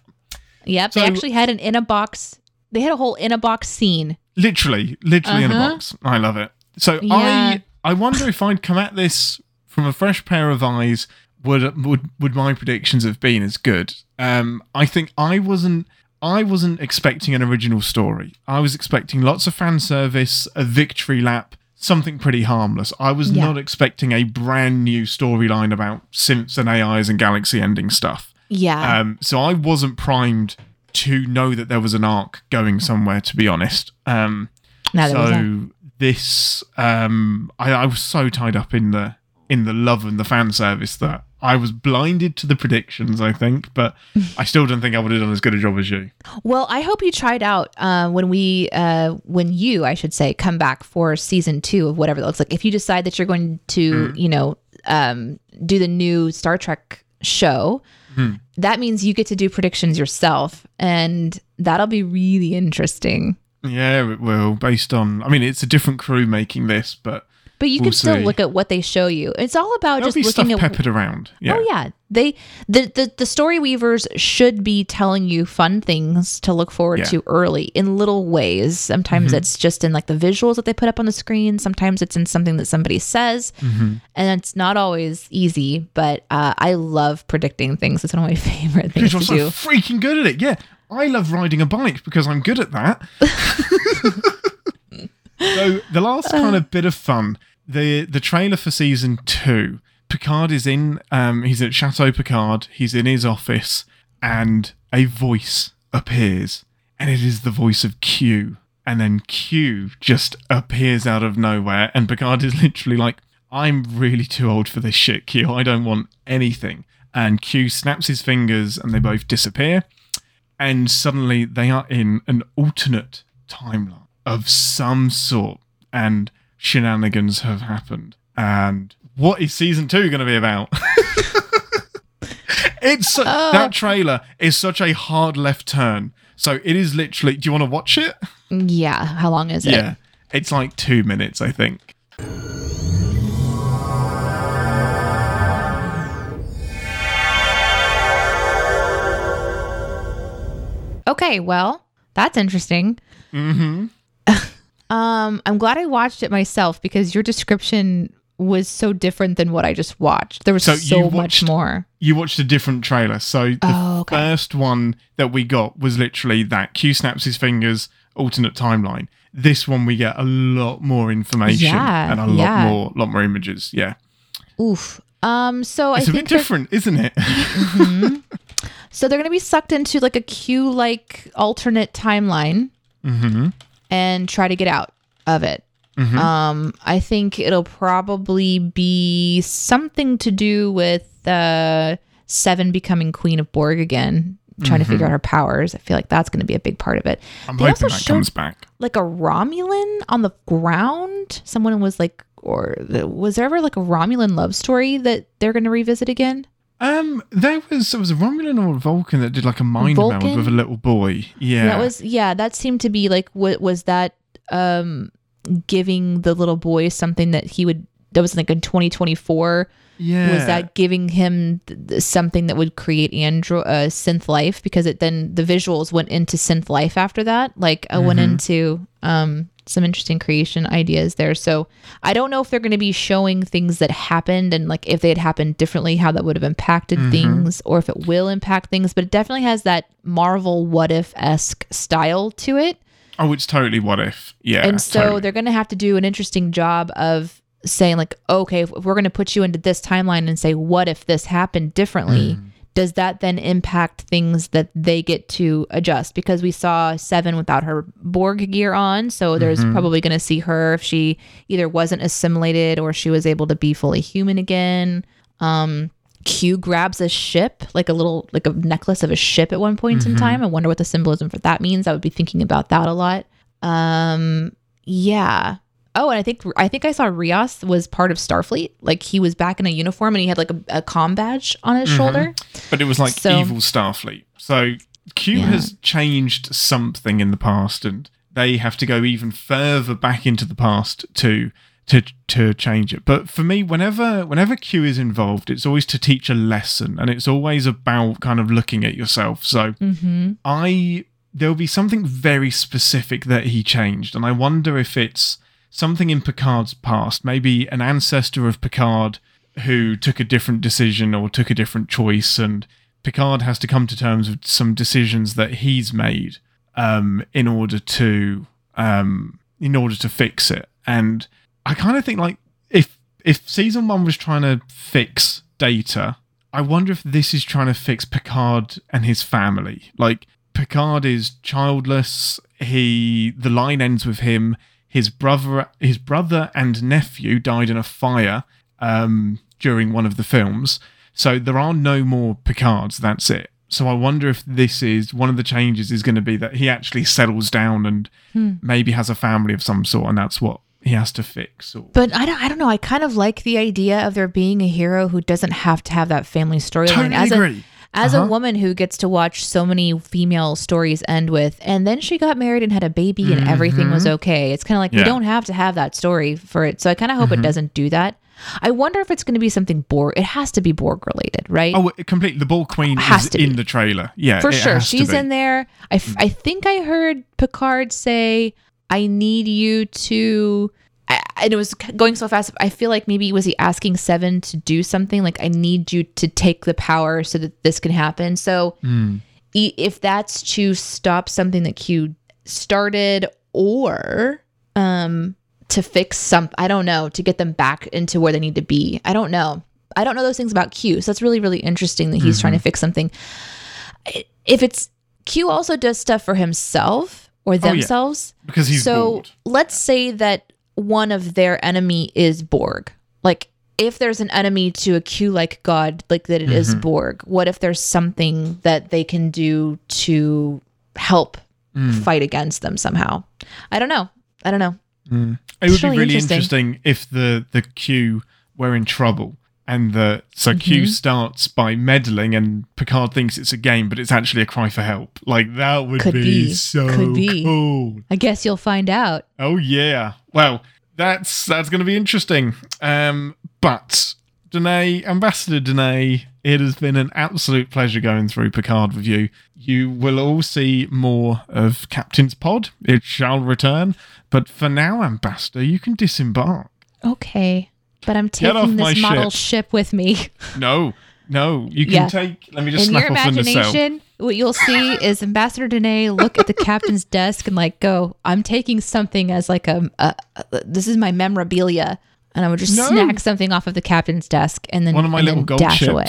[0.65, 2.38] Yep, So- they actually had an in a box.
[2.71, 4.17] They had a whole in a box scene.
[4.35, 5.69] Literally, literally in a Uh-huh.
[5.73, 5.95] box.
[6.03, 6.51] I love it.
[6.77, 7.15] So Yeah.
[7.15, 11.07] I I wonder if I'd come at this from a fresh pair of eyes.
[11.43, 13.93] Would would would my predictions have been as good?
[14.17, 15.87] Um, I think I wasn't.
[16.21, 18.33] I wasn't expecting an original story.
[18.45, 22.91] I was expecting lots of fan service, a victory lap, something pretty harmless.
[22.99, 23.45] I was Yeah.
[23.45, 28.33] not expecting a brand new storyline about synths and AIs and galaxy ending stuff.
[28.49, 30.57] Yeah, Um, so I wasn't primed
[30.93, 33.21] to know that there was an arc going somewhere.
[33.21, 34.49] To be honest, um,
[34.93, 35.11] I.
[35.11, 39.15] so this, um, I, I was so tied up in the
[39.49, 43.21] in the love and the fan service that I was blinded to the predictions.
[43.21, 43.95] I think, but
[44.37, 46.11] I still don't think I would have done as good a job as you.
[46.43, 50.33] Well, I hope you tried out uh, when we, uh, when you, I should say,
[50.33, 52.53] come back for season two of whatever that looks like.
[52.53, 57.03] If you decide that you're going to, you know, um, do the new Star Trek
[57.21, 57.81] show,
[58.19, 58.33] Hmm.
[58.57, 63.37] that means you get to do predictions yourself, and that'll be really interesting.
[63.63, 64.55] Yeah, it will.
[64.55, 67.27] Based on, I mean, it's a different crew making this, but
[67.59, 68.23] But you We'll can still see.
[68.23, 69.33] look at what they show you.
[69.37, 71.31] It's all about there'll just be stuff looking at peppered around.
[71.39, 71.55] Yeah.
[71.57, 72.35] Oh yeah, they
[72.67, 77.05] the, the the story weavers should be telling you fun things to look forward Yeah.
[77.05, 78.79] to early in little ways.
[78.79, 81.59] Sometimes it's just in like the visuals that they put up on the screen.
[81.59, 84.01] Sometimes it's in something that somebody says, and
[84.39, 85.87] it's not always easy.
[85.93, 88.03] But uh, I love predicting things.
[88.03, 89.51] It's one of my favorite things Because to you're do.
[89.51, 90.41] so freaking good at it.
[90.41, 90.55] Yeah,
[90.89, 93.01] I love riding a bike because I'm good at that.
[95.39, 97.37] so the last kind of bit of fun,
[97.67, 99.79] the the trailer for season two,
[100.09, 100.99] Picard is in.
[101.11, 102.67] Um, he's at Chateau Picard.
[102.71, 103.85] He's in his office,
[104.21, 106.65] and a voice appears,
[106.99, 108.57] and it is the voice of Q.
[108.85, 113.17] And then Q just appears out of nowhere, and Picard is literally like,
[113.51, 115.51] "I'm really too old for this shit, Q.
[115.51, 119.83] I don't want anything." And Q snaps his fingers, and they both disappear
[120.59, 125.59] and suddenly they are in an alternate timeline of some sort
[125.93, 130.69] and shenanigans have happened and what is season two going to be about?
[132.81, 136.13] It's su- that trailer is such a hard left turn.
[136.37, 138.15] So it is literally do you want to watch it?
[138.49, 139.71] Yeah, how long is it?
[139.73, 139.95] yeah
[140.31, 141.95] it's like two minutes i think.
[151.07, 151.83] Okay, well,
[152.13, 152.99] that's interesting.
[153.33, 153.87] mm-hmm.
[154.91, 159.65] Um, I'm glad I watched it myself because your description was so different than what
[159.65, 160.45] I just watched.
[160.45, 161.85] There was So so, you much more.
[161.99, 163.19] you watched a different trailer.
[163.19, 164.15] So the Oh, okay.
[164.15, 169.07] first one that we got was literally that Q snaps his fingers, alternate timeline.
[169.33, 172.67] This one we get a lot more information Yeah, and a lot yeah.
[172.69, 173.71] more, lot more images.
[173.73, 173.93] Yeah,
[174.59, 174.99] Oof.
[175.21, 177.13] Um, so it's I a bit different, isn't it?
[177.15, 178.23] Mhm.
[178.89, 182.69] so they're gonna be sucked into like a Q like alternate timeline
[183.05, 183.47] mm-hmm.
[183.91, 184.93] and try to get out
[185.27, 185.63] of it.
[185.99, 186.15] Mhm.
[186.17, 191.97] Um, I think it'll probably be something to do with uh,
[192.27, 195.75] Seven becoming Queen of Borg again, trying to figure out her powers.
[195.75, 197.19] I feel like that's going to be a big part of it.
[197.47, 198.67] I'm They hoping also that showed- comes back.
[198.79, 201.41] Like a Romulan on the ground.
[201.43, 205.65] Someone was like, or was there ever like a Romulan love story that they're going
[205.65, 206.47] to revisit again?
[206.81, 209.97] Um, there was there was a Romulan or a Vulcan that did like a mind
[209.97, 211.25] meld with a little boy.
[211.37, 212.33] Yeah, That was yeah.
[212.33, 214.15] That seemed to be like what was that
[214.49, 215.11] um
[215.67, 219.69] giving the little boy something that he would that was like in 2024
[220.01, 220.33] yeah.
[220.33, 224.85] was that giving him th- th- something that would create andro uh, synth life because
[224.85, 228.23] it then the visuals went into synth life after that like i went Mhm.
[228.31, 231.67] into um some interesting creation ideas there so
[232.01, 235.01] i don't know if they're going to be showing things that happened and like if
[235.01, 237.11] they had happened differently how that would have impacted Mhm.
[237.11, 241.67] things or if it will impact things but it definitely has that marvel what if-esque
[241.69, 242.77] style to it
[243.19, 244.33] Oh, it's totally what if.
[244.41, 245.21] Yeah, and so totally.
[245.21, 248.93] they're going to have to do an interesting job of saying like okay if we're
[248.93, 252.51] going to put you into this timeline and say what if this happened differently Mm.
[252.73, 256.15] does that then impact things that they get to adjust?
[256.15, 260.39] Because we saw Seven without her Borg gear on, so there's probably going to see
[260.39, 261.17] her if she
[261.49, 265.03] either wasn't assimilated or she was able to be fully human again.
[265.41, 265.91] Um,
[266.25, 269.77] Q grabs a ship, like a little, like a necklace of a ship at one
[269.77, 270.43] point in time.
[270.43, 271.87] I wonder what the symbolism for that means.
[271.87, 273.25] I would be thinking about that a lot.
[273.61, 275.57] Um, yeah.
[275.95, 278.71] Oh, and I think I think I saw Rios was part of Starfleet.
[278.81, 281.55] Like he was back in a uniform and he had like a, a com badge
[281.63, 282.33] on his shoulder.
[282.69, 284.25] But it was like So- evil Starfleet.
[284.37, 284.73] So
[285.15, 285.45] Q Yeah.
[285.47, 290.45] has changed something in the past, and they have to go even further back into
[290.45, 291.51] the past to
[291.89, 293.03] to to change it.
[293.03, 297.09] But for me, whenever whenever Q is involved, it's always to teach a lesson, and
[297.09, 299.43] it's always about kind of looking at yourself.
[299.43, 300.33] So Mm-hmm.
[300.45, 305.37] I there'll be something very specific that he changed, and I wonder if it's
[305.69, 309.19] something in Picard's past, maybe an ancestor of Picard
[309.65, 312.65] who took a different decision or took a different choice, and
[313.03, 316.37] Picard has to come to terms with some decisions that he's made
[316.75, 318.45] um, in order to
[318.75, 320.67] um, in order to fix it.
[320.85, 321.27] And
[321.65, 322.37] I kind of think like
[322.69, 326.17] if if season one was trying to fix data,
[326.51, 329.91] I wonder if this is trying to fix Picard and his family.
[329.97, 332.39] Like Picard is childless.
[332.59, 334.57] He the line ends with him.
[334.87, 338.43] His brother, his brother and nephew died in a fire
[338.79, 340.79] um, during one of the films.
[341.13, 342.97] So there are no more Picards.
[342.97, 343.51] That's it.
[343.67, 346.55] So I wonder if this is one of the changes is going to be that
[346.55, 348.09] he actually settles down and
[348.63, 351.75] maybe has a family of some sort, and that's what he has to fix.
[351.75, 352.69] Or But I don't, I don't know.
[352.69, 355.93] I kind of like the idea of there being a hero who doesn't have to
[355.93, 356.87] have that family storyline.
[356.95, 357.63] totally As a agree.
[357.93, 358.23] as Uh-huh.
[358.23, 362.17] a woman who gets to watch so many female stories end with, and then she
[362.17, 364.53] got married and had a baby and everything was okay.
[364.53, 365.05] It's kind of like we Mm-hmm.
[365.09, 366.79] Don't have to have that story for it.
[366.81, 367.39] So I kind of hope Mm-hmm.
[367.41, 368.15] it doesn't do that.
[368.61, 370.13] I wonder if it's going to be something Borg.
[370.15, 371.75] It has to be Borg related, right?
[371.75, 372.39] Oh, completely.
[372.39, 373.43] The Borg Queen Has is to be.
[373.43, 374.13] in the trailer.
[374.15, 374.79] Yeah, for sure.
[374.79, 375.09] She's.
[375.09, 375.19] Mm.
[375.19, 375.67] in there.
[375.91, 378.53] I, f- I think I heard Picard say,
[378.89, 380.71] I need you to.
[381.07, 382.51] I, and it was going so fast.
[382.59, 386.03] I feel like maybe was he asking Seven to do something like I need you
[386.03, 388.35] to take the power so that this can happen.
[388.35, 389.21] So Mm.
[389.53, 392.13] e- if that's to stop something that Q
[392.45, 394.41] started or
[394.75, 395.35] um
[395.69, 398.61] to fix some I don't know, to get them back into where they need to
[398.61, 399.01] be.
[399.05, 399.63] I don't know.
[399.95, 401.01] I don't know those things about Q.
[401.01, 402.59] So that's really really interesting that he's trying Mm-hmm.
[402.59, 403.11] to fix something.
[404.45, 404.89] If it's
[405.25, 407.59] Q also does stuff for himself or Oh, yeah.
[407.71, 408.33] themselves.
[408.45, 409.29] because he's so bored.
[409.45, 412.91] let's say that one of their enemy is Borg.
[413.23, 416.79] Like if there's an enemy to a Q like god, like that it is Mm-hmm.
[416.81, 420.61] Borg, what if there's something that they can do to
[420.95, 421.37] help
[421.75, 422.01] Mm.
[422.03, 423.23] fight against them somehow?
[423.71, 424.09] I don't know.
[424.43, 424.75] I don't know.
[425.11, 426.35] It would be really really interesting.
[426.75, 426.79] interesting.
[426.83, 428.21] if the the Q
[428.57, 429.37] were in trouble
[429.69, 430.59] and the so Mm-hmm.
[430.59, 434.67] Q starts by meddling and Picard thinks it's a game, but it's actually a cry
[434.69, 435.19] for help.
[435.25, 436.53] Like that would be, be.
[436.53, 437.43] so Could be.
[437.43, 438.01] cool.
[438.09, 439.25] I guess you'll find out.
[439.37, 440.13] Oh yeah.
[440.33, 440.63] Well,
[440.95, 442.55] that's that's going to be interesting.
[442.81, 444.15] Um, but
[444.49, 449.29] Deneé, Ambassador Deneé, it has been an absolute pleasure going through Picard with you.
[449.55, 452.69] You will all see more of Captain's Pod.
[452.83, 453.95] It shall return.
[454.31, 456.71] But for now, Ambassador, you can disembark.
[457.05, 457.69] Okay.
[458.05, 459.65] But I'm taking this model ship.
[459.65, 460.27] ship with me.
[460.57, 460.93] No,
[461.27, 462.07] no, you can Yeah.
[462.07, 462.49] take.
[462.53, 463.53] Let me just In your snap off nacelle.
[463.53, 468.15] imagination, what you'll see is Ambassador Deneé look at the captain's desk and like go,
[468.25, 470.15] I'm taking something as like a, a,
[470.51, 471.99] a- this is my memorabilia.
[472.35, 472.87] And I would just No.
[472.87, 475.79] snack something off of the captain's desk and then One of my little gold dash
[475.79, 475.89] ships.
[475.91, 476.05] away.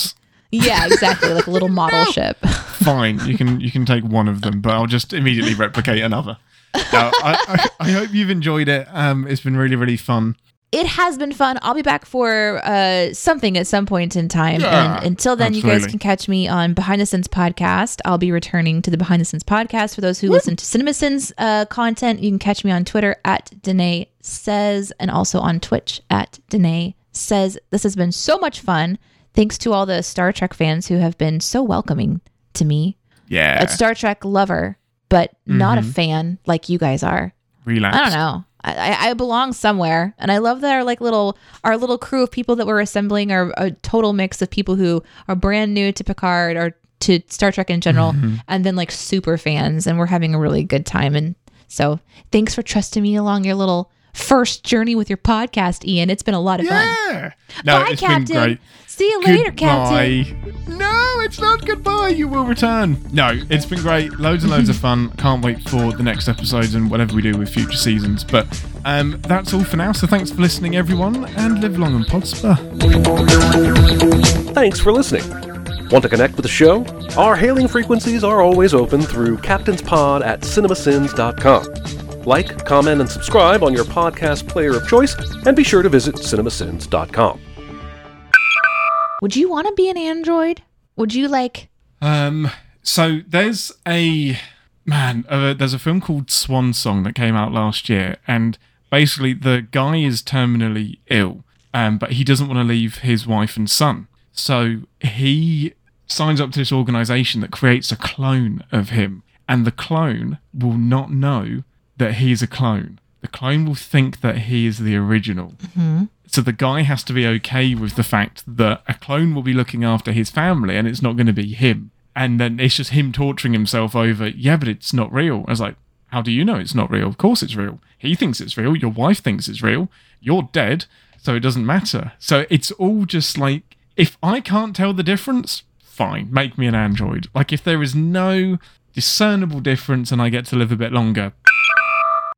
[0.52, 1.32] Yeah, exactly.
[1.32, 2.38] Like a little model ship.
[2.46, 6.36] Fine, you can you can take one of them, but I'll just immediately replicate another.
[6.74, 8.86] No, I, I, I hope you've enjoyed it.
[8.92, 10.36] Um, it's been really really fun.
[10.72, 11.58] It has been fun.
[11.62, 14.60] I'll be back for uh, something at some point in time.
[14.60, 18.00] Yeah, and until then, you guys can catch me on Behind the Scenes podcast.
[18.04, 19.96] I'll be returning to the Behind the Scenes podcast.
[19.96, 23.50] For those who listen to CinemaSins uh, content, you can catch me on Twitter at
[23.62, 27.58] Deneé Says and also on Twitch at Deneé Says.
[27.70, 28.96] This has been so much fun.
[29.34, 32.20] Thanks to all the Star Trek fans who have been so welcoming
[32.54, 32.96] to me.
[33.26, 34.78] Yeah, A Star Trek lover,
[35.08, 37.32] but not a fan like you guys are.
[37.64, 37.96] relax.
[37.96, 38.44] I don't know.
[38.62, 42.30] I, I- belong somewhere, and I love that our like little our little crew of
[42.30, 46.04] people that we're assembling are a total mix of people who are brand new to
[46.04, 48.36] Picard or to Star Trek in general, mm-hmm.
[48.48, 51.14] and then like super fans, and we're having a really good time.
[51.14, 51.34] And
[51.68, 52.00] so,
[52.32, 56.10] thanks for trusting me along your little first journey with your podcast, Ian.
[56.10, 56.86] It's been a lot of fun.
[56.86, 57.32] Yeah.
[57.64, 58.24] No, Bye, it's Captain.
[58.24, 58.58] been great.
[58.86, 60.54] See you later, Captain.
[60.68, 62.08] No, it's not goodbye.
[62.08, 62.98] You will return.
[63.12, 64.12] No, it's been great.
[64.18, 65.10] Loads and loads of fun.
[65.16, 68.24] Can't wait for the next episodes and whatever we do with future seasons.
[68.24, 68.46] But
[68.84, 69.92] um, that's all for now.
[69.92, 72.56] So thanks for listening, everyone, and live long and prosper.
[74.54, 75.28] Thanks for listening.
[75.88, 76.84] Want to connect with the show?
[77.16, 82.09] Our hailing frequencies are always open through captainspod at cinemasins.com.
[82.30, 86.14] Like, comment, and subscribe on your podcast player of choice, and be sure to visit
[86.14, 87.40] cinemasins.com.
[89.20, 90.62] Would you want to be an android?
[90.94, 91.70] Would you like
[92.00, 92.48] Um,
[92.82, 94.38] so there's a
[94.86, 95.24] man.
[95.28, 98.56] Uh, there's a film called Swan Song that came out last year, and
[98.92, 101.42] basically the guy is terminally ill,
[101.74, 105.74] um, but he doesn't want to leave his wife and son, so he
[106.06, 110.78] signs up to this organization that creates a clone of him, and the clone will
[110.78, 111.64] not know
[112.00, 112.98] that he's a clone.
[113.20, 115.52] The clone will think that he is the original.
[115.62, 116.04] Mm-hmm.
[116.26, 119.52] So the guy has to be okay with the fact that a clone will be
[119.52, 121.90] looking after his family and it's not going to be him.
[122.16, 125.44] And then it's just him torturing himself over, yeah, but it's not real.
[125.46, 125.76] I was like,
[126.08, 127.08] how do you know it's not real?
[127.08, 127.80] Of course it's real.
[127.98, 128.74] He thinks it's real.
[128.76, 129.88] Your wife thinks it's real.
[130.20, 130.86] You're dead.
[131.18, 132.12] So it doesn't matter.
[132.18, 136.74] So it's all just like, if I can't tell the difference, fine, make me an
[136.74, 137.28] android.
[137.34, 138.58] Like if there is no
[138.92, 141.32] discernible difference and I get to live a bit longer,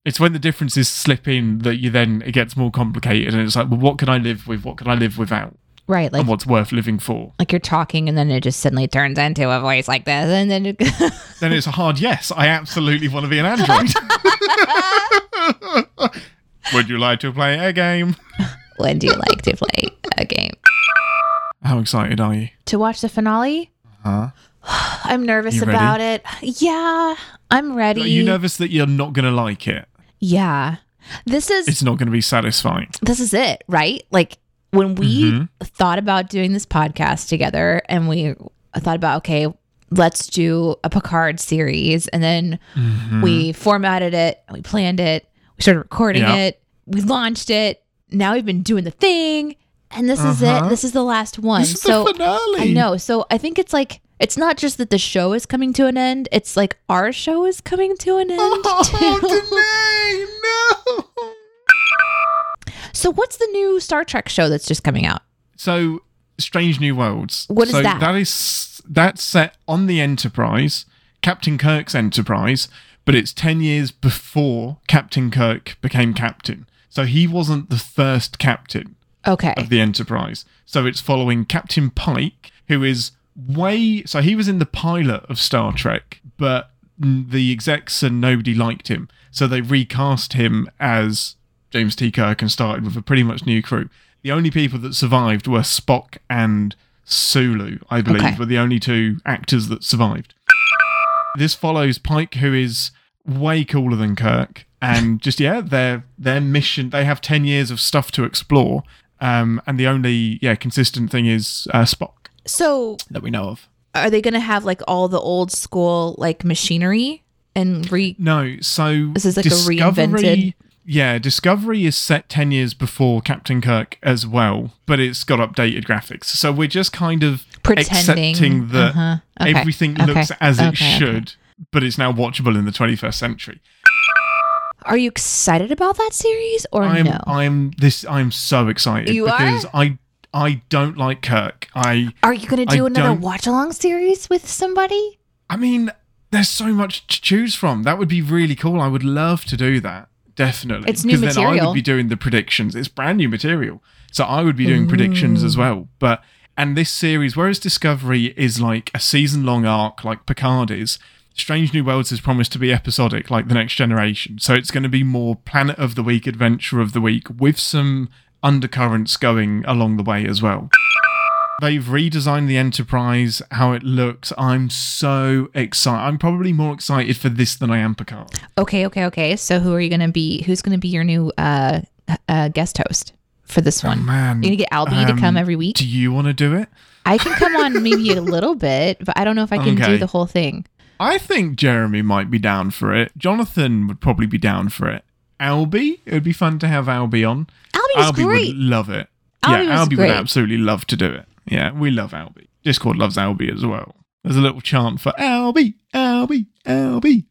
[0.04, 3.54] it's when the differences slip in that you then it gets more complicated and it's
[3.56, 4.64] like well what can i live with?
[4.64, 5.56] What can i live without?
[5.88, 7.32] Right like and what's worth living for?
[7.38, 10.50] Like you're talking and then it just suddenly turns into a voice like this and
[10.50, 10.78] then it,
[11.40, 12.30] then it's a hard yes.
[12.34, 13.90] I absolutely want to be an android.
[16.72, 18.16] Would you like to play a game?
[18.78, 20.54] When do you like to play a game?
[21.62, 22.48] How excited are you?
[22.64, 23.70] To watch the finale?
[24.02, 24.30] Huh
[25.04, 26.24] i'm nervous about it.
[26.40, 27.16] Yeah
[27.50, 28.00] i'm ready.
[28.02, 29.86] Are you nervous that you're not going to like it
[30.22, 30.76] yeah
[31.26, 34.04] this is it's not going to be satisfying this is it, right?
[34.12, 34.38] Like
[34.70, 35.48] when we Mhm.
[35.62, 38.34] thought about doing this podcast together and we
[38.78, 39.48] thought about, okay,
[39.90, 42.06] let's do a Picard series.
[42.08, 43.20] And then Mm-hmm.
[43.20, 45.28] we formatted it, we planned it,
[45.58, 46.36] we started recording Yeah.
[46.36, 47.82] it, we launched it.
[48.12, 49.56] Now we've been doing the thing.
[49.90, 50.66] And this is Uh-huh.
[50.66, 50.70] it.
[50.70, 51.62] This is the last one.
[51.62, 52.96] this is so the finale I know.
[52.96, 55.98] So I think it's like, it's not just that the show is coming to an
[55.98, 58.38] end, it's like our show is coming to an end.
[58.40, 59.26] oh, too.
[59.26, 61.08] Deneé, no
[62.92, 65.22] so what's the new Star Trek show that's just coming out?
[65.56, 66.02] So,
[66.38, 67.46] Strange New Worlds.
[67.48, 68.00] What is so that?
[68.00, 70.86] That is that's set on the Enterprise,
[71.20, 72.68] Captain Kirk's Enterprise,
[73.04, 76.66] but it's ten years before Captain Kirk became captain.
[76.88, 78.96] So he wasn't the first captain
[79.26, 79.54] Okay.
[79.56, 80.44] of the Enterprise.
[80.66, 84.04] So it's following Captain Pike, who is way.
[84.04, 88.88] So he was in the pilot of Star Trek, but the execs and nobody liked
[88.88, 89.08] him.
[89.30, 91.36] So they recast him as
[91.70, 92.10] James T.
[92.10, 93.88] Kirk and started with a pretty much new crew.
[94.22, 98.36] The only people that survived were Spock and Sulu, I believe, Okay.
[98.38, 100.34] were the only two actors that survived.
[101.36, 102.90] This follows Pike, who is
[103.26, 106.90] way cooler than Kirk, and just yeah, their their mission.
[106.90, 108.82] They have ten years of stuff to explore,
[109.20, 113.68] um, and the only yeah consistent thing is uh, Spock So that we know of.
[113.94, 117.22] are they going to have like all the old school like machinery
[117.54, 120.54] and re No, so This is like a Discovery, reinvented-
[120.84, 125.84] Yeah, Discovery is set ten years before Captain Kirk as well, but it's got updated
[125.84, 126.24] graphics.
[126.24, 128.30] So we're just kind of Pretending.
[128.32, 129.16] accepting that Uh-huh.
[129.40, 129.54] Okay.
[129.60, 130.06] everything Okay.
[130.12, 130.98] looks as it Okay, okay.
[130.98, 131.34] should,
[131.70, 133.60] but it's now watchable in the 21st century.
[134.84, 137.20] Are you excited about that series or I'm no?
[137.28, 139.38] I'm this I'm so excited You are?
[139.38, 139.96] because I
[140.34, 141.68] I don't like Kirk.
[141.74, 145.18] I Are you going to I do another don't- watch along series with somebody?
[145.50, 145.90] I mean,
[146.30, 147.82] there's so much to choose from.
[147.82, 148.80] That would be really cool.
[148.80, 150.08] I would love to do that.
[150.34, 150.88] Definitely.
[150.88, 152.74] It's new 'Cause then I would be doing the predictions.
[152.74, 153.82] It's brand new material.
[154.10, 155.88] So I would be doing predictions as well.
[155.98, 156.22] But
[156.56, 160.98] and this series, whereas Discovery is like a season long arc like Picard is,
[161.34, 164.38] Strange New Worlds is promised to be episodic like the next generation.
[164.38, 167.58] So it's going to be more planet of the week, adventure of the week, with
[167.58, 168.08] some
[168.42, 170.70] undercurrents going along the way as well.
[171.60, 174.32] They've redesigned the Enterprise, how it looks.
[174.36, 176.02] I'm so excited.
[176.02, 178.32] I'm probably more excited for this than I am Picard.
[178.58, 179.36] Okay, okay, okay.
[179.36, 180.42] So who are you going to be?
[180.42, 181.82] Who's going to be your new uh,
[182.28, 183.12] uh guest host
[183.44, 184.00] for this one?
[184.00, 184.42] Oh, man.
[184.42, 185.76] You're going to get Albie to Um, come every week?
[185.76, 186.68] Do you want to do it?
[187.06, 189.76] I can come on maybe a little bit, but I don't know if I can
[189.76, 190.66] do the whole thing.
[190.98, 193.12] I think Jeremy might be down for it.
[193.16, 195.04] Jonathan would probably be down for it.
[195.42, 197.46] Albie, it would be fun to have Albie on.
[197.74, 198.48] Albie was Albie great.
[198.48, 199.08] would love it.
[199.42, 200.08] Albie yeah, Albie great.
[200.08, 201.26] would absolutely love to do it.
[201.46, 202.46] Yeah, we love Albie.
[202.62, 203.96] Discord loves Albie as well.
[204.22, 207.24] There's a little chant for Albie, Albie, Albie.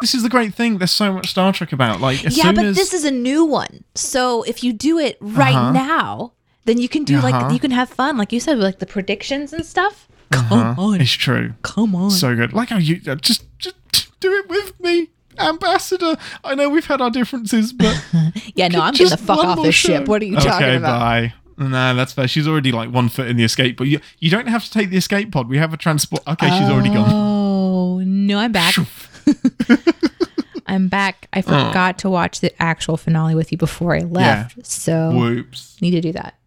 [0.00, 0.78] This is the great thing.
[0.78, 2.00] There's so much Star Trek about.
[2.00, 3.84] Like as yeah, but as this is a new one.
[3.94, 5.70] So if you do it right Uh-huh.
[5.72, 6.32] now,
[6.64, 7.30] then you can do Uh-huh.
[7.30, 10.08] like you can have fun, like you said, with like the predictions and stuff.
[10.32, 10.74] Come Huh?
[10.76, 11.54] on, it's true.
[11.62, 12.10] come on.
[12.10, 12.52] So good.
[12.52, 13.76] Like how you uh, just just
[14.18, 16.16] do it with me, Ambassador.
[16.44, 18.04] I know we've had our differences, but
[18.54, 19.98] yeah, no, I'm getting the just fuck off this show.
[19.98, 20.08] ship.
[20.08, 21.02] What are you okay, talking about?
[21.02, 21.68] Okay, bye.
[21.68, 22.28] Nah, that's fair.
[22.28, 24.90] She's already like one foot in the escape, but you you don't have to take
[24.90, 25.48] the escape pod.
[25.48, 26.22] We have a transport.
[26.26, 27.10] Okay, she's already gone.
[27.10, 28.74] Oh no, I'm back.
[30.66, 31.28] I'm back.
[31.32, 31.42] I oh.
[31.42, 34.62] forgot to watch the actual finale with you before I left, yeah.
[34.64, 35.80] so Whoops.
[35.80, 36.38] need to do that.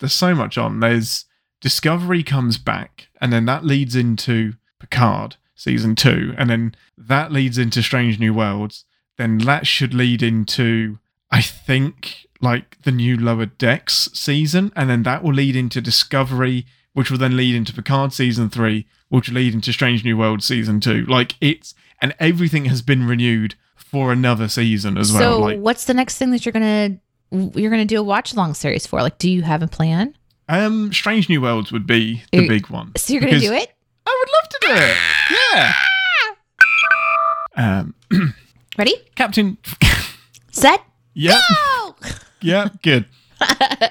[0.00, 0.80] There's so much on.
[0.80, 1.26] There's
[1.60, 7.58] Discovery comes back, and then that leads into Picard season two, and then that leads
[7.58, 8.84] into Strange New Worlds.
[9.18, 10.98] Then that should lead into,
[11.30, 16.64] I think, like the new Lower Decks season, and then that will lead into Discovery,
[16.94, 20.46] which will then lead into Picard season three, which will lead into Strange New Worlds
[20.46, 21.04] season two.
[21.06, 25.40] Like it's and everything has been renewed for another season as so, well.
[25.40, 26.98] Like what's the next thing that you're gonna
[27.30, 29.02] you're gonna do a watch along series for?
[29.02, 30.16] Like, do you have a plan?
[30.48, 32.92] um, Strange New Worlds would be the You're- big one.
[32.96, 33.72] So you're gonna do it?
[34.10, 34.96] I would love to do it.
[35.54, 35.72] Yeah.
[37.56, 37.94] Um,
[38.78, 38.94] Ready?
[39.14, 39.56] Captain.
[40.50, 40.82] Set?
[41.14, 41.38] Yep.
[41.48, 41.94] Go!
[42.42, 42.82] Yep.
[42.82, 43.04] Good.